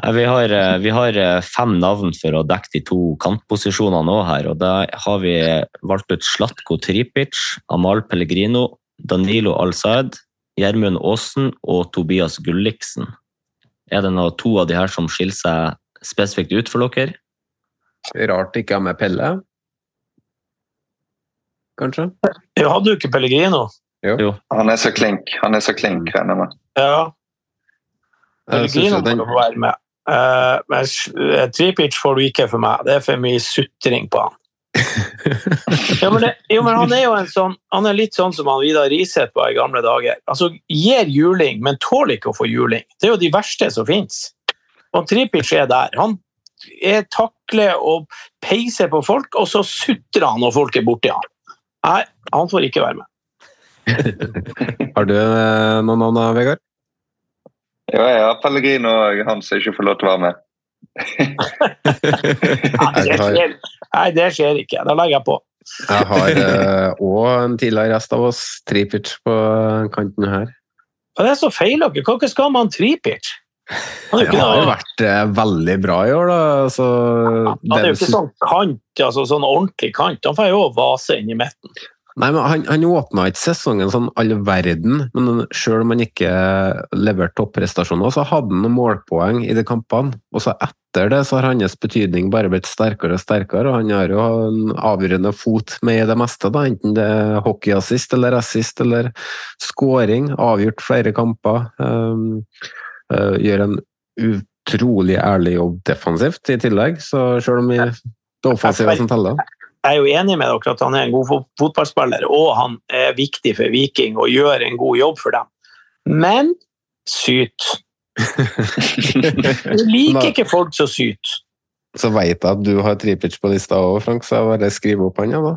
Nei, 0.00 0.12
Vi 0.16 0.24
har, 0.30 0.54
eh, 0.56 0.76
vi 0.80 0.94
har 0.96 1.20
eh, 1.20 1.44
fem 1.44 1.76
navn 1.82 2.14
for 2.16 2.38
å 2.38 2.44
dekke 2.48 2.72
de 2.78 2.82
to 2.88 3.00
kantposisjonene 3.20 4.08
nå 4.08 4.16
her. 4.28 4.48
og 4.48 4.60
Da 4.62 4.72
har 5.04 5.20
vi 5.20 5.36
valgt 5.84 6.12
ut 6.14 6.24
Slatko 6.24 6.80
Tripic, 6.80 7.36
Amal 7.68 8.00
Pellegrino, 8.08 8.80
Danilo 8.96 9.52
Al-Saed, 9.60 10.16
Gjermund 10.60 11.00
Aasen 11.04 11.52
og 11.60 11.90
Tobias 11.92 12.40
Gulliksen. 12.40 13.12
Er 13.92 14.06
det 14.06 14.14
noe, 14.16 14.32
to 14.40 14.56
av 14.62 14.70
de 14.70 14.76
her 14.78 14.88
som 14.92 15.08
skiller 15.10 15.36
seg 15.36 16.06
spesifikt 16.06 16.56
ut 16.56 16.72
for 16.72 16.88
dere? 16.88 17.18
Rart 18.30 18.56
ikke 18.58 18.78
ha 18.78 18.84
med 18.84 18.98
Pelle. 19.00 19.30
Kanskje? 21.80 22.10
Jeg 22.58 22.68
hadde 22.68 22.92
jo 22.92 22.98
ikke 22.98 23.12
Pellegrino. 23.12 23.66
Jo. 24.04 24.32
Han 24.52 24.72
er 24.72 24.80
så 24.80 24.92
klink, 24.96 25.28
han 25.42 25.54
er 25.56 25.64
så 25.64 25.74
klink, 25.76 26.08
regner 26.14 26.34
jeg 26.34 26.40
med. 26.40 26.58
Ja, 26.80 27.10
Pellegrino 28.50 28.98
jo 28.98 29.06
den, 29.06 29.20
må 29.20 29.28
få 29.28 29.38
være 29.38 29.62
med. 29.62 29.80
Uh, 30.10 30.58
men 30.72 30.86
uh, 31.20 31.46
Tripic 31.54 31.96
får 32.02 32.16
du 32.16 32.26
ikke 32.26 32.48
for 32.50 32.62
meg. 32.62 32.84
Det 32.86 32.96
er 32.96 33.04
for 33.04 33.20
mye 33.20 33.40
sutring 33.44 34.10
på 34.10 34.26
han. 34.26 34.36
Ja, 36.00 36.08
men, 36.08 36.22
det, 36.22 36.30
jo, 36.48 36.62
men 36.64 36.78
han 36.78 36.92
er 36.96 37.02
jo 37.02 37.12
en 37.12 37.26
sånn, 37.28 37.54
han 37.74 37.84
er 37.84 37.96
litt 37.98 38.16
sånn 38.16 38.32
som 38.32 38.48
han 38.48 38.62
Vidar 38.62 38.88
Riseth 38.88 39.34
var 39.36 39.50
i 39.52 39.56
gamle 39.58 39.82
dager. 39.84 40.16
Altså, 40.30 40.48
Gir 40.72 41.10
juling, 41.12 41.60
men 41.64 41.76
tåler 41.84 42.16
ikke 42.16 42.30
å 42.32 42.36
få 42.38 42.48
juling. 42.48 42.86
Det 42.96 43.08
er 43.08 43.12
jo 43.12 43.20
de 43.20 43.28
verste 43.34 43.68
som 43.74 43.84
fins. 43.88 44.30
Og 44.96 45.04
Tripic 45.10 45.52
er 45.52 45.68
der. 45.70 45.92
Han 46.00 46.16
er 46.80 47.04
takler 47.50 47.74
og 47.78 48.06
peiser 48.42 48.88
på 48.90 49.02
folk, 49.02 49.34
og 49.34 49.48
så 49.48 49.62
sutrer 49.62 50.26
han 50.26 50.40
når 50.40 50.52
folk 50.54 50.76
er 50.76 50.84
borti 50.86 51.10
han. 51.10 51.26
Nei, 51.84 52.04
han 52.32 52.48
får 52.50 52.68
ikke 52.68 52.82
være 52.84 53.00
med. 53.00 53.06
Har 54.96 55.04
du 55.08 55.14
eh, 55.16 55.80
noen 55.82 55.98
navn, 55.98 56.36
Vegard? 56.36 56.60
Ja, 57.90 58.04
jeg 58.06 58.22
har 58.22 58.36
Pellegrino 58.38 58.86
og 58.88 59.24
han 59.26 59.40
som 59.42 59.58
ikke 59.58 59.72
får 59.74 59.86
lov 59.88 59.96
til 59.98 60.06
å 60.06 60.10
være 60.12 60.22
med. 60.22 60.34
Nei, 62.80 63.02
det 63.02 63.16
skjer, 63.18 63.54
nei, 63.90 64.04
det 64.14 64.28
skjer 64.36 64.60
ikke. 64.62 64.84
Da 64.86 64.94
legger 64.94 65.16
jeg 65.16 65.26
på. 65.26 65.36
Jeg 65.88 66.06
har 66.12 66.38
òg 67.02 67.26
en 67.32 67.56
tidligere 67.58 67.96
rest 67.96 68.14
av 68.14 68.28
oss, 68.28 68.44
Tripic, 68.70 69.10
på 69.26 69.34
kanten 69.96 70.28
her. 70.30 70.46
Det 71.18 71.32
er 71.32 71.40
så 71.40 71.50
feil 71.50 71.82
dere. 71.82 72.04
Hva 72.06 72.30
skal 72.30 72.54
man 72.54 72.70
Tripic? 72.70 73.26
Han 74.10 74.24
Det 74.26 74.40
har 74.40 74.58
jo 74.58 74.66
vært 74.66 75.04
eh, 75.06 75.22
veldig 75.38 75.78
bra 75.84 76.00
i 76.08 76.12
år, 76.16 76.32
da. 76.32 76.42
Så, 76.74 76.86
Han 77.62 77.78
er 77.78 77.90
jo 77.92 77.96
ikke 77.98 78.10
sånn 78.10 78.30
kant, 78.42 78.82
altså 79.06 79.26
sånn 79.30 79.46
ordentlig 79.46 79.92
kant. 79.96 80.26
Han 80.26 80.38
får 80.38 80.50
jo 80.50 80.66
vase 80.76 81.20
inn 81.20 81.30
i 81.30 81.38
midten. 81.38 81.74
Nei, 82.18 82.32
men 82.34 82.42
Han, 82.42 82.64
han 82.66 82.84
åpna 82.88 83.28
ikke 83.30 83.40
sesongen 83.40 83.92
sånn 83.92 84.08
all 84.18 84.34
verden, 84.46 85.06
men 85.14 85.44
selv 85.54 85.84
om 85.84 85.94
han 85.94 86.02
ikke 86.04 86.32
leverte 86.96 87.38
topprestasjoner, 87.38 88.12
så 88.12 88.26
hadde 88.26 88.50
han 88.50 88.64
noen 88.64 88.76
målpoeng 88.76 89.44
i 89.46 89.54
de 89.56 89.64
kampene. 89.66 90.18
Og 90.34 90.44
så 90.44 90.56
etter 90.58 91.12
det 91.12 91.22
så 91.28 91.38
har 91.38 91.52
hans 91.52 91.78
betydning 91.80 92.32
bare 92.34 92.50
blitt 92.50 92.68
sterkere 92.68 93.14
og 93.16 93.22
sterkere, 93.22 93.70
og 93.70 93.78
han 93.78 93.94
har 93.94 94.12
jo 94.12 94.26
en 94.48 94.74
avgjørende 94.74 95.32
fot 95.36 95.78
med 95.86 96.02
i 96.02 96.10
det 96.10 96.18
meste, 96.18 96.50
da, 96.52 96.66
enten 96.66 96.98
det 96.98 97.06
er 97.06 97.40
hockeyassist 97.46 98.18
eller 98.18 98.40
assist 98.40 98.82
eller 98.82 99.12
scoring. 99.62 100.32
Avgjort 100.34 100.82
flere 100.82 101.14
kamper. 101.16 101.68
Um, 101.78 102.42
gjør 103.10 103.64
en 103.66 103.78
utrolig 104.20 105.16
ærlig 105.18 105.56
jobb 105.56 105.78
defensivt 105.88 106.52
i 106.52 106.58
tillegg, 106.60 107.00
så 107.02 107.40
selv 107.42 107.64
om 107.64 107.72
vi, 107.72 107.80
det 107.80 108.52
offensive 108.52 108.96
som 109.00 109.10
teller 109.10 109.40
jeg 109.80 109.96
er 109.96 110.00
jo 110.00 110.08
enig 110.12 110.36
med 110.36 110.50
dere 110.50 110.74
at 110.74 110.82
han 110.84 110.96
er 110.96 111.06
en 111.06 111.14
god 111.14 111.44
fotballspiller, 111.60 112.26
og 112.28 112.48
han 112.58 112.76
er 112.92 113.14
viktig 113.16 113.54
for 113.56 113.72
Viking 113.72 114.18
og 114.20 114.28
gjør 114.28 114.66
en 114.66 114.76
god 114.80 114.98
jobb 114.98 115.20
for 115.22 115.36
dem. 115.36 115.48
Men 116.20 116.52
syt. 117.08 117.64
Jeg 119.70 119.86
liker 119.88 120.28
ikke 120.28 120.44
folk 120.50 120.74
som 120.76 120.90
syter. 120.90 121.38
Så 121.96 122.10
veit 122.14 122.44
jeg 122.44 122.46
at 122.46 122.60
du 122.62 122.82
har 122.84 122.98
Tripic 123.00 123.38
på 123.40 123.50
lista 123.50 123.78
òg, 123.80 123.96
Frank, 124.04 124.22
så 124.22 124.36
jeg 124.36 124.46
bare 124.46 124.68
skriver 124.70 125.08
opp 125.08 125.16
han, 125.18 125.32
ja, 125.34 125.40
da. 125.42 125.56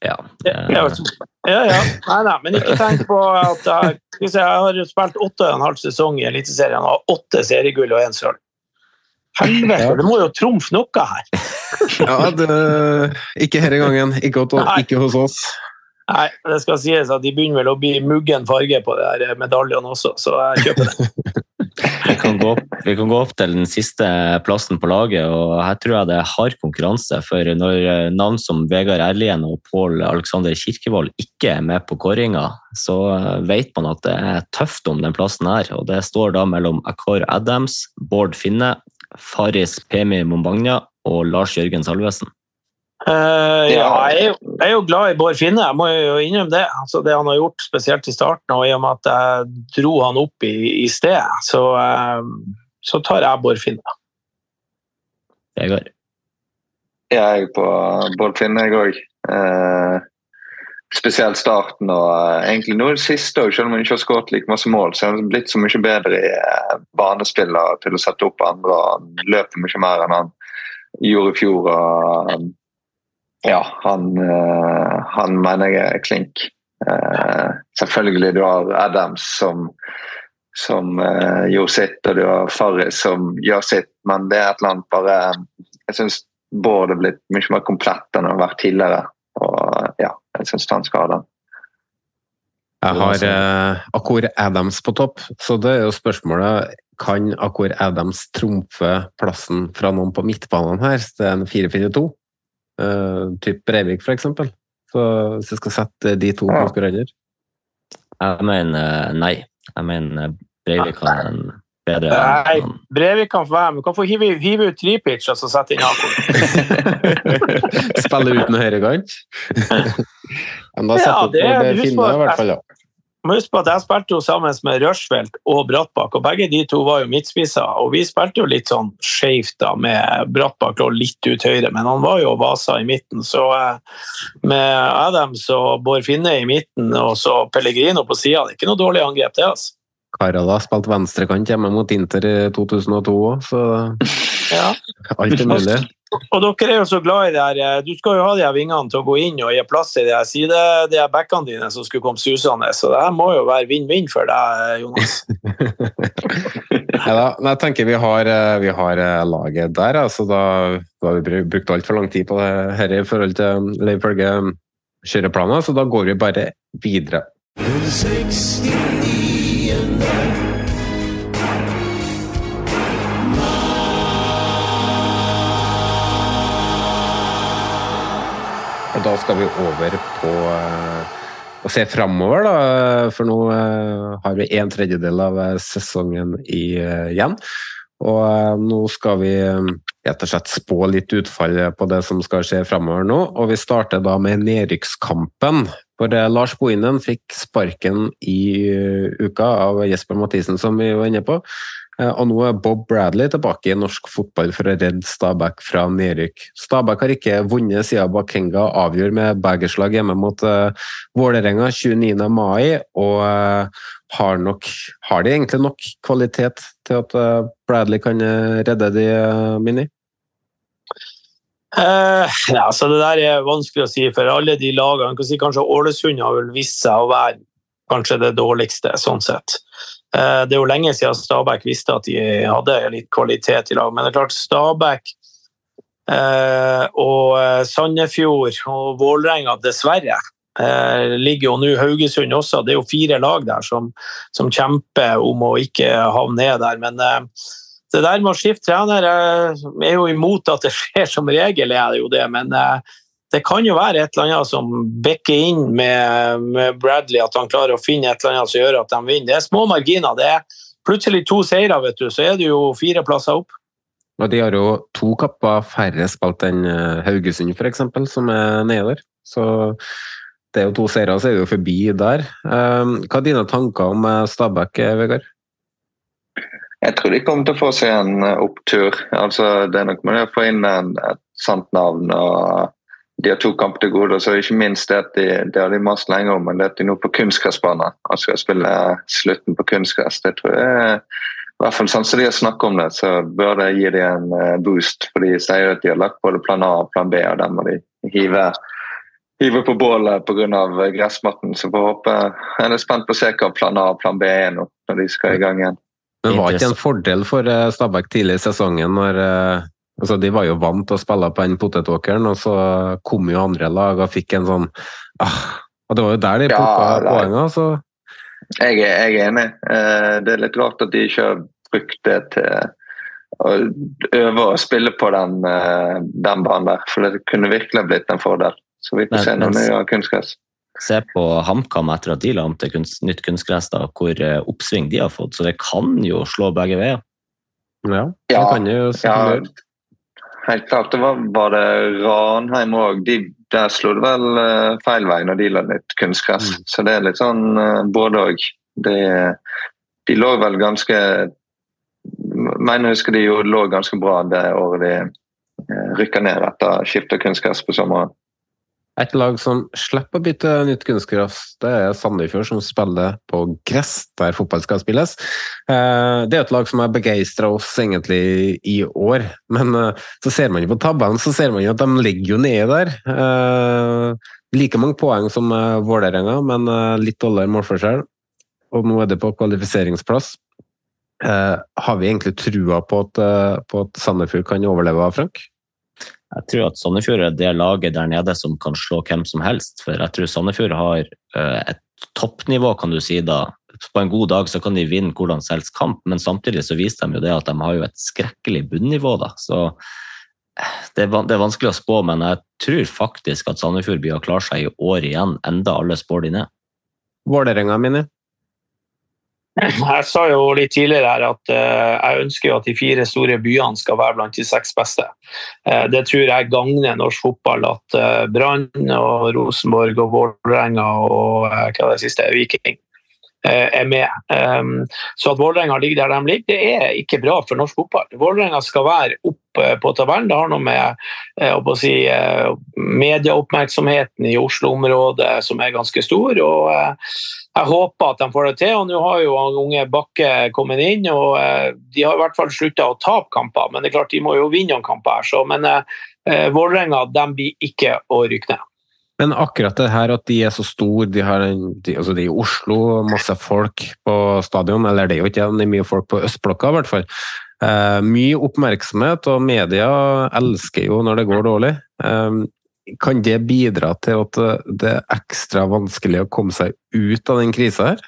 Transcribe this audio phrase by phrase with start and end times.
[0.00, 0.16] Ja.
[0.44, 1.64] Ja, ja.
[1.64, 1.80] ja.
[2.06, 5.80] Nei, nei, men ikke tenk på at jeg, jeg har spilt åtte og en halv
[5.80, 8.40] sesong i Eliteserien og har åtte seriegull og én sølv.
[9.38, 9.96] Helvete, ja.
[9.96, 11.26] det må jo trumfe noe her!
[12.08, 12.48] ja, det,
[13.44, 14.16] ikke denne gangen.
[14.24, 14.46] Ikke,
[14.82, 15.38] ikke, hos oss.
[16.10, 19.92] Nei, det skal sies at de begynner vel å bli muggen farge på de medaljene
[19.94, 21.10] også, så jeg kjøper det.
[22.38, 24.06] kan opp, vi, kan gå opp, til den siste
[24.46, 27.20] plassen på laget, og her tror jeg det er hard konkurranse.
[27.26, 32.46] For når navn som Vegard Erlien og Pål Alexander Kirkevold ikke er med på kåringa,
[32.78, 32.96] så
[33.48, 35.72] vet man at det er tøft om den plassen her.
[35.76, 38.76] Og det står da mellom Akor Adams, Bård Finne,
[39.18, 42.30] Faris Pemi Mombagna og Lars Jørgen Salvesen?
[43.08, 46.18] Uh, ja, jeg er, jo, jeg er, jo, glad i Bård Finne, jeg må jo
[46.20, 46.66] innrømme det.
[46.82, 49.94] Altså, det han har gjort, spesielt i starten, og i og med at jeg dro
[50.04, 51.16] han opp i, i sted,
[51.48, 52.20] så, uh,
[52.84, 53.96] så, tar jeg Bård Finne.
[57.10, 57.66] Jeg er på
[58.20, 59.00] Bård Finne, jeg òg.
[59.30, 59.96] Uh,
[60.92, 64.32] spesielt starten og uh, egentlig nå det siste òg, selv om han ikke har skåret
[64.34, 64.92] like masse mål.
[64.92, 68.76] Så er han blitt så mye bedre i uh, banespiller til å sette opp andre.
[68.92, 70.32] Han løper mye mer enn han
[71.00, 71.70] gjorde i fjor.
[71.70, 72.50] og
[73.46, 76.42] ja, han, uh, han, mener jeg er klink.
[76.84, 79.68] Uh, selvfølgelig du har Adams som,
[80.56, 84.62] som uh, gjorde sitt, og du har Farris som gjør sitt, men det er et
[84.62, 85.16] eller annet bare
[85.88, 89.04] Jeg syns Bård er blitt mye mer komplett enn han har vært tidligere.
[89.38, 91.28] Og ja, jeg syns han skal ha den.
[92.80, 98.26] Jeg har uh, Akor Adams på topp, så det er jo spørsmålet kan Akor Adams
[98.36, 101.00] trumfe plassen fra noen på midtbanen her?
[101.16, 102.02] Det er en 4-4-2,
[102.80, 104.28] uh, typ Breivik f.eks.
[104.90, 105.06] Så
[105.36, 106.64] hvis jeg skal sette de to ja.
[106.64, 107.12] konkurrenter
[108.20, 109.36] Jeg mener nei.
[109.70, 110.32] Jeg mener
[110.66, 111.44] Breivik har en
[111.86, 112.56] bedre Nei,
[112.90, 113.80] Breivik kan få være med.
[113.80, 116.10] Du kan få hive, hive ut tripitch og så sette inn Jakob.
[118.06, 119.14] Spille uten høyrekant?
[120.74, 122.54] Men da setter ja, det, finner finne, i hvert fall.
[122.56, 122.79] Ja
[123.28, 126.62] må huske på at Jeg spilte jo sammen med Rushfeldt og Brattbakk, og begge de
[126.68, 127.66] to var jo midtspisser.
[127.80, 132.00] og Vi spilte jo litt sånn skjevt med Brattbakk lå litt ut høyre, men han
[132.04, 133.24] var jo Vasa i midten.
[133.26, 134.00] Så eh,
[134.46, 138.70] med Adams og Bård Finne i midten og så Pellegrino på sida, det er ikke
[138.72, 139.50] noe dårlig angrep, det.
[139.52, 139.76] altså.
[140.20, 143.60] Karala spilte venstrekant hjemme mot Inter i 2002 òg, så
[144.52, 144.74] ja.
[145.16, 145.80] alt er mulig.
[146.10, 147.58] Og dere er jo så glad i det her.
[147.62, 149.92] Eh, du skal jo ha de her vingene til å gå inn og gi plass
[149.94, 152.70] til de her side, de her backene dine som skulle komme susende.
[152.74, 155.20] Så det her må jo være vinn-vinn for deg, Jonas.
[157.06, 160.00] ja, da, jeg tenker vi har, eh, vi har eh, laget der.
[160.02, 160.42] Altså da,
[160.98, 164.34] da har vi brukt altfor lang tid på det her i forhold til eller ifølge
[165.06, 166.50] kjøreplaner, så da går vi bare
[166.82, 167.24] videre.
[167.60, 169.19] 69
[179.00, 180.30] Og da skal vi over på
[181.64, 182.56] å se framover, da.
[183.16, 187.38] For nå uh, har vi en tredjedel av eh, sesongen igjen.
[188.04, 189.32] Og nå skal vi
[190.04, 193.18] rett og slett spå litt utfall på det som skal skje framover nå.
[193.40, 195.64] Og vi starter da med nedrykkskampen
[196.00, 198.68] For Lars Bohinen fikk sparken i
[199.16, 201.40] uka av Jesper Mathisen, som vi var inne på.
[202.00, 206.46] Og nå er Bob Bradley tilbake i norsk fotball for å redde Stabæk fra nedrykk.
[206.56, 210.72] Stabæk har ikke vunnet siden Bakenga avgjør med bagerslag hjemme mot uh,
[211.18, 212.14] Vålerenga 29.
[212.32, 213.86] mai, og uh,
[214.16, 214.68] har, nok,
[215.10, 218.22] har de egentlig nok kvalitet til at uh, Bradley kan
[218.64, 219.06] redde de,
[219.60, 219.86] Mini?
[221.78, 225.14] Uh, ja, så Det der er vanskelig å si for alle de lagene.
[225.38, 227.38] Kanskje Ålesund har vel vist seg å være
[227.90, 229.58] kanskje det dårligste, sånn sett.
[230.16, 233.92] Uh, det er jo lenge siden Stabæk visste at de hadde litt kvalitet i lag,
[233.94, 235.14] men det er klart Stabæk
[236.10, 240.18] uh, og Sandefjord og Vålerenga, dessverre,
[240.60, 242.64] ligger jo nå Haugesund også.
[242.66, 243.86] Det er jo fire lag der som,
[244.36, 246.82] som kjemper om å ikke havne ned der.
[246.82, 246.98] men
[247.90, 251.94] det der med å skifte trener er jo imot at det skjer, som regel er
[251.94, 252.24] det jo det.
[252.32, 252.98] Men eh,
[253.30, 254.70] det kan jo være et eller annet som
[255.04, 258.80] bikker inn med, med, Bradley, at han klarer å finne et eller annet som gjør
[258.80, 259.28] at de vinner.
[259.28, 260.16] Det er små marginer.
[260.18, 263.54] Det er plutselig to seire, vet du, så er det jo fire plasser opp.
[264.20, 264.64] Og De har jo
[264.96, 269.04] to kapper færre spilt enn eh, Haugesund, f.eks., som er nede der.
[269.24, 269.44] Så
[270.52, 272.26] det er jo to seire, så er det jo forbi der.
[272.44, 275.30] Eh, hva er dine tanker om Stabæk, Vegard?
[276.80, 278.96] Jeg tror de kommer til å få seg en eh, opptur.
[279.16, 282.10] Altså, det er nok mulig å få inn en, et sant navn.
[282.10, 282.72] og
[283.20, 284.14] De har to kamper til gode.
[284.14, 286.70] og så ikke minst det at de, det har de mast lenge om, men det
[286.70, 288.72] at de nå på kunstgressbane altså skal spille
[289.08, 290.20] slutten på kunstgress.
[290.24, 291.00] Det tror jeg
[291.60, 294.30] i hvert fall sånn som de har snakket om det, så bør det gi dem
[294.30, 295.10] en eh, boost.
[295.12, 297.52] For de sier at de har lagt både plan A og plan B, og der
[297.52, 297.74] må de
[298.14, 298.46] hive,
[299.44, 300.62] hive på bålet pga.
[300.96, 301.52] gressmatten.
[301.52, 304.24] Så får håpe Jeg er spent på å se hva plan A og plan B
[304.24, 305.76] er nå, når de skal i gang igjen.
[306.24, 309.68] Men var ikke en fordel for eh, Stabæk tidlig i sesongen når eh,
[310.00, 312.56] altså De var jo vant til å spille på den potetåkeren, og så
[313.06, 314.66] kom jo andre lag og fikk en sånn
[315.22, 315.38] ah,
[315.90, 317.70] Og det var jo der de plukka ja, poengene, så
[318.58, 319.44] jeg er, jeg er, enig.
[319.70, 322.48] Eh, det er litt rart at de ikke har brukt det til
[323.46, 323.52] å
[324.16, 328.56] øve å spille på den, den banen der, for det kunne virkelig blitt en fordel.
[328.82, 330.34] Så vi får se når vi har kunstgress
[330.80, 334.40] se på HamKam etter at de la om til kunst, nytt kunstgress, da, hvor uh,
[334.50, 335.36] oppsving de har fått.
[335.36, 337.02] Så det kan jo slå begge veier.
[337.88, 339.18] Ja, det ja, kan jo ja,
[340.46, 340.90] Helt klart.
[340.92, 341.66] Det var, var det
[342.04, 343.02] Ranheim òg.
[343.06, 343.18] De,
[343.52, 346.54] der slo det vel uh, feil vei når de la litt kunstgress.
[346.54, 346.64] Mm.
[346.70, 348.46] Så det er litt sånn uh, både òg.
[348.80, 350.96] De lå vel ganske
[352.40, 357.20] mener jeg husker de jo lå ganske bra det året de rykka ned etter skiftet
[357.22, 358.10] kunstgress på sommeren.
[358.98, 364.10] Et lag som slipper å bytte nytt kunstgress, det er Sandefjord, som spiller på gress
[364.18, 365.14] der fotball skal spilles.
[365.70, 369.24] Eh, det er et lag som har begeistra oss egentlig i år,
[369.54, 372.34] men eh, så ser man jo på tabellen så ser man jo at de ligger
[372.34, 372.92] jo nede der.
[373.14, 375.52] Eh, like mange poeng som
[375.86, 376.66] Vålerenga, men
[376.98, 378.02] litt dårligere målforskjell.
[378.74, 380.32] Og nå er det på kvalifiseringsplass.
[381.22, 383.20] Har vi egentlig trua på at,
[383.70, 385.38] på at Sandefjord kan overleve, Frank?
[386.30, 389.82] Jeg tror at Sandefjord er det laget der nede som kan slå hvem som helst.
[389.82, 391.80] For jeg tror Sandefjord har eh, et
[392.18, 393.48] toppnivå, kan du si da.
[393.94, 396.76] På en god dag så kan de vinne hvordan som helst kamp, men samtidig så
[396.78, 399.16] viser de jo det at de har jo et skrekkelig bunnivå.
[399.22, 399.32] da.
[399.42, 404.22] Så eh, det er, vanskelig å spå, men jeg tror faktisk at Sandefjord blir å
[404.22, 406.56] klare seg i år igjen, enda alle spår de ned.
[407.30, 408.06] Vålerenga mine?
[409.60, 413.78] Jeg sa jo litt tidligere her at uh, jeg ønsker at de fire store byene
[413.78, 415.06] skal være blant de seks beste.
[415.66, 421.50] Uh, det tror jeg gagner norsk fotball at uh, Brann og Rosenborg og Vålerenga og
[421.50, 422.78] hva det siste, Viking
[423.40, 424.04] er med.
[424.28, 424.82] Um,
[425.16, 428.04] så at Vålerenga ligger der de ligger, det er ikke bra for norsk fotball.
[428.20, 430.28] Vålerenga skal være opp på tabellen.
[430.28, 431.94] Det har noe med si,
[432.76, 436.36] medieoppmerksomheten i Oslo-området som er ganske stor.
[436.44, 436.68] og
[437.58, 438.74] jeg håper at de får det til.
[438.78, 442.52] og Nå har jo unge Bakke kommet inn, og eh, de har i hvert fall
[442.54, 443.72] slutta å tape kamper.
[443.72, 445.20] Men det er klart de må jo vinne noen kamper.
[445.20, 445.82] her, så, Men eh,
[446.30, 448.66] eh Vålerenga blir ikke å rykke ned.
[449.20, 452.30] Men akkurat det her at de er så store, de har de, altså de er
[452.30, 454.14] i Oslo, masse folk på
[454.46, 457.04] stadion, eller det er jo ikke det, er mye folk på østblokka i hvert fall.
[457.60, 459.90] Eh, mye oppmerksomhet, og media
[460.40, 461.74] elsker jo når det går dårlig.
[462.00, 462.40] Eh,
[462.98, 467.54] kan det bidra til at det er ekstra vanskelig å komme seg ut av den
[467.54, 468.02] krisa her?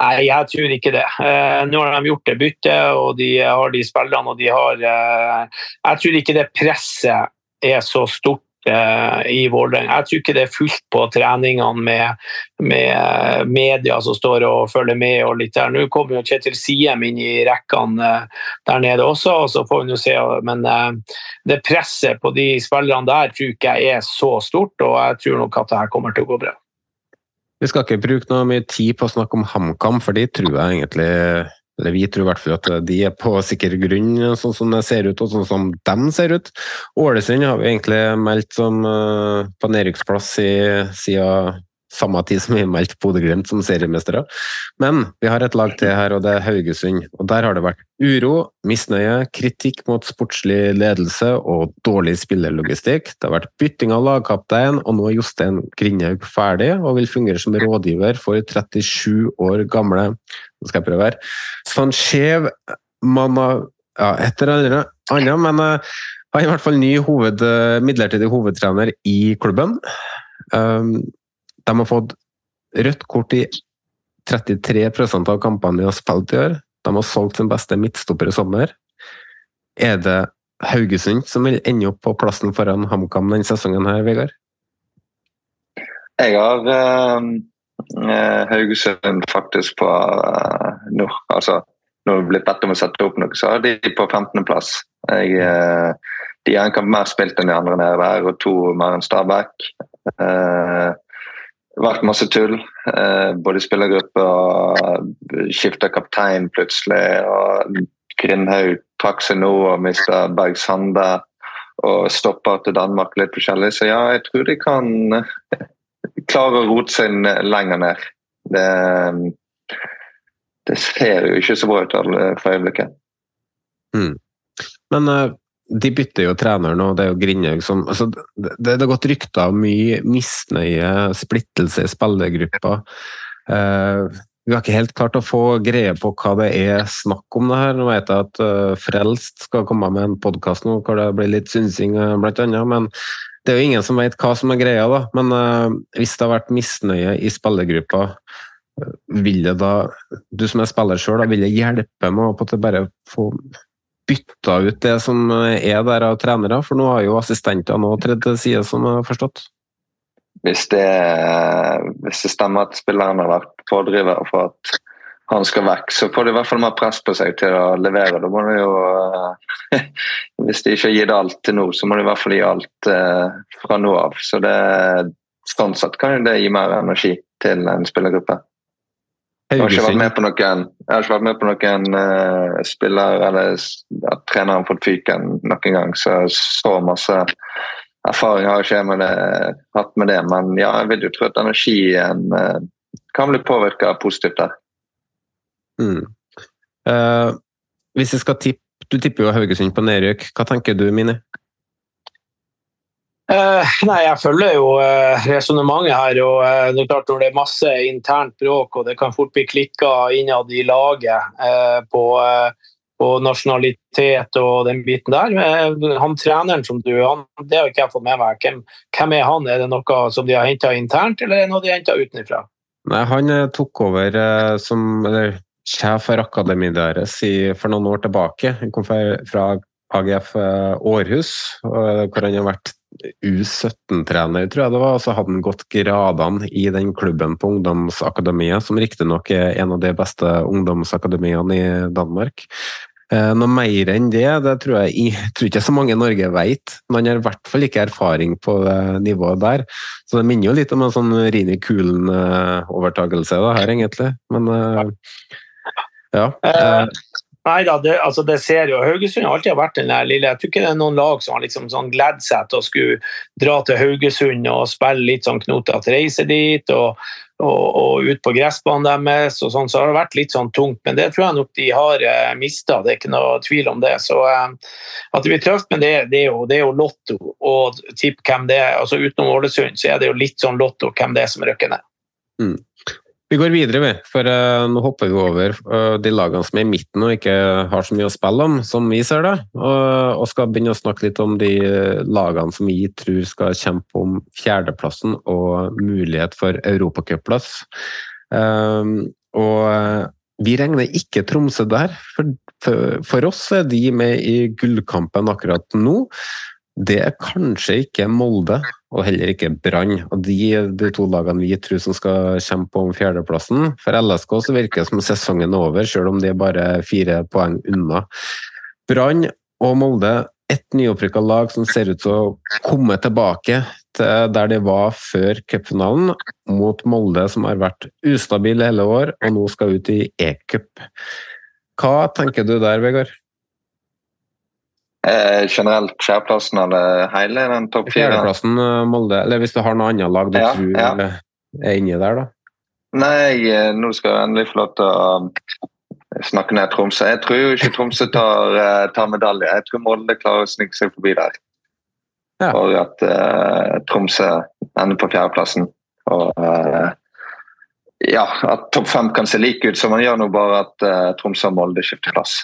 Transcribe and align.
Nei, 0.00 0.30
jeg 0.30 0.48
tror 0.48 0.72
ikke 0.72 0.92
det. 0.94 1.04
Eh, 1.20 1.62
nå 1.68 1.80
har 1.84 1.92
de 1.98 2.08
gjort 2.08 2.28
det 2.30 2.36
byttet, 2.40 2.92
og 2.96 3.18
de 3.18 3.34
har 3.42 3.72
de 3.74 3.82
spillerne 3.84 4.32
og 4.32 4.38
de 4.38 4.48
har 4.48 4.80
eh, 4.80 5.64
Jeg 5.84 6.00
tror 6.00 6.16
ikke 6.20 6.36
det 6.38 6.46
presset 6.56 7.34
er 7.60 7.82
så 7.84 8.06
stort 8.08 8.46
i 8.68 9.48
Vålerenga. 9.48 10.00
Jeg 10.00 10.06
tror 10.06 10.20
ikke 10.20 10.34
det 10.36 10.42
er 10.44 10.52
fullt 10.52 10.82
på 10.92 11.04
treningene 11.14 11.84
med, 11.84 12.26
med 12.60 13.48
media 13.48 13.96
som 14.04 14.16
står 14.16 14.44
og 14.44 14.70
følger 14.72 14.98
med. 15.00 15.24
og 15.24 15.38
litt 15.40 15.54
der. 15.56 15.72
Nå 15.72 15.86
kommer 15.92 16.18
jo 16.18 16.24
Kjetil 16.26 16.56
Siem 16.58 17.04
inn 17.06 17.20
i 17.20 17.40
rekkene 17.48 18.06
eh, 18.06 18.48
der 18.68 18.82
nede 18.84 19.06
også, 19.06 19.36
og 19.44 19.52
så 19.52 19.64
får 19.68 19.84
vi 19.84 19.94
jo 19.94 20.00
se. 20.00 20.16
Men 20.46 20.64
eh, 20.68 21.20
det 21.48 21.62
presset 21.66 22.20
på 22.22 22.34
de 22.36 22.52
spillerne 22.62 23.08
der 23.08 23.34
tror 23.34 23.54
ikke 23.54 23.76
jeg 23.80 24.00
er 24.00 24.04
så 24.06 24.36
stort, 24.44 24.76
og 24.84 24.98
jeg 24.98 25.22
tror 25.24 25.44
nok 25.44 25.62
at 25.62 25.70
det 25.70 25.80
her 25.82 25.94
kommer 25.94 26.16
til 26.16 26.26
å 26.26 26.32
gå 26.32 26.42
bra. 26.46 26.56
Vi 27.60 27.68
skal 27.68 27.84
ikke 27.84 28.00
bruke 28.00 28.30
noe 28.30 28.46
mye 28.48 28.64
tid 28.64 28.96
på 28.96 29.04
å 29.04 29.12
snakke 29.12 29.36
om 29.36 29.44
HamKam, 29.44 30.00
for 30.00 30.16
de 30.16 30.24
tror 30.32 30.54
jeg 30.54 30.78
egentlig 30.78 31.10
eller 31.80 31.96
vi 31.96 32.04
tror 32.06 32.26
i 32.26 32.30
hvert 32.30 32.42
fall 32.42 32.56
at 32.58 32.70
de 32.86 33.00
er 33.08 33.16
på 33.16 33.32
sikker 33.46 33.78
grunn, 33.80 34.12
sånn 34.38 34.56
som 34.56 34.76
det 34.76 34.84
ser 34.86 35.08
ut, 35.08 35.24
og 35.24 35.32
sånn 35.32 35.48
som 35.48 35.70
de 35.72 36.12
ser 36.14 36.36
ut. 36.36 36.52
Ålesund 37.00 37.48
har 37.48 37.58
vi 37.60 37.70
egentlig 37.72 38.02
meldt 38.20 38.54
som 38.56 38.84
uh, 38.86 39.48
på 39.60 39.72
nedrykksplass 39.72 40.36
siden 40.36 41.60
samme 41.92 42.22
tid 42.26 42.42
som 42.42 42.54
vi 42.54 42.64
meldte 42.68 42.98
Bodø-Glimt 43.02 43.50
som 43.50 43.62
seriemestere. 43.64 44.22
Men 44.82 45.08
vi 45.22 45.30
har 45.30 45.42
et 45.42 45.56
lag 45.58 45.74
til 45.78 45.92
her, 45.94 46.14
og 46.14 46.22
det 46.24 46.36
er 46.36 46.44
Haugesund. 46.44 47.06
Og 47.18 47.26
Der 47.30 47.46
har 47.46 47.54
det 47.54 47.64
vært 47.64 47.82
uro, 48.00 48.50
misnøye, 48.66 49.26
kritikk 49.34 49.82
mot 49.88 50.06
sportslig 50.06 50.74
ledelse 50.78 51.32
og 51.38 51.74
dårlig 51.86 52.16
spillerlogistikk. 52.22 53.12
Det 53.18 53.28
har 53.28 53.40
vært 53.40 53.52
bytting 53.60 53.92
av 53.92 54.06
lagkaptein, 54.06 54.80
og 54.84 54.96
nå 54.96 55.10
er 55.10 55.18
Jostein 55.18 55.60
Grindhaug 55.76 56.24
ferdig 56.24 56.72
og 56.78 56.96
vil 57.00 57.10
fungere 57.10 57.42
som 57.42 57.56
rådgiver 57.58 58.20
for 58.20 58.40
37 58.40 59.34
år 59.38 59.66
gamle 59.70 60.14
Nå 60.60 60.70
skal 60.70 60.80
jeg 60.80 60.88
prøve 60.88 61.08
her. 61.08 61.18
Sånn 61.68 61.94
skjev 61.96 62.50
mann 63.06 63.38
av 63.40 63.66
ja, 63.98 64.14
et 64.22 64.42
eller 64.44 64.76
annet, 64.76 65.40
men 65.40 65.60
uh, 65.60 65.94
han 66.30 66.42
er 66.42 66.46
i 66.46 66.50
hvert 66.52 66.62
fall 66.62 66.78
ny 66.78 66.92
hoved, 67.02 67.42
midlertidig 67.82 68.28
hovedtrener 68.30 68.92
i 69.08 69.34
klubben. 69.42 69.78
Um, 70.54 71.00
de 71.66 71.74
har 71.80 71.88
fått 71.88 72.14
rødt 72.78 73.02
kort 73.10 73.34
i 73.34 73.44
33% 74.30 75.30
av 75.32 75.40
kampene 75.42 75.80
de 75.80 75.88
har 75.88 75.96
spilt 75.96 76.34
i 76.34 76.38
år. 76.38 76.60
De 76.86 76.94
har 76.96 77.06
solgt 77.06 77.40
sin 77.40 77.50
beste 77.50 77.76
midtstopper 77.80 78.30
i 78.30 78.34
sommer. 78.34 78.74
Er 79.80 79.98
det 80.00 80.20
Haugesund 80.70 81.24
som 81.28 81.46
vil 81.48 81.60
ende 81.64 81.88
opp 81.88 82.02
på 82.04 82.14
plassen 82.20 82.54
foran 82.56 82.86
HamKam 82.90 83.32
denne 83.32 83.48
sesongen 83.48 83.88
her, 83.88 84.04
Vegard? 84.06 84.32
Jeg 86.20 86.36
har 86.36 86.66
uh, 86.68 87.28
Haugesund 87.98 89.24
faktisk 89.32 89.78
på 89.80 89.88
uh, 89.88 90.86
nå. 90.94 91.08
Altså, 91.34 91.60
når 92.06 92.20
det 92.20 92.28
blitt 92.30 92.46
bedt 92.46 92.64
om 92.64 92.74
å 92.74 92.78
sette 92.78 93.04
opp 93.04 93.18
noe, 93.18 93.34
så 93.34 93.54
har 93.54 93.64
de 93.64 93.74
på 93.82 94.06
15.-plass. 94.06 94.72
Uh, 95.10 95.90
de 96.46 96.56
har 96.56 96.70
en 96.70 96.74
kamp 96.74 96.88
mer 96.90 97.10
spilt 97.10 97.40
enn 97.40 97.50
de 97.50 97.56
andre 97.56 97.76
nede 97.80 97.98
der, 98.00 98.26
og 98.30 98.38
to 98.42 98.54
mer 98.78 98.96
enn 98.96 99.04
Stabæk. 99.04 99.52
Uh, 100.16 100.94
vært 101.80 102.04
masse 102.06 102.26
tull. 102.32 102.58
Eh, 102.90 103.32
både 103.44 103.62
spillergruppe 103.62 104.24
og 104.24 105.40
skifta 105.54 105.90
kaptein 105.92 106.50
plutselig. 106.54 107.24
og 107.24 107.80
Grindhaug 108.20 108.80
trakk 109.00 109.24
seg 109.24 109.40
nå 109.40 109.50
og 109.72 109.82
mista 109.84 110.26
Berg 110.36 110.58
Sande 110.60 111.08
og 111.86 112.10
stoppa 112.12 112.58
til 112.64 112.76
Danmark 112.76 113.14
litt 113.16 113.32
forskjellig. 113.36 113.72
Så 113.72 113.88
ja, 113.88 114.00
jeg 114.14 114.26
tror 114.28 114.48
de 114.48 114.56
kan 114.60 114.90
klare 116.28 116.62
å 116.62 116.68
rote 116.68 116.92
seg 116.92 117.20
lenger 117.46 117.80
ned. 117.80 118.08
Det, 118.50 118.66
det 120.68 120.78
ser 120.80 121.28
jo 121.28 121.38
ikke 121.40 121.56
så 121.58 121.68
bra 121.70 121.84
ut 121.84 121.94
for 122.40 122.54
øyeblikket. 122.54 122.96
Mm. 123.96 124.14
Men 124.94 125.10
uh, 125.10 125.34
de 125.70 125.92
bytter 125.94 126.26
jo 126.26 126.36
trener 126.38 126.78
nå, 126.78 126.92
det 126.98 127.04
er 127.04 127.12
jo 127.12 127.20
Grindhaug 127.20 127.62
som 127.64 127.84
altså, 127.88 128.08
det, 128.10 128.56
det 128.58 128.78
har 128.78 128.90
gått 128.90 129.06
rykter 129.10 129.52
om 129.52 129.60
mye 129.62 130.00
misnøye, 130.06 130.90
splittelse 131.18 131.86
i 131.86 131.90
spillergruppa. 131.90 132.80
Uh, 133.50 134.10
vi 134.48 134.56
har 134.56 134.64
ikke 134.64 134.74
helt 134.74 134.94
klart 134.98 135.18
å 135.18 135.22
få 135.22 135.42
greie 135.62 135.92
på 136.00 136.10
hva 136.18 136.32
det 136.40 136.48
er 136.58 136.86
snakk 136.90 137.38
om 137.38 137.50
det 137.52 137.58
her. 137.60 137.74
Nå 137.78 137.86
vet 137.90 138.10
jeg 138.10 138.26
at 138.26 138.42
uh, 138.42 138.78
Frelst 138.80 139.46
skal 139.46 139.66
komme 139.68 139.92
med 139.94 140.06
en 140.06 140.20
podkast 140.22 140.66
nå 140.66 140.80
hvor 140.80 140.98
det 140.98 141.10
blir 141.18 141.30
litt 141.36 141.52
synsing, 141.52 141.94
blant 142.22 142.40
annet. 142.42 142.66
Men 142.66 142.88
det 143.50 143.56
er 143.56 143.58
jo 143.58 143.66
ingen 143.66 143.82
som 143.82 143.98
vet 143.98 144.14
hva 144.20 144.30
som 144.38 144.52
er 144.54 144.60
greia, 144.60 144.84
da. 144.86 145.00
Men 145.18 145.32
uh, 145.34 145.72
hvis 145.98 146.14
det 146.14 146.26
har 146.26 146.36
vært 146.36 146.52
misnøye 146.54 147.16
i 147.18 147.32
spillergruppa, 147.34 148.04
vil 149.20 149.42
det 149.44 149.56
da, 149.60 149.72
du 150.30 150.46
som 150.48 150.62
er 150.62 150.70
spiller 150.70 151.00
sjøl, 151.00 151.24
vil 151.28 151.42
det 151.42 151.50
hjelpe 151.50 152.12
med 152.14 152.30
å 152.30 152.60
bare 152.62 152.86
få 153.10 153.32
bytta 154.08 154.60
ut 154.66 154.78
det 154.82 154.96
som 155.02 155.26
er 155.34 155.82
der 155.86 156.06
av 156.06 156.20
trenere? 156.22 156.60
For 156.66 156.78
nå 156.78 156.86
har 156.92 157.02
jo 157.04 157.18
assistenter 157.18 157.80
nå 157.80 157.90
tredd 158.02 158.22
til 158.24 158.38
side, 158.40 158.62
som 158.66 158.86
jeg 158.86 159.00
har 159.00 159.08
forstått. 159.10 159.42
Hvis 160.46 160.68
det, 160.72 160.86
hvis 162.06 162.22
det 162.24 162.32
stemmer 162.32 162.68
at 162.68 162.78
spilleren 162.78 163.20
har 163.20 163.34
vært 163.34 163.66
pådriver 163.68 164.22
for 164.30 164.52
at 164.52 164.78
han 165.30 165.44
skal 165.46 165.62
vekk, 165.68 165.92
så 165.94 166.08
får 166.10 166.26
de 166.26 166.32
i 166.32 166.34
hvert 166.34 166.48
fall 166.50 166.62
mer 166.62 166.74
press 166.78 166.98
på 167.06 167.14
seg 167.14 167.36
til 167.38 167.54
å 167.54 167.76
levere. 167.78 168.18
Da 168.18 168.28
må 168.30 168.42
de 168.48 168.56
jo, 168.58 168.70
Hvis 170.46 170.64
de 170.66 170.74
ikke 170.74 170.88
har 170.88 170.96
gitt 170.96 171.12
alt 171.14 171.36
til 171.46 171.54
nå, 171.60 171.68
så 171.76 171.86
må 171.86 171.96
de 171.96 172.02
i 172.02 172.08
hvert 172.08 172.18
fall 172.18 172.34
gi 172.34 172.42
alt 172.42 172.90
eh, 172.90 173.40
fra 173.62 173.78
nå 173.78 173.92
av. 173.94 174.16
Så 174.18 174.40
det, 174.42 174.54
sånn 175.52 175.76
sett 175.78 175.98
kan 176.00 176.26
det 176.26 176.40
gi 176.40 176.48
mer 176.50 176.74
energi 176.80 177.12
til 177.42 177.68
en 177.70 177.86
spillergruppe. 177.86 178.40
Jeg 179.50 179.58
har 179.58 179.72
ikke 179.72 179.86
vært 179.88 179.98
med 179.98 180.12
på 180.14 180.22
noen, 180.22 180.60
har 180.90 181.22
med 181.26 181.38
på 181.40 181.46
noen 181.48 181.86
uh, 181.94 182.58
spiller 182.66 183.24
eller 183.26 183.56
at 184.12 184.20
treneren 184.30 184.66
fått 184.68 184.84
fyken 184.86 185.24
noen 185.42 185.74
gang, 185.74 185.94
så 185.98 186.20
så 186.30 186.76
masse 186.86 187.16
erfaring 188.06 188.46
har 188.46 188.62
jeg 188.62 188.68
ikke 188.68 188.84
med 188.92 189.02
det, 189.02 189.10
hatt 189.74 189.90
med 189.98 190.10
det. 190.12 190.20
Men 190.30 190.54
ja, 190.54 190.70
jeg 190.78 190.92
vil 190.92 191.08
jo 191.08 191.12
tro 191.16 191.26
at 191.26 191.42
energien 191.42 192.28
uh, 192.30 192.62
kan 193.18 193.34
bli 193.34 193.42
påvirka 193.42 193.96
positivt 193.98 194.38
der. 194.38 194.54
Mm. 195.80 196.04
Uh, 196.88 197.36
hvis 197.98 198.14
jeg 198.16 198.24
skal 198.24 198.40
tippe, 198.40 198.64
Du 198.90 198.96
tipper 198.98 199.22
jo 199.22 199.30
Haugesund 199.30 199.70
på 199.76 199.84
nedrykk. 199.86 200.24
Hva 200.34 200.42
tenker 200.48 200.74
du, 200.74 200.88
Mini? 200.90 201.12
Uh, 203.30 203.62
nei, 203.86 204.00
Jeg 204.08 204.18
følger 204.18 204.56
jo 204.56 204.70
uh, 204.80 205.26
resonnementet 205.30 205.94
her. 205.94 206.18
og 206.24 206.40
uh, 206.42 206.70
det 206.74 206.82
er 206.82 206.88
klart 206.90 207.12
det 207.12 207.28
er 207.28 207.36
masse 207.36 207.74
internt 207.86 208.34
bråk 208.42 208.80
og 208.80 208.88
det 208.88 208.96
kan 208.98 209.14
fort 209.14 209.30
bli 209.36 209.44
klikka 209.46 210.10
innad 210.16 210.50
i 210.50 210.64
laget 210.66 211.36
uh, 211.38 211.78
på, 211.92 212.02
på, 212.98 213.10
nasjonalitet 213.22 214.38
og 214.40 214.66
den 214.66 214.82
biten 214.86 215.14
der 215.14 215.36
Han 216.02 216.16
treneren 216.18 216.64
som 216.66 216.80
du 216.82 216.90
han, 217.04 217.22
Det 217.44 217.60
har 217.60 217.70
ikke 217.70 217.84
jeg 217.84 217.92
fått 217.92 218.06
med 218.08 218.18
meg. 218.18 218.40
Hvem, 218.42 218.64
hvem, 218.98 219.14
er 219.14 219.28
han? 219.28 219.46
Er 219.46 219.62
det 219.62 219.70
noe 219.70 220.00
som 220.10 220.26
de 220.26 220.34
har 220.34 220.50
henta 220.50 220.74
internt, 220.74 221.22
eller 221.22 221.36
er 221.36 221.46
det 221.46 221.52
noe 221.54 221.62
de 221.62 221.70
har 221.70 221.78
henta 221.78 221.94
utenfra? 222.00 222.42
Nei, 222.90 223.04
Han 223.12 223.30
tok 223.54 223.84
over 223.86 224.18
som 224.58 225.06
eller, 225.06 225.38
sjef 225.70 226.08
for 226.08 226.22
akademiet 226.22 226.74
deres 226.78 227.20
for 227.58 227.72
noen 227.72 227.88
år 227.92 228.02
tilbake. 228.06 228.56
Han 228.60 228.74
kom 228.74 228.86
fra 228.86 229.46
AGF 229.94 230.34
Århus, 230.86 231.32
hvor 231.62 232.26
han 232.26 232.36
har 232.38 232.46
vært 232.52 232.74
U17-trener, 233.24 234.48
tror 234.50 234.64
jeg 234.64 234.74
det 234.74 234.82
var, 234.82 234.96
og 234.96 235.02
så 235.02 235.14
hadde 235.14 235.32
han 235.32 235.44
gått 235.44 235.64
gradene 235.72 236.48
i 236.50 236.66
den 236.74 236.90
klubben 236.96 237.36
på 237.38 237.54
ungdomsakademiet, 237.54 238.66
som 238.66 238.78
riktignok 238.82 239.30
er 239.34 239.54
en 239.62 239.76
av 239.76 239.82
de 239.82 239.92
beste 239.96 240.32
ungdomsakademiene 240.50 241.56
i 241.56 241.68
Danmark. 241.94 242.46
Eh, 243.10 243.32
noe 243.34 243.50
mer 243.50 243.88
enn 243.90 244.06
det, 244.12 244.26
det 244.44 244.56
tror 244.62 244.76
jeg, 244.84 245.10
jeg 245.10 245.30
tror 245.34 245.48
ikke 245.48 245.64
så 245.66 245.74
mange 245.74 245.94
i 245.94 245.98
Norge 245.98 246.30
vet. 246.34 246.76
Men 246.88 247.00
han 247.00 247.10
har 247.10 247.22
i 247.22 247.26
hvert 247.26 247.52
fall 247.52 247.66
ikke 247.66 247.84
erfaring 247.88 248.36
på 248.42 248.60
det 248.66 248.80
nivået 249.06 249.42
der. 249.42 249.64
Så 250.06 250.20
det 250.20 250.26
minner 250.28 250.50
jo 250.50 250.56
litt 250.58 250.74
om 250.76 250.84
en 250.86 250.94
sånn 250.94 251.14
Rini 251.34 251.58
Kulen-overtagelse, 251.62 253.40
her, 253.58 253.74
egentlig. 253.74 254.12
Men 254.34 254.50
eh, 254.54 254.84
ja. 256.16 256.30
Eh, 256.46 256.86
Nei 257.48 257.62
da, 257.64 257.78
det, 257.80 257.94
altså 258.04 258.22
det 258.28 258.36
ser 258.44 258.68
jo 258.68 258.82
Haugesund 258.84 259.24
har 259.24 259.38
alltid 259.38 259.56
vært 259.56 259.78
den 259.78 259.88
der 259.88 260.04
lille 260.04 260.28
Jeg 260.28 260.40
tror 260.40 260.50
ikke 260.50 260.60
det 260.60 260.72
er 260.74 260.76
noen 260.76 260.98
lag 260.98 261.22
som 261.24 261.38
har 261.38 261.44
liksom 261.46 261.70
sånn 261.72 261.88
gledd 261.94 262.20
seg 262.20 262.50
til 262.50 262.60
å 262.60 262.66
skulle 262.66 262.98
dra 263.40 263.56
til 263.64 263.80
Haugesund 263.80 264.48
og 264.50 264.68
spille 264.68 265.06
litt 265.08 265.24
sånn 265.24 265.40
knotete, 265.40 265.94
reise 265.94 266.26
dit 266.28 266.74
og, 266.74 267.00
og, 267.40 267.64
og, 267.80 268.04
ut 268.04 268.20
på 268.20 268.34
gressbanen 268.36 269.08
deres 269.08 269.40
og 269.40 269.54
sånn, 269.54 269.72
så 269.72 269.80
har 269.80 269.88
det 269.88 269.96
vært 269.96 270.18
litt 270.18 270.36
sånn 270.36 270.50
tungt. 270.52 270.82
Men 270.84 270.98
det 270.98 271.08
tror 271.14 271.26
jeg 271.26 271.38
nok 271.38 271.50
de 271.56 271.68
har 271.72 272.04
eh, 272.04 272.32
mista, 272.36 272.82
det 272.84 272.92
er 272.92 272.98
ikke 273.00 273.12
noe 273.14 273.38
tvil 273.46 273.70
om 273.72 273.80
det. 273.80 273.94
Så 274.04 274.20
eh, 274.28 274.74
at 275.16 275.24
det 275.24 275.32
blir 275.32 275.44
tøft, 275.44 275.70
men 275.72 275.80
det, 275.80 275.94
det, 276.12 276.26
er, 276.26 276.34
jo, 276.34 276.44
det 276.50 276.58
er 276.58 276.66
jo 276.66 276.76
lotto. 276.76 277.16
Og 277.40 277.80
tipp 277.96 278.20
hvem 278.28 278.50
det 278.50 278.60
er. 278.60 278.76
altså 278.82 279.00
Utenom 279.00 279.32
Ålesund 279.38 279.80
så 279.80 279.94
er 279.94 280.02
det 280.02 280.12
jo 280.12 280.18
litt 280.20 280.36
sånn 280.42 280.60
lotto 280.60 280.92
hvem 280.92 281.16
det 281.16 281.24
er 281.24 281.32
som 281.32 281.46
rykker 281.48 281.72
ned. 281.72 281.86
Mm. 282.40 282.58
Vi 283.30 283.38
går 283.38 283.52
videre, 283.54 283.78
vi. 283.78 283.90
For 284.10 284.26
uh, 284.26 284.66
nå 284.66 284.80
hopper 284.82 285.10
vi 285.12 285.18
over 285.22 285.52
uh, 285.70 285.94
de 286.02 286.10
lagene 286.10 286.42
som 286.42 286.58
er 286.58 286.64
i 286.66 286.70
midten 286.72 287.04
og 287.06 287.12
ikke 287.14 287.34
har 287.70 287.86
så 287.86 287.94
mye 287.94 288.08
å 288.08 288.10
spille 288.10 288.46
om, 288.48 288.56
som 288.66 288.88
vi 288.90 288.98
ser 289.06 289.22
det. 289.22 289.36
Uh, 289.54 290.18
og 290.18 290.26
skal 290.26 290.50
begynne 290.50 290.74
å 290.74 290.78
snakke 290.78 291.06
litt 291.06 291.20
om 291.22 291.36
de 291.38 291.52
lagene 292.10 292.50
som 292.56 292.66
vi 292.66 292.88
tror 292.98 293.22
skal 293.30 293.54
kjempe 293.54 294.02
om 294.02 294.18
fjerdeplassen 294.34 295.14
og 295.30 295.78
mulighet 295.78 296.34
for 296.38 296.58
europacupplass. 296.66 297.52
og 298.30 299.62
vi 300.40 300.54
regner 300.56 300.94
ikke 300.96 301.22
Tromsø 301.28 301.66
der. 301.68 301.94
For, 302.16 302.34
for, 302.64 303.00
for, 303.06 303.26
oss 303.28 303.44
er 303.54 303.66
de 303.68 303.82
med 303.94 304.24
i 304.24 304.48
gullkampen 304.58 305.30
akkurat 305.30 305.66
nå. 305.76 306.08
Det 306.78 306.96
er 307.02 307.16
kanskje 307.20 307.80
ikke 307.84 308.06
Molde, 308.08 308.60
og 308.94 309.04
heller 309.06 309.32
ikke 309.32 309.50
Brann. 309.62 310.04
Og 310.10 310.22
de, 310.24 310.36
de 310.78 310.90
to 310.94 311.06
lagene 311.10 311.42
vi 311.42 311.56
tror 311.60 311.82
som 311.82 311.96
skal 311.96 312.38
kjempe 312.44 312.80
om 312.80 312.92
fjerdeplassen. 312.96 313.72
For 313.82 313.96
LSK 313.98 314.36
så 314.46 314.54
virker 314.56 314.82
det 314.82 314.90
som 314.90 315.02
sesongen 315.04 315.54
er 315.54 315.66
over, 315.70 315.88
selv 315.88 316.12
om 316.12 316.20
de 316.22 316.30
er 316.30 316.38
bare 316.38 316.66
fire 316.86 317.22
poeng 317.30 317.58
unna. 317.70 318.04
Brann 318.90 319.26
og 319.60 319.76
Molde, 319.76 320.14
ett 320.50 320.66
nyopprykka 320.74 321.20
lag 321.22 321.52
som 321.54 321.66
ser 321.68 321.92
ut 321.92 322.00
til 322.02 322.10
å 322.14 322.62
komme 322.66 322.96
tilbake 323.02 323.60
til 323.94 324.32
der 324.34 324.50
de 324.50 324.58
var 324.64 324.94
før 324.96 325.38
cupfinalen, 325.50 326.14
mot 326.50 326.82
Molde 326.88 327.26
som 327.30 327.46
har 327.46 327.60
vært 327.60 327.90
ustabil 328.06 328.62
hele 328.64 328.86
år, 328.86 329.14
og 329.20 329.36
nå 329.36 329.46
skal 329.52 329.76
ut 329.76 329.90
i 329.92 330.02
e-cup. 330.22 330.70
Hva 331.80 332.10
tenker 332.16 332.46
du 332.46 332.58
der, 332.62 332.82
Vegard? 332.82 333.12
Eh, 335.08 335.46
generelt 335.48 335.96
fjerdeplassen 336.04 336.58
eller 336.60 337.06
hele 337.14 337.46
den 337.48 337.70
topp 337.72 337.88
fire? 337.88 338.10
Fjerdeplassen 338.10 338.58
eh, 338.60 338.82
Molde, 338.84 339.22
eller 339.24 339.40
hvis 339.40 339.54
du 339.56 339.62
har 339.64 339.78
noe 339.78 339.94
annet 339.94 340.12
lag 340.12 340.28
du 340.28 340.36
Ja, 340.36 340.50
tror 340.52 340.74
ja. 340.76 341.10
er 341.64 341.78
inni 341.78 341.96
der, 341.96 342.18
da? 342.18 342.26
Nei, 343.00 343.48
eh, 343.48 343.70
nå 343.72 343.94
skal 343.96 344.12
jeg 344.12 344.28
endelig 344.28 344.50
få 344.50 344.60
lov 344.60 344.74
til 344.76 344.90
å 344.90 346.24
snakke 346.26 346.56
ned 346.58 346.72
Tromsø. 346.74 347.06
Jeg 347.06 347.20
tror 347.24 347.38
jo 347.38 347.52
ikke 347.54 347.70
Tromsø 347.76 348.10
tar, 348.12 348.56
eh, 348.58 348.86
tar 348.96 349.08
medalje. 349.08 349.48
Jeg 349.48 349.66
tror 349.68 349.84
Molde 349.86 350.16
klarer 350.18 350.44
å 350.44 350.50
snike 350.50 350.76
seg 350.76 350.92
forbi 350.96 351.14
der. 351.16 351.38
For 352.40 352.72
at 352.80 353.04
eh, 353.04 353.76
Tromsø 353.88 354.30
ender 354.80 354.98
på 355.00 355.10
fjerdeplassen. 355.12 355.68
Og 356.10 356.32
eh, 356.40 356.90
ja, 358.10 358.26
at 358.48 358.68
topp 358.74 358.88
fem 358.90 359.12
kan 359.16 359.28
se 359.28 359.38
like 359.38 359.68
ut 359.68 359.78
som 359.78 359.92
man 359.94 360.02
gjør 360.02 360.18
nå, 360.20 360.28
bare 360.34 360.64
at 360.64 360.86
eh, 360.86 361.08
Tromsø 361.20 361.50
og 361.52 361.58
Molde 361.60 361.84
skifter 361.84 362.16
plass. 362.16 362.42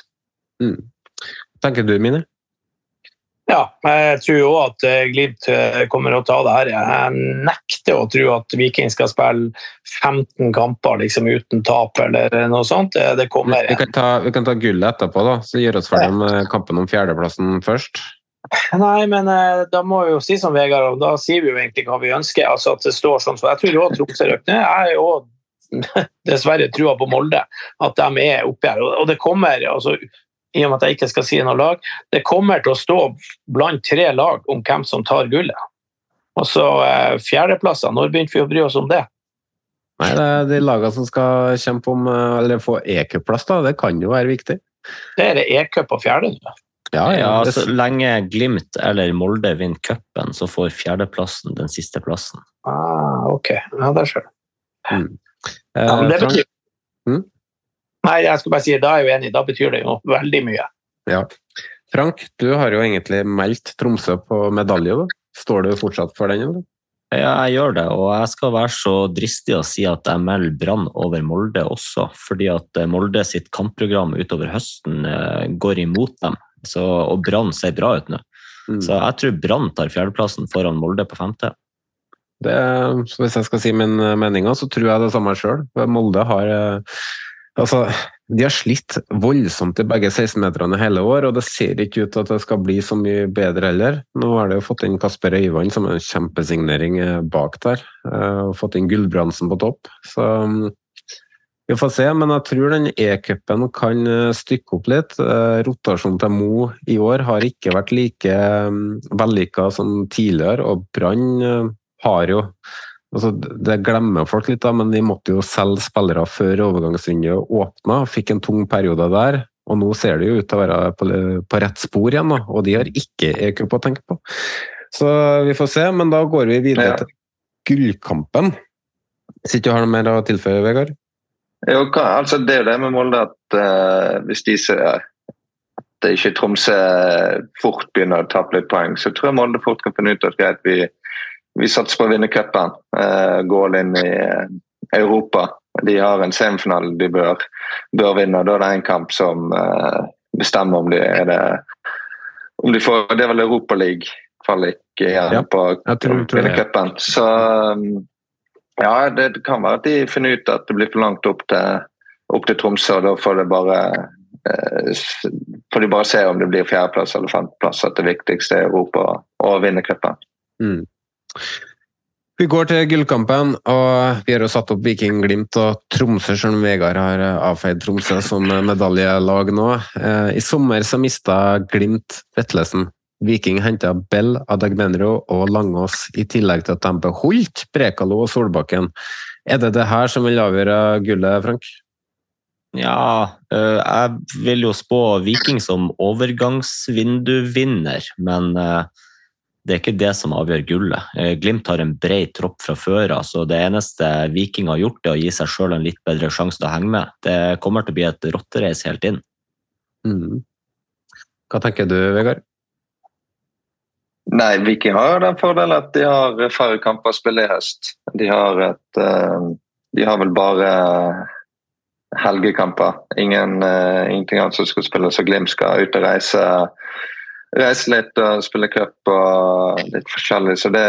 Mm. 0.62 0.78
Tenker 1.64 1.86
du, 1.88 1.96
Mine? 1.98 2.22
Ja, 3.46 3.60
jeg 3.86 4.22
tror 4.24 4.38
jo 4.40 4.48
at 4.58 4.84
eh, 4.86 5.04
Glimt 5.12 5.46
eh, 5.52 5.84
kommer 5.90 6.16
å 6.16 6.22
ta 6.26 6.40
det 6.42 6.54
her. 6.56 6.70
Jeg 6.72 7.42
nekter 7.46 7.94
å 7.94 8.08
tro 8.10 8.24
at 8.34 8.56
Viking 8.58 8.90
skal 8.90 9.10
spille 9.12 9.52
15 10.02 10.50
kamper 10.56 10.98
liksom, 11.04 11.30
uten 11.30 11.62
tap 11.66 12.00
eller 12.02 12.34
noe 12.50 12.66
sånt. 12.66 12.96
Det, 12.98 13.12
det 13.20 13.28
kommer 13.30 13.68
Vi 13.70 13.78
kan 13.78 13.94
ta, 13.94 14.08
vi 14.24 14.34
kan 14.34 14.48
ta 14.48 14.56
gullet 14.58 14.96
etterpå, 14.96 15.22
da. 15.28 15.38
Så 15.46 15.62
gjør 15.62 15.78
oss 15.78 15.90
ferdig 15.92 16.18
med 16.18 16.50
kampen 16.50 16.82
om 16.82 16.90
fjerdeplassen 16.90 17.62
først. 17.66 18.02
Nei, 18.78 19.06
men 19.10 19.30
eh, 19.30 19.62
da 19.70 19.82
må 19.86 20.02
vi 20.06 20.16
jo 20.16 20.20
si 20.22 20.40
som 20.42 20.54
Vegard, 20.54 20.96
og 20.96 21.00
da 21.02 21.14
sier 21.20 21.42
vi 21.44 21.52
jo 21.52 21.58
egentlig 21.58 21.86
hva 21.86 22.00
vi 22.02 22.14
ønsker. 22.14 22.46
altså 22.50 22.74
at 22.76 22.84
det 22.86 22.94
står 22.94 23.22
sånn, 23.22 23.38
så 23.38 23.52
Jeg 23.54 23.62
tror 23.62 23.80
òg 23.86 23.96
Tromsø 23.96 24.28
røk 24.30 24.46
ned. 24.46 24.58
Jeg 24.58 24.90
er 24.90 24.94
jo 24.94 25.08
dessverre 26.30 26.70
trua 26.74 26.94
på 26.98 27.08
Molde, 27.10 27.42
at 27.82 27.98
de 27.98 28.26
er 28.26 28.46
oppi 28.46 28.70
her. 28.70 28.82
Og 28.82 29.06
det 29.10 29.18
kommer, 29.22 29.62
altså, 29.70 29.96
i 30.56 30.64
og 30.64 30.72
med 30.72 30.78
at 30.80 30.86
jeg 30.88 30.96
ikke 30.96 31.10
skal 31.12 31.26
si 31.28 31.40
noe 31.44 31.56
lag, 31.58 31.90
det 32.14 32.24
kommer 32.26 32.62
til 32.64 32.74
å 32.74 32.78
stå 32.80 33.00
blant 33.52 33.84
tre 33.86 34.08
lag 34.16 34.46
om 34.52 34.62
hvem 34.64 34.86
som 34.88 35.04
tar 35.06 35.28
gullet. 35.32 35.68
Og 36.36 36.48
så 36.48 36.64
eh, 36.84 37.14
fjerdeplasser, 37.22 37.92
når 37.96 38.12
begynte 38.12 38.36
vi 38.36 38.44
å 38.44 38.48
bry 38.50 38.64
oss 38.66 38.76
om 38.76 38.88
det? 38.90 39.04
Nei, 40.02 40.10
det 40.12 40.24
er 40.24 40.48
de 40.50 40.60
lagene 40.60 40.92
som 40.92 41.06
skal 41.08 41.56
kjempe 41.60 41.92
om, 41.92 42.08
eh, 42.12 42.38
eller 42.42 42.60
få 42.60 42.78
e-cupplass, 42.84 43.46
da. 43.48 43.62
Det 43.64 43.76
kan 43.80 44.00
jo 44.02 44.12
være 44.12 44.32
viktig. 44.34 44.58
Det 45.16 45.24
er 45.24 45.38
det 45.40 45.46
E-cup 45.56 45.88
på 45.90 46.00
fjerde 46.04 46.34
nå. 46.34 46.56
Ja, 46.94 47.06
ja. 47.16 47.30
Ja, 47.42 47.52
så 47.52 47.64
lenge 47.66 48.10
Glimt 48.30 48.76
eller 48.78 49.10
Molde 49.16 49.50
vinner 49.58 49.80
cupen, 49.82 50.32
så 50.36 50.46
får 50.48 50.70
fjerdeplassen 50.76 51.56
den 51.58 51.70
siste 51.72 52.00
plassen. 52.04 52.44
Ah, 52.68 53.26
ok, 53.32 53.50
ja, 53.56 53.90
der 53.96 54.06
ser 54.08 54.26
du. 54.26 54.30
Mm. 54.92 55.08
Ja, 55.74 55.96
men 56.00 56.10
det 56.10 56.20
Eh, 56.20 56.26
betyr... 56.28 56.46
Mm? 57.08 57.24
Nei, 58.06 58.20
jeg 58.26 58.42
skal 58.42 58.54
bare 58.54 58.64
si, 58.64 58.76
da 58.82 58.94
er 58.96 59.06
jeg 59.06 59.18
enig, 59.18 59.32
da 59.34 59.42
betyr 59.46 59.74
det 59.74 59.82
jo 59.82 59.98
veldig 60.06 60.42
mye. 60.46 60.68
Ja. 61.10 61.24
Frank, 61.92 62.24
du 62.42 62.48
har 62.58 62.74
jo 62.74 62.82
egentlig 62.82 63.22
meldt 63.26 63.74
Tromsø 63.80 64.18
på 64.22 64.46
medalje. 64.54 64.96
Da. 65.02 65.20
Står 65.38 65.66
du 65.66 65.76
fortsatt 65.78 66.14
for 66.16 66.32
den? 66.32 66.48
Eller? 66.48 66.64
Ja, 67.14 67.30
jeg 67.46 67.54
gjør 67.54 67.74
det, 67.76 67.84
og 67.94 68.08
jeg 68.10 68.30
skal 68.32 68.54
være 68.56 68.72
så 68.74 68.94
dristig 69.14 69.54
å 69.54 69.66
si 69.66 69.84
at 69.86 70.08
jeg 70.10 70.22
melder 70.26 70.56
Brann 70.58 70.88
over 70.98 71.22
Molde 71.22 71.62
også, 71.62 72.08
fordi 72.18 72.48
at 72.50 72.80
eh, 72.80 72.88
Molde 72.90 73.22
sitt 73.26 73.46
kampprogram 73.54 74.16
utover 74.18 74.50
høsten 74.50 75.06
eh, 75.06 75.44
går 75.54 75.84
imot 75.84 76.16
dem, 76.24 76.34
så, 76.66 76.82
og 76.82 77.22
Brann 77.28 77.54
ser 77.54 77.76
bra 77.78 77.92
ut 78.00 78.10
nå. 78.10 78.18
Mm. 78.66 78.80
Så 78.82 78.98
jeg 78.98 79.18
tror 79.20 79.38
Brann 79.44 79.70
tar 79.78 79.92
fjerdeplassen 79.94 80.50
foran 80.50 80.82
Molde 80.82 81.06
på 81.06 81.18
femte. 81.20 81.52
Det, 82.42 82.56
så 83.08 83.22
hvis 83.22 83.38
jeg 83.38 83.46
skal 83.46 83.62
si 83.62 83.72
min 83.84 83.94
eh, 84.02 84.18
mening, 84.18 84.50
så 84.58 84.66
tror 84.66 84.90
jeg 84.90 85.06
det 85.06 85.12
samme 85.14 85.36
sjøl. 85.38 85.62
Molde 85.86 86.26
har 86.26 86.50
Altså, 87.56 87.86
de 88.28 88.42
har 88.44 88.52
slitt 88.52 88.98
voldsomt 89.22 89.78
i 89.80 89.86
begge 89.88 90.10
16-meterne 90.10 90.76
hele 90.80 91.02
år, 91.06 91.28
og 91.28 91.36
det 91.38 91.44
ser 91.46 91.78
ikke 91.80 92.04
ut 92.04 92.12
til 92.12 92.24
at 92.24 92.32
det 92.34 92.40
skal 92.42 92.60
bli 92.62 92.80
så 92.84 92.98
mye 93.00 93.28
bedre 93.32 93.70
heller. 93.70 94.00
Nå 94.18 94.32
har 94.36 94.50
de 94.50 94.58
jo 94.58 94.64
fått 94.66 94.84
inn 94.86 94.98
Kasper 95.00 95.38
Øyvand 95.38 95.72
som 95.72 95.86
en 95.88 96.02
kjempesignering 96.02 96.98
eh, 97.00 97.20
bak 97.22 97.56
der, 97.64 97.84
eh, 98.10 98.42
og 98.50 98.58
fått 98.60 98.76
inn 98.76 98.90
Gulbrandsen 98.90 99.48
på 99.52 99.60
topp. 99.62 99.88
Så 100.04 100.26
vi 101.66 101.78
får 101.80 101.94
se, 101.96 102.10
men 102.18 102.34
jeg 102.34 102.44
tror 102.50 102.74
den 102.74 102.90
E-cupen 102.92 103.70
kan 103.74 104.04
eh, 104.10 104.34
stykke 104.36 104.76
opp 104.76 104.90
litt. 104.92 105.16
Rotasjonen 105.70 106.20
til 106.20 106.36
Mo 106.36 106.68
i 106.92 106.98
år 107.00 107.24
har 107.30 107.46
ikke 107.46 107.72
vært 107.78 107.94
like 107.96 108.36
mm, 108.68 109.16
vellykka 109.16 109.70
som 109.78 110.02
tidligere, 110.12 110.66
og 110.66 110.84
Brann 110.92 111.72
har 112.04 112.28
jo 112.28 112.42
altså 113.14 113.30
Det 113.38 113.78
glemmer 113.86 114.26
folk 114.28 114.48
litt, 114.50 114.62
da, 114.64 114.72
men 114.76 114.90
de 114.92 115.02
måtte 115.04 115.34
jo 115.36 115.44
selge 115.44 115.84
spillere 115.86 116.24
før 116.28 116.64
overgangsvinduet 116.70 117.52
åpna. 117.60 118.00
Fikk 118.10 118.34
en 118.34 118.42
tung 118.44 118.64
periode 118.70 119.08
der. 119.12 119.44
Og 119.66 119.80
nå 119.80 119.90
ser 119.98 120.20
det 120.20 120.28
jo 120.28 120.38
ut 120.38 120.46
til 120.46 120.58
å 120.58 120.62
være 120.62 120.92
på, 120.98 121.08
på 121.50 121.60
rett 121.62 121.80
spor 121.82 122.14
igjen, 122.14 122.30
da, 122.30 122.42
og 122.46 122.62
de 122.66 122.76
har 122.78 122.86
ikke 122.86 123.32
EQ 123.48 123.64
på 123.66 123.80
å 123.80 123.82
tenke 123.82 124.04
på. 124.06 124.18
Så 124.94 125.08
vi 125.46 125.56
får 125.58 125.70
se, 125.72 125.86
men 125.90 126.12
da 126.12 126.22
går 126.22 126.46
vi 126.52 126.60
videre 126.68 126.92
Ja. 126.92 127.00
til 127.00 127.10
gullkampen. 127.66 128.52
Sitter 129.42 129.70
du 129.70 129.74
har 129.74 129.82
noe 129.82 129.90
mer 129.90 130.06
å 130.12 130.22
tilføye, 130.22 130.62
Vegard? 130.62 130.94
Jo, 131.66 131.82
altså 131.98 132.38
det 132.46 132.54
er 132.54 132.62
jo 132.62 132.70
det 132.70 132.78
med 132.84 132.94
Molde 132.94 133.24
at 133.26 133.56
uh, 133.58 134.22
hvis 134.28 134.44
de 134.46 134.54
ser 134.60 134.82
at 134.86 135.02
det 136.04 136.12
ikke 136.14 136.34
Tromsø 136.36 136.76
fort 137.62 137.88
begynner 137.96 138.22
å 138.22 138.28
tape 138.30 138.54
litt 138.54 138.68
poeng, 138.70 138.94
så 139.00 139.10
tror 139.10 139.30
jeg 139.30 139.38
Molde 139.38 139.62
fort 139.64 139.82
kan 139.82 139.94
finne 139.96 140.14
ut 140.14 140.26
at 140.28 140.36
greit, 140.38 140.60
vi, 140.62 140.84
vi 141.60 141.68
satser 141.68 141.98
på 142.00 142.06
å 142.06 142.12
vinne 142.12 142.28
cupen. 142.32 142.74
Uh, 142.96 143.40
gå 143.48 143.62
inn 143.78 143.94
i 143.96 144.08
eh, 144.08 144.48
Europa. 144.96 145.48
De 145.82 145.98
har 145.98 146.22
en 146.24 146.32
semifinale 146.32 146.94
de 147.00 147.08
bør, 147.12 147.40
bør 147.96 148.16
vinne. 148.20 148.42
Da 148.44 148.56
er 148.56 148.64
det 148.64 148.72
en 148.74 148.84
kamp 148.86 149.12
som 149.12 149.50
uh, 149.52 150.04
bestemmer 150.36 150.84
om 150.84 150.90
de 150.92 151.00
er 151.00 151.24
det 151.28 151.40
om 152.64 152.72
de 152.72 152.80
får, 152.80 153.10
Det 153.16 153.24
er 153.24 153.28
vel 153.28 153.44
Europaliga-kvalik 153.44 155.02
igjen 155.04 155.34
Ja, 155.36 155.42
på 155.44 155.64
jeg 155.76 155.98
tror- 156.00 156.22
å 156.22 156.26
tror 156.28 156.40
vinne 156.40 156.54
det. 156.56 156.64
cupen. 156.64 156.92
Så 156.96 157.24
um, 157.24 158.06
ja, 158.80 159.10
det, 159.10 159.42
kan 159.44 159.62
være 159.62 159.80
at 159.80 159.84
de 159.84 160.06
finner 160.08 160.36
ut 160.36 160.48
at 160.48 160.66
det 160.68 160.76
blir 160.76 160.88
for 160.92 161.00
langt 161.04 161.26
opp 161.28 161.44
til, 161.52 161.84
opp 162.32 162.46
til 162.48 162.56
Tromsø, 162.60 162.98
og 162.98 163.04
da 163.06 163.14
får 163.20 163.38
det 163.40 163.46
bare 163.52 163.78
eh, 164.48 164.90
får 165.72 165.80
de 165.84 165.88
bare 165.92 166.08
se 166.08 166.24
om 166.26 166.40
det 166.40 166.48
blir 166.52 166.68
fjerdeplass 166.68 167.14
eller 167.16 167.32
femteplass, 167.32 167.84
at 167.84 167.96
det 167.96 168.04
viktigste 168.08 168.58
er 168.58 168.68
Europa 168.68 169.06
og 169.44 169.48
å 169.52 169.62
vinne 169.64 169.84
cupen. 169.86 170.16
Mm. 170.62 170.84
Vi 172.36 172.44
går 172.52 172.66
til 172.68 172.82
gullkampen, 172.90 173.54
og 173.64 174.18
vi 174.26 174.34
har 174.34 174.42
jo 174.44 174.48
satt 174.52 174.68
opp 174.74 174.82
Viking, 174.84 175.22
Glimt 175.24 175.56
og 175.56 175.78
Tromsø, 175.94 176.34
selv 176.36 176.58
om 176.58 176.64
Vegard 176.66 176.98
har 177.00 177.22
eh, 177.24 177.38
avfeid 177.46 177.80
Tromsø 177.80 178.18
som 178.20 178.44
eh, 178.52 178.60
medaljelag 178.60 179.48
nå. 179.56 179.80
Eh, 179.96 180.36
I 180.36 180.42
sommer 180.44 180.84
så 180.84 181.00
mista 181.00 181.56
Glimt 181.72 182.20
Vetlesen. 182.36 182.92
Viking 183.24 183.56
henta 183.64 183.94
Bell, 183.96 184.36
Adagbenro 184.52 185.24
og 185.32 185.48
Langås, 185.48 186.12
i 186.20 186.28
tillegg 186.28 186.66
til 186.66 186.76
at 186.76 186.84
de 186.84 186.92
beholdt 187.06 187.64
Brekalo 187.72 188.20
og 188.26 188.28
Solbakken. 188.28 188.92
Er 189.48 189.56
det 189.62 189.72
det 189.78 189.86
her 189.88 190.04
som 190.12 190.28
vil 190.28 190.36
avgjøre 190.42 191.00
gullet, 191.06 191.40
Frank? 191.46 191.64
Ja, 192.76 193.40
jeg 193.48 194.20
vil 194.44 194.60
jo 194.66 194.72
spå 194.76 195.24
Viking 195.24 195.56
som 195.64 195.88
overgangsvinduvinner, 195.96 198.04
men 198.20 198.52
det 199.66 199.74
er 199.74 199.80
ikke 199.80 199.98
det 199.98 200.12
som 200.14 200.34
avgjør 200.36 200.62
gullet. 200.68 201.06
Eh, 201.18 201.32
Glimt 201.42 201.66
har 201.66 201.82
en 201.82 201.94
bred 201.98 202.30
tropp 202.38 202.60
fra 202.62 202.76
før 202.78 203.16
av, 203.16 203.24
så 203.26 203.42
det 203.48 203.58
eneste 203.58 204.06
Viking 204.30 204.70
har 204.70 204.78
gjort, 204.78 205.00
er 205.02 205.16
å 205.16 205.18
gi 205.18 205.32
seg 205.34 205.50
sjøl 205.50 205.74
en 205.74 205.86
litt 205.86 205.98
bedre 206.06 206.30
sjanse 206.30 206.60
til 206.60 206.68
å 206.68 206.74
henge 206.74 206.92
med. 206.92 207.14
Det 207.26 207.38
kommer 207.64 207.82
til 207.82 207.96
å 207.96 207.98
bli 207.98 208.06
et 208.06 208.28
rottereis 208.36 208.84
helt 208.86 209.06
inn. 209.10 209.18
Mm. 210.06 210.44
Hva 211.50 211.62
tenker 211.62 211.88
du, 211.90 211.98
Vegard? 212.14 212.44
Nei, 214.34 214.56
Viking 214.62 214.94
har 214.94 215.20
den 215.22 215.38
fordelen 215.38 215.74
at 215.76 215.92
de 215.94 216.06
har 216.06 216.54
færre 216.54 216.78
kamper 216.82 217.10
å 217.10 217.18
spille 217.18 217.44
i 217.46 217.50
høst. 217.50 217.96
De 218.14 218.30
har, 218.30 218.62
et, 218.70 219.02
eh, 219.02 219.50
de 219.98 220.06
har 220.06 220.22
vel 220.22 220.30
bare 220.34 220.70
helgekamper. 222.22 223.02
Ingen, 223.18 223.62
eh, 223.62 224.14
ingenting 224.14 224.38
annet 224.38 224.54
som 224.54 224.66
skal 224.66 224.86
spille, 224.86 225.10
så 225.10 225.26
Glimt 225.26 225.50
skal 225.50 225.82
ut 225.82 225.98
og 225.98 226.06
reise, 226.06 226.46
reise 227.54 227.92
litt 227.92 228.18
og 228.20 228.44
spille 228.44 228.68
cup 228.72 229.10
og 229.10 229.82
litt 229.92 230.08
forskjellig. 230.12 230.56
Så 230.60 230.70
det, 230.74 230.86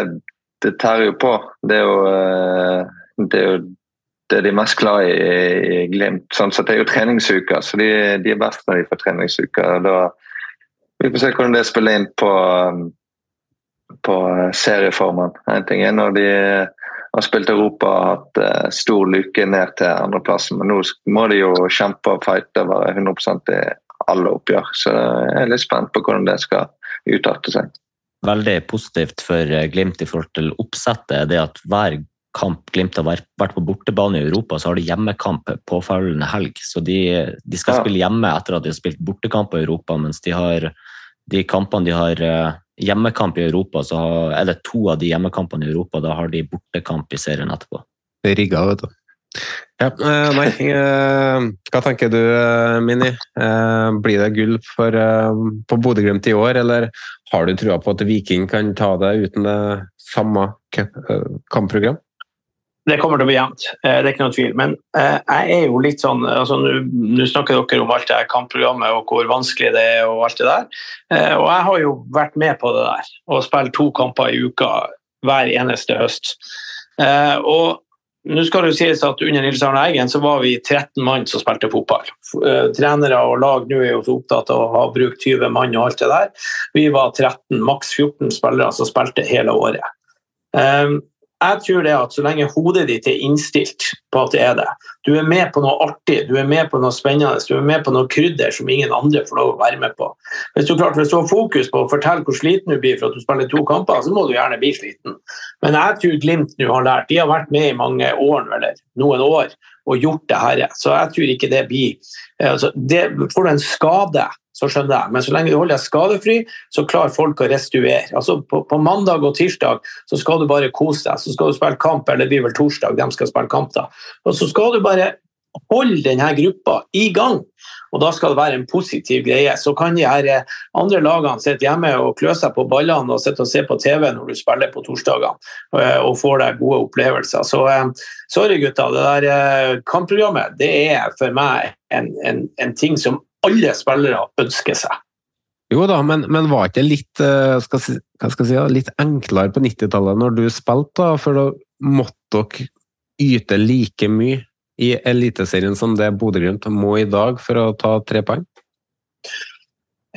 det 0.66 0.78
tærer 0.82 1.12
jo 1.12 1.18
på. 1.22 1.34
Det 1.68 1.78
er 1.78 1.86
jo, 1.86 1.98
eh, 2.12 3.28
det 3.28 3.42
er 3.42 3.52
jo 3.52 3.58
det 4.32 4.44
de 4.44 4.52
mest 4.52 4.76
glad 4.80 5.08
i 5.08 5.18
i 5.78 5.82
Glimt. 5.92 6.26
Sånn 6.36 6.52
sett 6.52 6.70
er 6.72 6.82
jo 6.82 6.88
treningsuker, 6.90 7.62
så 7.64 7.80
de, 7.80 7.90
de 8.24 8.34
er 8.34 8.42
best 8.42 8.66
når 8.68 8.82
de 8.82 8.88
får 8.90 9.04
treningsuker. 9.04 9.78
og 9.78 9.86
Da, 9.86 9.98
vi 11.04 11.12
får 11.14 11.24
se 11.24 11.34
hvordan 11.36 11.56
det 11.56 11.68
spiller 11.70 12.00
inn 12.00 12.08
på, 12.20 12.32
på 14.04 14.18
serieformen. 14.58 15.38
En 15.54 15.68
ting 15.70 15.86
er 15.86 15.96
når 15.96 16.18
de 16.18 16.28
har 17.18 17.26
spilt 17.26 17.50
Europa 17.50 17.88
og 17.88 18.08
hatt 18.12 18.42
uh, 18.44 18.70
stor 18.74 19.08
lykke 19.10 19.46
ned 19.50 19.78
til 19.80 19.90
andreplassen, 19.90 20.60
men 20.60 20.74
nå 20.74 20.82
må 21.14 21.28
de 21.32 21.40
jo 21.40 21.54
kjempe 21.72 22.18
og 22.18 22.26
fighte 22.26 22.66
og 22.66 22.74
være 22.74 22.98
100 22.98 23.56
i 23.56 23.62
alle 24.12 24.34
oppgjør. 24.38 24.72
Så 24.78 24.94
jeg 24.94 25.42
er 25.42 25.52
litt 25.52 25.64
spent 25.64 25.94
på 25.94 26.04
hvordan 26.04 26.28
det 26.28 26.38
skal 26.44 26.70
utarte 27.08 27.54
seg. 27.54 27.74
Veldig 28.26 28.60
positivt 28.70 29.22
for 29.24 29.52
Glimt 29.72 30.02
i 30.02 30.08
forhold 30.10 30.32
til 30.36 30.54
oppsettet 30.58 31.20
er 31.20 31.28
det 31.30 31.42
at 31.42 31.62
hver 31.70 32.00
kamp 32.38 32.70
Glimt 32.74 32.98
har 33.00 33.06
vært 33.08 33.56
på 33.56 33.64
bortebane 33.66 34.20
i 34.20 34.28
Europa, 34.28 34.60
så 34.60 34.72
har 34.72 34.78
de 34.78 34.86
hjemmekamp 34.86 35.50
påfølgende 35.70 36.28
helg. 36.30 36.60
Så 36.62 36.84
de, 36.86 37.00
de 37.44 37.60
skal 37.60 37.78
ja. 37.78 37.84
spille 37.86 38.02
hjemme 38.02 38.30
etter 38.30 38.58
at 38.58 38.66
de 38.66 38.72
har 38.74 38.78
spilt 38.78 39.02
bortekamp 39.02 39.56
i 39.56 39.64
Europa, 39.64 39.98
mens 40.02 40.22
de 40.26 40.36
har 40.36 40.70
de 41.28 41.44
kampene 41.44 41.90
de 41.90 41.96
har 41.96 42.22
eh, 42.24 42.60
hjemmekamp 42.88 43.38
i 43.38 43.48
Europa, 43.48 43.84
så 43.84 44.00
er 44.36 44.46
det 44.48 44.62
to 44.68 44.86
av 44.94 45.02
de 45.02 45.10
hjemmekampene 45.10 45.68
i 45.68 45.72
Europa. 45.74 46.02
Da 46.04 46.16
har 46.16 46.32
de 46.32 46.46
bortekamp 46.48 47.14
i 47.14 47.20
serien 47.20 47.52
etterpå. 47.52 47.82
Det 48.24 48.34
er 48.34 48.40
rigga, 48.40 48.64
vet 48.70 48.86
du. 48.86 48.96
Ja, 49.78 49.92
eh, 49.92 50.32
nei, 50.34 50.48
eh, 50.72 51.48
hva 51.70 51.82
tenker 51.86 52.10
du, 52.10 52.20
Mini? 52.82 53.12
Blir 54.02 54.24
det 54.24 54.32
gull 54.38 54.58
for, 54.72 54.98
på 55.70 55.80
Bodø-Glimt 55.84 56.30
i 56.32 56.34
år, 56.34 56.64
eller 56.64 56.90
har 57.32 57.46
du 57.46 57.54
trua 57.60 57.78
på 57.84 57.94
at 57.94 58.02
Viking 58.08 58.48
kan 58.50 58.74
ta 58.78 58.96
det 58.98 59.14
uten 59.28 59.46
det 59.46 59.60
samme 60.10 60.50
kampprogram? 61.54 62.02
Det 62.88 62.96
kommer 63.02 63.20
til 63.20 63.26
å 63.26 63.28
bli 63.28 63.36
jevnt, 63.36 63.66
eh, 63.84 63.98
det 64.00 64.08
er 64.08 64.14
ikke 64.14 64.24
noe 64.24 64.36
tvil. 64.36 64.54
Men 64.56 64.76
eh, 64.96 65.18
jeg 65.20 65.56
er 65.58 65.66
jo 65.66 65.80
litt 65.84 66.04
sånn 66.04 66.24
altså 66.24 66.60
Nå 66.62 67.26
snakker 67.28 67.60
dere 67.60 67.84
om 67.84 67.92
alt 67.92 68.08
det 68.08 68.16
her 68.16 68.30
kampprogrammet 68.32 68.96
og 68.96 69.12
hvor 69.12 69.28
vanskelig 69.28 69.74
det 69.76 69.84
er 69.98 70.04
og 70.08 70.24
alt 70.30 70.40
det 70.40 70.48
der. 70.48 70.70
Eh, 71.12 71.34
og 71.36 71.50
jeg 71.52 71.66
har 71.68 71.82
jo 71.84 71.92
vært 72.16 72.40
med 72.40 72.56
på 72.62 72.72
det 72.76 72.86
der 72.86 73.12
og 73.28 73.44
spilt 73.44 73.76
to 73.76 73.90
kamper 73.98 74.32
i 74.32 74.40
uka 74.40 74.72
hver 75.28 75.52
eneste 75.52 75.98
høst. 76.00 76.38
Og 76.98 77.82
nå 78.28 78.44
skal 78.48 78.66
det 78.66 78.72
jo 78.74 78.78
sies 78.80 79.04
at 79.06 79.22
Under 79.24 79.44
Nils 79.46 79.64
Arne 79.66 79.84
Eggen 79.88 80.10
så 80.12 80.20
var 80.24 80.42
vi 80.44 80.56
13 80.60 81.04
mann 81.06 81.28
som 81.30 81.42
spilte 81.42 81.70
fotball. 81.72 82.08
Trenere 82.78 83.20
og 83.24 83.40
lag 83.44 83.68
nå 83.70 83.82
er 83.82 83.94
jo 83.96 84.04
så 84.06 84.18
opptatt 84.20 84.52
av 84.54 84.64
å 84.64 84.72
ha 84.76 84.86
brukt 84.96 85.24
20 85.24 85.54
mann 85.54 85.76
og 85.78 85.90
alt 85.90 86.02
det 86.04 86.10
der. 86.12 86.34
Vi 86.78 86.88
var 86.94 87.14
13, 87.16 87.62
maks 87.64 87.94
14 87.96 88.34
spillere 88.36 88.72
som 88.76 88.90
spilte 88.90 89.26
hele 89.28 89.56
året 89.56 89.96
jeg 91.38 91.60
tror 91.66 91.84
det 91.86 91.94
at 91.94 92.16
så 92.16 92.24
lenge 92.26 92.48
hodet 92.56 92.88
ditt 92.90 93.08
er 93.10 93.20
innstilt 93.22 93.92
på 94.14 94.24
at 94.26 94.34
det 94.34 94.42
er 94.42 94.56
det, 94.58 94.68
du 95.06 95.14
er 95.20 95.28
med 95.28 95.52
på 95.54 95.62
noe 95.62 95.76
artig, 95.86 96.24
du 96.30 96.34
er 96.40 96.48
med 96.50 96.72
på 96.72 96.80
noe 96.82 96.92
spennende, 96.96 97.38
du 97.46 97.54
er 97.60 97.68
med 97.68 97.86
på 97.86 97.94
noe 97.94 98.10
krydder 98.12 98.52
som 98.56 98.70
ingen 98.72 98.94
andre 98.96 99.22
får 99.28 99.40
lov 99.40 99.54
å 99.54 99.60
være 99.62 99.80
med 99.84 99.94
på. 100.00 100.10
Hvis 100.58 100.68
du, 100.70 100.74
klart, 100.80 100.98
hvis 100.98 101.14
du 101.14 101.20
har 101.20 101.30
fokus 101.30 101.70
på 101.74 101.84
å 101.84 101.90
fortelle 101.92 102.26
hvor 102.26 102.36
sliten 102.36 102.74
du 102.74 102.82
blir 102.82 102.98
for 102.98 103.12
at 103.12 103.18
du 103.18 103.24
spiller 103.24 103.50
to 103.52 103.64
kamper, 103.70 104.02
så 104.02 104.14
må 104.14 104.26
du 104.28 104.34
gjerne 104.36 104.60
bli 104.62 104.74
sliten. 104.76 105.16
Men 105.66 105.78
jeg 105.78 106.02
tror 106.02 106.20
Glimt 106.24 106.58
nå 106.58 106.70
har 106.74 106.86
lært. 106.88 107.10
De 107.12 107.22
har 107.22 107.30
vært 107.30 107.54
med 107.54 107.70
i 107.70 107.78
mange 107.78 108.12
år, 108.18 108.48
eller 108.58 108.80
noen 109.00 109.24
år 109.24 109.54
og 109.88 110.04
gjort 110.04 110.26
det 110.30 110.42
her. 110.42 110.66
Så 110.76 110.92
jeg 110.92 111.14
tror 111.16 111.32
ikke 111.34 111.52
det 111.52 111.64
blir 111.70 111.96
altså, 112.44 112.74
det, 112.76 113.08
Får 113.34 113.48
du 113.48 113.54
en 113.54 113.64
skade 113.64 114.28
så 114.58 114.70
skjønner 114.72 114.96
jeg. 114.96 115.14
Men 115.14 115.26
så 115.26 115.34
lenge 115.36 115.52
du 115.54 115.58
holder 115.58 115.76
deg 115.76 115.84
skadefri, 115.84 116.38
så 116.74 116.86
klarer 116.90 117.14
folk 117.14 117.42
å 117.44 117.50
restituere. 117.52 118.08
Altså 118.18 118.40
på, 118.42 118.64
på, 118.70 118.80
mandag 118.82 119.26
og 119.28 119.36
tirsdag 119.38 119.84
så 120.10 120.18
skal 120.18 120.42
du 120.42 120.48
bare 120.50 120.72
kose 120.74 121.06
deg. 121.06 121.22
Så 121.22 121.36
skal 121.36 121.52
du 121.52 121.58
spille 121.58 121.78
kamp, 121.82 122.10
eller 122.10 122.26
det 122.26 122.32
blir 122.34 122.48
vel 122.48 122.58
torsdag 122.58 122.98
de 122.98 123.08
skal 123.14 123.30
spille 123.30 123.52
kamp, 123.54 123.74
da. 123.78 123.88
Og 124.26 124.38
så 124.38 124.50
skal 124.50 124.74
du 124.74 124.82
bare 124.86 125.12
holde 125.72 126.04
denne 126.06 126.30
gruppa 126.38 126.82
i 126.96 127.10
gang. 127.16 127.42
Og 127.96 128.02
da 128.04 128.12
skal 128.14 128.34
det 128.34 128.40
være 128.40 128.58
en 128.60 128.66
positiv 128.70 129.24
greie. 129.26 129.54
Så 129.58 129.74
kan 129.78 129.96
de 129.98 130.06
her 130.08 130.28
eh, 130.30 130.58
andre 130.78 131.00
lagene 131.04 131.44
sitte 131.44 131.66
hjemme 131.66 131.94
og 132.02 132.18
klø 132.20 132.36
seg 132.38 132.54
på 132.56 132.68
ballene 132.70 133.16
og 133.16 133.24
sitte 133.24 133.46
og 133.46 133.50
se 133.50 133.64
på 133.68 133.80
TV 133.82 134.10
når 134.12 134.30
du 134.30 134.38
spiller 134.38 134.72
på 134.74 134.84
torsdagene 134.86 135.34
eh, 135.80 135.98
og 136.04 136.20
får 136.22 136.44
deg 136.44 136.62
gode 136.62 136.84
opplevelser. 136.88 137.48
Så 137.48 137.64
eh, 137.72 137.88
sorry, 138.34 138.60
gutter. 138.64 138.94
Det 138.94 139.08
der 139.08 139.82
kampprogrammet 139.90 140.58
det 140.60 140.72
er 140.94 141.16
for 141.20 141.34
meg 141.36 141.74
en, 141.94 142.12
en, 142.28 142.46
en 142.62 142.78
ting 142.78 143.00
som 143.00 143.22
alle 143.48 143.74
spillere 143.78 144.28
ønsker 144.42 144.78
seg. 144.78 145.04
Jo 145.74 145.84
da, 145.90 146.00
men, 146.06 146.24
men 146.32 146.48
var 146.48 146.70
ikke 146.70 146.86
litt, 146.86 147.20
eh, 147.20 147.58
skal 147.64 147.82
si, 147.84 147.98
si, 147.98 148.60
litt 148.72 148.92
enklere 149.02 149.52
på 149.52 149.64
90-tallet 149.66 150.20
når 150.20 150.38
du 150.38 150.46
spilte, 150.54 151.02
da? 151.02 151.16
For 151.20 151.36
da 151.36 151.48
måtte 151.84 152.16
dere 152.32 152.70
yte 153.18 153.58
like 153.60 154.08
mye 154.12 154.44
i 154.78 154.94
Eliteserien 154.96 155.76
som 155.76 155.96
det 155.98 156.12
Bodø-Glimt 156.20 156.68
må 156.70 156.98
i 157.02 157.08
dag 157.10 157.42
for 157.42 157.62
å 157.62 157.68
ta 157.78 157.98
tre 158.06 158.24
poeng? 158.26 158.46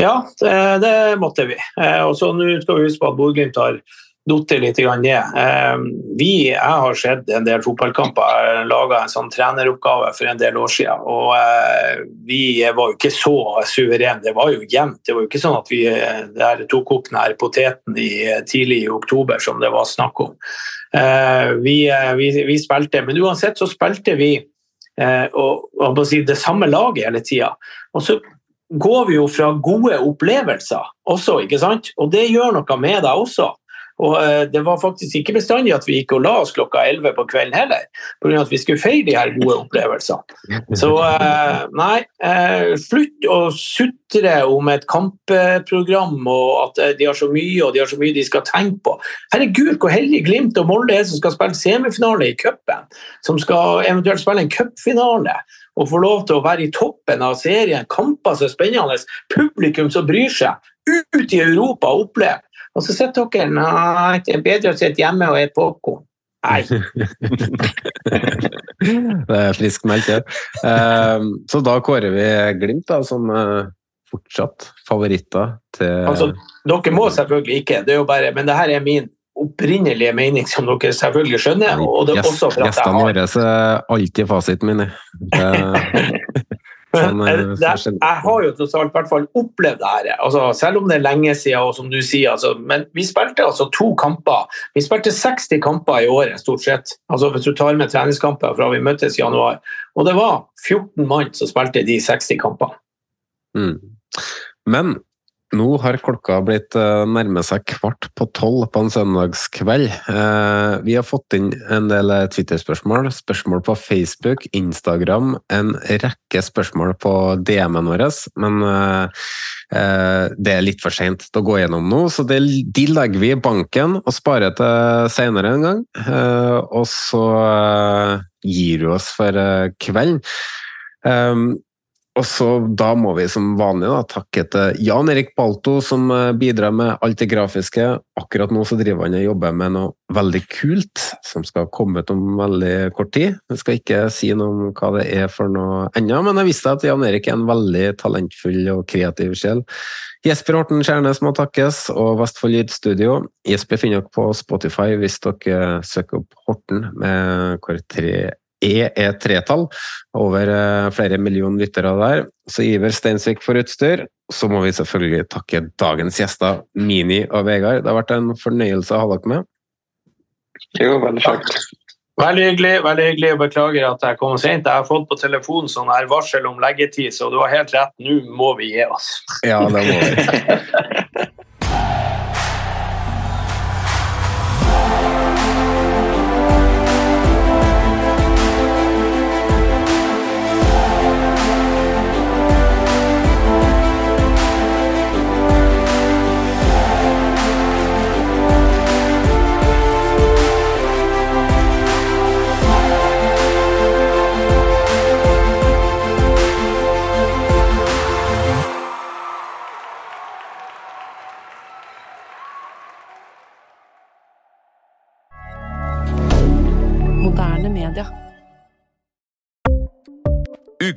Ja, 0.01 0.23
det, 0.41 0.55
det 0.85 0.95
måtte 1.21 1.49
vi. 1.49 1.57
Eh, 1.81 2.03
og 2.05 2.15
så 2.17 2.31
Nå 2.33 2.47
skal 2.63 2.79
vi 2.79 2.87
huske 2.89 3.03
på 3.03 3.11
at 3.11 3.19
Bodø-Glimt 3.19 3.61
har 3.61 3.81
datt 4.31 4.53
litt 4.61 4.79
ned. 4.79 5.23
Ehm, 5.37 5.87
vi, 6.19 6.51
jeg 6.51 6.59
har 6.61 6.95
sett 6.95 7.31
en 7.33 7.47
del 7.47 7.63
fotballkamper. 7.65 8.23
Jeg 8.47 8.67
laga 8.69 9.03
en 9.03 9.13
sånn 9.13 9.31
treneroppgave 9.33 10.13
for 10.17 10.31
en 10.31 10.41
del 10.41 10.59
år 10.61 10.73
siden. 10.73 11.05
Og 11.09 11.33
eh, 11.37 12.03
vi 12.29 12.43
var 12.63 12.93
jo 12.93 12.99
ikke 12.99 13.13
så 13.15 13.37
suverene. 13.67 14.23
Det 14.25 14.35
var 14.37 14.53
jo 14.53 14.67
jevnt. 14.69 15.01
Det 15.07 15.17
var 15.17 15.25
jo 15.25 15.31
ikke 15.31 15.43
sånn 15.43 15.59
at 15.59 15.73
vi 15.73 15.85
eh, 15.91 16.67
tok 16.71 16.93
opp 16.97 17.11
den 17.11 17.39
poteten 17.41 17.97
i, 17.97 18.11
eh, 18.29 18.45
tidlig 18.47 18.85
i 18.85 18.93
oktober, 18.93 19.41
som 19.43 19.63
det 19.63 19.73
var 19.73 19.89
snakk 19.89 20.21
om. 20.27 20.37
Vi, 20.91 21.75
vi, 22.19 22.29
vi 22.49 22.57
spilte, 22.59 23.05
men 23.07 23.19
uansett 23.23 23.61
så 23.61 23.69
spilte 23.71 24.17
vi 24.19 24.33
og, 24.99 25.69
og 25.79 26.01
si, 26.03 26.19
det 26.27 26.35
samme 26.37 26.67
laget 26.67 27.07
hele 27.07 27.21
tida. 27.23 27.53
Og 27.95 28.03
så 28.03 28.17
går 28.71 29.05
vi 29.07 29.15
jo 29.15 29.29
fra 29.31 29.53
gode 29.63 29.99
opplevelser 30.03 30.91
også, 31.11 31.41
ikke 31.45 31.61
sant? 31.63 31.93
Og 31.99 32.11
det 32.13 32.27
gjør 32.31 32.59
noe 32.59 32.79
med 32.83 33.03
deg 33.07 33.23
også. 33.23 33.53
Og 34.01 34.17
eh, 34.21 34.45
det 34.53 34.63
var 34.65 34.81
faktisk 34.81 35.17
ikke 35.19 35.37
bestandig 35.37 35.75
at 35.77 35.87
vi 35.89 36.01
gikk 36.01 36.15
og 36.17 36.25
la 36.25 36.35
oss 36.43 36.55
klokka 36.57 36.83
11 36.89 37.15
på 37.19 37.27
kvelden 37.31 37.57
heller, 37.57 37.85
pga. 38.23 38.41
at 38.41 38.53
vi 38.53 38.61
skulle 38.61 38.81
feire 38.81 39.07
de 39.07 39.17
her 39.17 39.33
gode 39.37 39.59
opplevelsene. 39.65 40.63
Så 40.79 40.91
eh, 41.05 41.61
nei, 41.77 42.01
eh, 42.25 42.73
slutt 42.81 43.29
å 43.29 43.41
sutre 43.55 44.41
om 44.49 44.71
et 44.73 44.87
kampprogram 44.91 46.19
og 46.31 46.51
at 46.65 46.99
de 46.99 47.09
har 47.09 47.17
så 47.19 47.29
mye 47.33 47.61
og 47.67 47.75
de 47.75 47.85
har 47.85 47.91
så 47.91 48.01
mye 48.01 48.17
de 48.17 48.25
skal 48.27 48.45
tenke 48.49 48.81
på. 48.89 48.97
Herregud, 49.35 49.77
hvor 49.77 49.93
heldig 49.93 50.25
Glimt 50.27 50.59
og 50.61 50.71
Molde 50.71 50.97
er 50.97 51.07
som 51.09 51.21
skal 51.21 51.37
spille 51.37 51.59
semifinale 51.59 52.33
i 52.33 52.37
cupen, 52.41 52.89
som 53.27 53.41
skal 53.41 53.85
eventuelt 53.85 54.23
spille 54.23 54.47
en 54.47 54.53
cupfinale 54.53 55.37
og 55.81 55.89
få 55.89 56.01
lov 56.03 56.27
til 56.29 56.39
å 56.39 56.45
være 56.45 56.67
i 56.67 56.73
toppen 56.75 57.23
av 57.25 57.39
serien. 57.41 57.89
Kamper 57.93 58.37
som 58.37 58.49
er 58.49 58.53
spennende, 58.53 58.99
publikum 59.33 59.91
som 59.93 60.09
bryr 60.09 60.33
seg. 60.33 60.71
Ut 60.91 61.33
i 61.33 61.41
Europa 61.41 61.93
og 61.93 62.09
oppleve. 62.09 62.41
Og 62.81 62.87
så 62.87 62.95
sitter 62.97 63.27
dere 63.29 63.51
Nei, 63.53 64.23
det 64.25 64.39
er 64.39 64.43
bedre 64.45 64.71
å 64.73 64.77
sitte 64.79 65.03
hjemme 65.03 65.27
og 65.29 65.37
spise 65.37 65.53
popkorn. 65.59 66.05
Nei. 66.41 66.63
det 69.29 69.37
er 69.37 69.53
frisk 69.59 69.85
melk, 69.89 70.07
det. 70.09 70.25
Uh, 70.65 71.21
så 71.53 71.61
da 71.61 71.75
kårer 71.85 72.11
vi 72.15 72.25
Glimt 72.63 72.89
da, 72.89 73.03
som 73.05 73.29
uh, 73.29 73.69
fortsatt 74.09 74.71
favoritter 74.89 75.61
til 75.77 76.09
Altså, 76.09 76.33
dere 76.65 76.91
må 76.97 77.11
selvfølgelig 77.13 77.57
ikke, 77.61 77.85
det 77.85 77.93
er 77.93 78.01
jo 78.01 78.09
bare, 78.09 78.33
men 78.37 78.49
det 78.49 78.57
her 78.57 78.69
er 78.79 78.83
min 78.87 79.05
opprinnelige 79.41 80.13
mening, 80.17 80.49
som 80.49 80.65
dere 80.69 80.93
selvfølgelig 80.97 81.41
skjønner. 81.45 81.81
og 81.85 82.09
det 82.09 82.17
er 82.17 82.25
også 82.25 82.49
for 82.49 82.61
at 82.65 82.73
Gjestene 82.73 83.05
våre 83.05 83.21
er 83.45 83.85
alltid 83.93 84.25
fasiten 84.33 84.67
min. 84.73 84.89
Sånn, 86.91 87.21
jeg, 87.23 87.43
jeg, 87.63 88.15
har 88.25 88.45
jo 88.45 88.51
tross 88.59 88.73
alt 88.75 88.95
hvert 88.97 89.11
fall 89.11 89.27
opplevd 89.39 89.79
det 89.79 89.91
her, 89.91 90.09
altså, 90.25 90.49
selv 90.59 90.81
om 90.81 90.89
det 90.91 90.97
er 90.97 91.05
lenge 91.05 91.35
siden. 91.39 91.63
og 91.63 91.75
som 91.77 91.91
du 91.93 92.01
sier, 92.03 92.33
altså, 92.33 92.57
Men 92.59 92.87
vi 92.99 93.05
spilte 93.07 93.45
altså 93.47 93.69
to 93.77 93.93
kamper. 94.01 94.49
Vi 94.75 94.83
spilte 94.83 95.13
60 95.15 95.63
kamper 95.63 96.03
i 96.03 96.09
året, 96.11 96.41
stort 96.41 96.65
sett. 96.65 96.97
altså 97.09 97.31
Hvis 97.31 97.47
du 97.47 97.55
tar 97.55 97.79
med 97.79 97.93
treningskamper 97.95 98.57
fra 98.59 98.71
vi 98.75 98.83
møttes 98.83 99.19
i 99.19 99.23
januar. 99.23 99.61
Og 99.95 100.07
det 100.07 100.17
var 100.19 100.49
14 100.67 101.07
mann 101.07 101.31
som 101.35 101.51
spilte 101.51 101.87
de 101.87 102.01
60 102.03 102.41
kampene. 102.43 102.75
Mm. 103.55 103.79
Men 104.67 104.99
nå 105.57 105.67
har 105.83 105.99
klokka 106.03 106.39
blitt 106.47 106.77
uh, 106.79 107.03
nærme 107.09 107.43
seg 107.47 107.65
kvart 107.69 108.09
på 108.19 108.27
tolv 108.37 108.69
på 108.73 108.85
en 108.85 108.93
søndagskveld. 108.93 109.89
Uh, 110.07 110.79
vi 110.87 110.97
har 110.99 111.07
fått 111.07 111.37
inn 111.37 111.51
en 111.73 111.89
del 111.91 112.13
eh, 112.15 112.27
Twitter-spørsmål, 112.31 113.11
spørsmål 113.15 113.63
på 113.67 113.77
Facebook, 113.79 114.47
Instagram, 114.57 115.35
en 115.53 115.73
rekke 115.91 116.43
spørsmål 116.45 116.95
på 117.03 117.15
DM-en 117.47 117.91
vår, 117.91 118.07
men 118.41 118.63
det 119.71 120.53
er 120.53 120.65
litt 120.65 120.81
for 120.83 120.95
seint 120.95 121.23
å 121.37 121.43
gå 121.47 121.59
gjennom 121.61 121.87
nå, 121.91 122.01
så 122.11 122.25
det, 122.27 122.41
de 122.75 122.85
legger 122.91 123.23
vi 123.23 123.31
i 123.35 123.39
banken 123.39 123.99
og 124.01 124.15
sparer 124.15 124.55
til 124.59 125.11
senere 125.13 125.53
en 125.55 125.67
gang. 125.67 125.83
og 126.71 126.87
så 126.91 127.25
gir 128.43 128.87
vi 128.87 128.91
oss 128.91 129.11
for 129.15 129.37
kvelden. 129.83 130.23
Og 132.21 132.27
så 132.29 132.49
Da 132.77 132.93
må 132.99 133.15
vi 133.17 133.25
som 133.31 133.55
vanlig 133.57 133.89
da, 133.89 134.03
takke 134.09 134.45
til 134.53 134.81
Jan 134.85 135.09
Erik 135.13 135.33
Balto, 135.39 135.79
som 135.85 136.11
eh, 136.13 136.33
bidrar 136.37 136.75
med 136.77 136.99
alt 137.01 137.19
det 137.21 137.31
grafiske. 137.31 137.87
Akkurat 138.21 138.53
nå 138.53 138.65
så 138.69 138.77
driver 138.77 139.07
han 139.07 139.17
og 139.17 139.25
jobber 139.25 139.57
med 139.57 139.75
noe 139.77 139.95
veldig 140.13 140.43
kult, 140.53 141.05
som 141.25 141.47
skal 141.47 141.71
komme 141.73 142.03
ut 142.03 142.13
om 142.13 142.37
veldig 142.41 142.91
kort 142.97 143.13
tid. 143.17 143.39
Jeg 143.49 143.63
skal 143.63 143.79
ikke 143.79 144.03
si 144.13 144.33
noe 144.37 144.53
om 144.53 144.75
hva 144.77 144.93
det 144.99 145.07
er 145.17 145.33
for 145.33 145.53
noe 145.53 145.87
ennå, 145.97 146.21
men 146.27 146.43
jeg 146.43 146.51
visste 146.51 146.75
at 146.77 146.85
Jan 146.85 147.07
Erik 147.07 147.31
er 147.31 147.39
en 147.39 147.49
veldig 147.49 147.87
talentfull 148.03 148.61
og 148.75 148.85
kreativ 148.91 149.37
sjel. 149.41 149.65
Jesper 150.27 150.59
Horten 150.59 150.85
Skjærnes 150.85 151.23
må 151.25 151.33
takkes, 151.37 151.87
og 151.95 152.19
Vestfold 152.21 152.53
Lydstudio. 152.53 153.17
Jesper 153.49 153.81
finner 153.81 154.03
dere 154.03 154.13
på 154.13 154.29
Spotify 154.37 154.99
hvis 155.01 155.17
dere 155.25 155.81
søker 155.89 156.21
opp 156.21 156.45
Horten 156.45 156.91
med 157.01 157.65
hvor 157.65 157.81
tre 157.89 158.35
E 158.61 158.89
er 158.89 159.15
tretall, 159.21 159.67
over 160.17 160.51
eh, 160.53 160.89
flere 160.93 161.19
millioner 161.23 161.65
lyttere 161.65 161.93
der. 162.01 162.25
Så 162.51 162.65
Iver 162.67 162.93
Steinsvik 162.95 163.43
for 163.45 163.61
utstyr. 163.61 164.07
Så 164.31 164.51
må 164.53 164.61
vi 164.63 164.75
selvfølgelig 164.77 165.29
takke 165.33 165.65
dagens 165.81 166.21
gjester, 166.21 166.63
Mini 166.79 167.23
og 167.27 167.49
Vegard. 167.49 167.83
Det 167.83 167.91
har 167.91 167.99
vært 168.03 168.15
en 168.15 168.35
fornøyelse 168.39 168.95
å 168.95 169.03
ha 169.03 169.11
dere 169.15 169.33
med. 169.33 169.49
Jo, 170.79 170.99
veldig 171.03 171.25
kjekt. 171.25 171.63
Veldig 172.21 172.45
hyggelig. 172.51 172.75
veldig 172.85 173.05
hyggelig, 173.09 173.33
Beklager 173.41 173.87
at 173.89 174.03
jeg 174.05 174.19
kom 174.21 174.37
sent. 174.39 174.69
Jeg 174.69 174.83
har 174.83 174.87
fått 174.87 175.09
på 175.09 175.17
telefon 175.17 175.71
sånn 175.73 175.89
her 175.89 176.09
varsel 176.11 176.47
om 176.51 176.61
leggetid, 176.61 177.15
så 177.17 177.31
du 177.33 177.39
har 177.41 177.53
helt 177.55 177.73
rett. 177.75 177.95
Nå 178.05 178.21
må 178.37 178.53
vi 178.61 178.75
gi 178.75 178.85
oss. 178.85 179.13
Ja, 179.47 179.63
det 179.73 179.87
må 179.89 179.97
vi. 180.05 181.29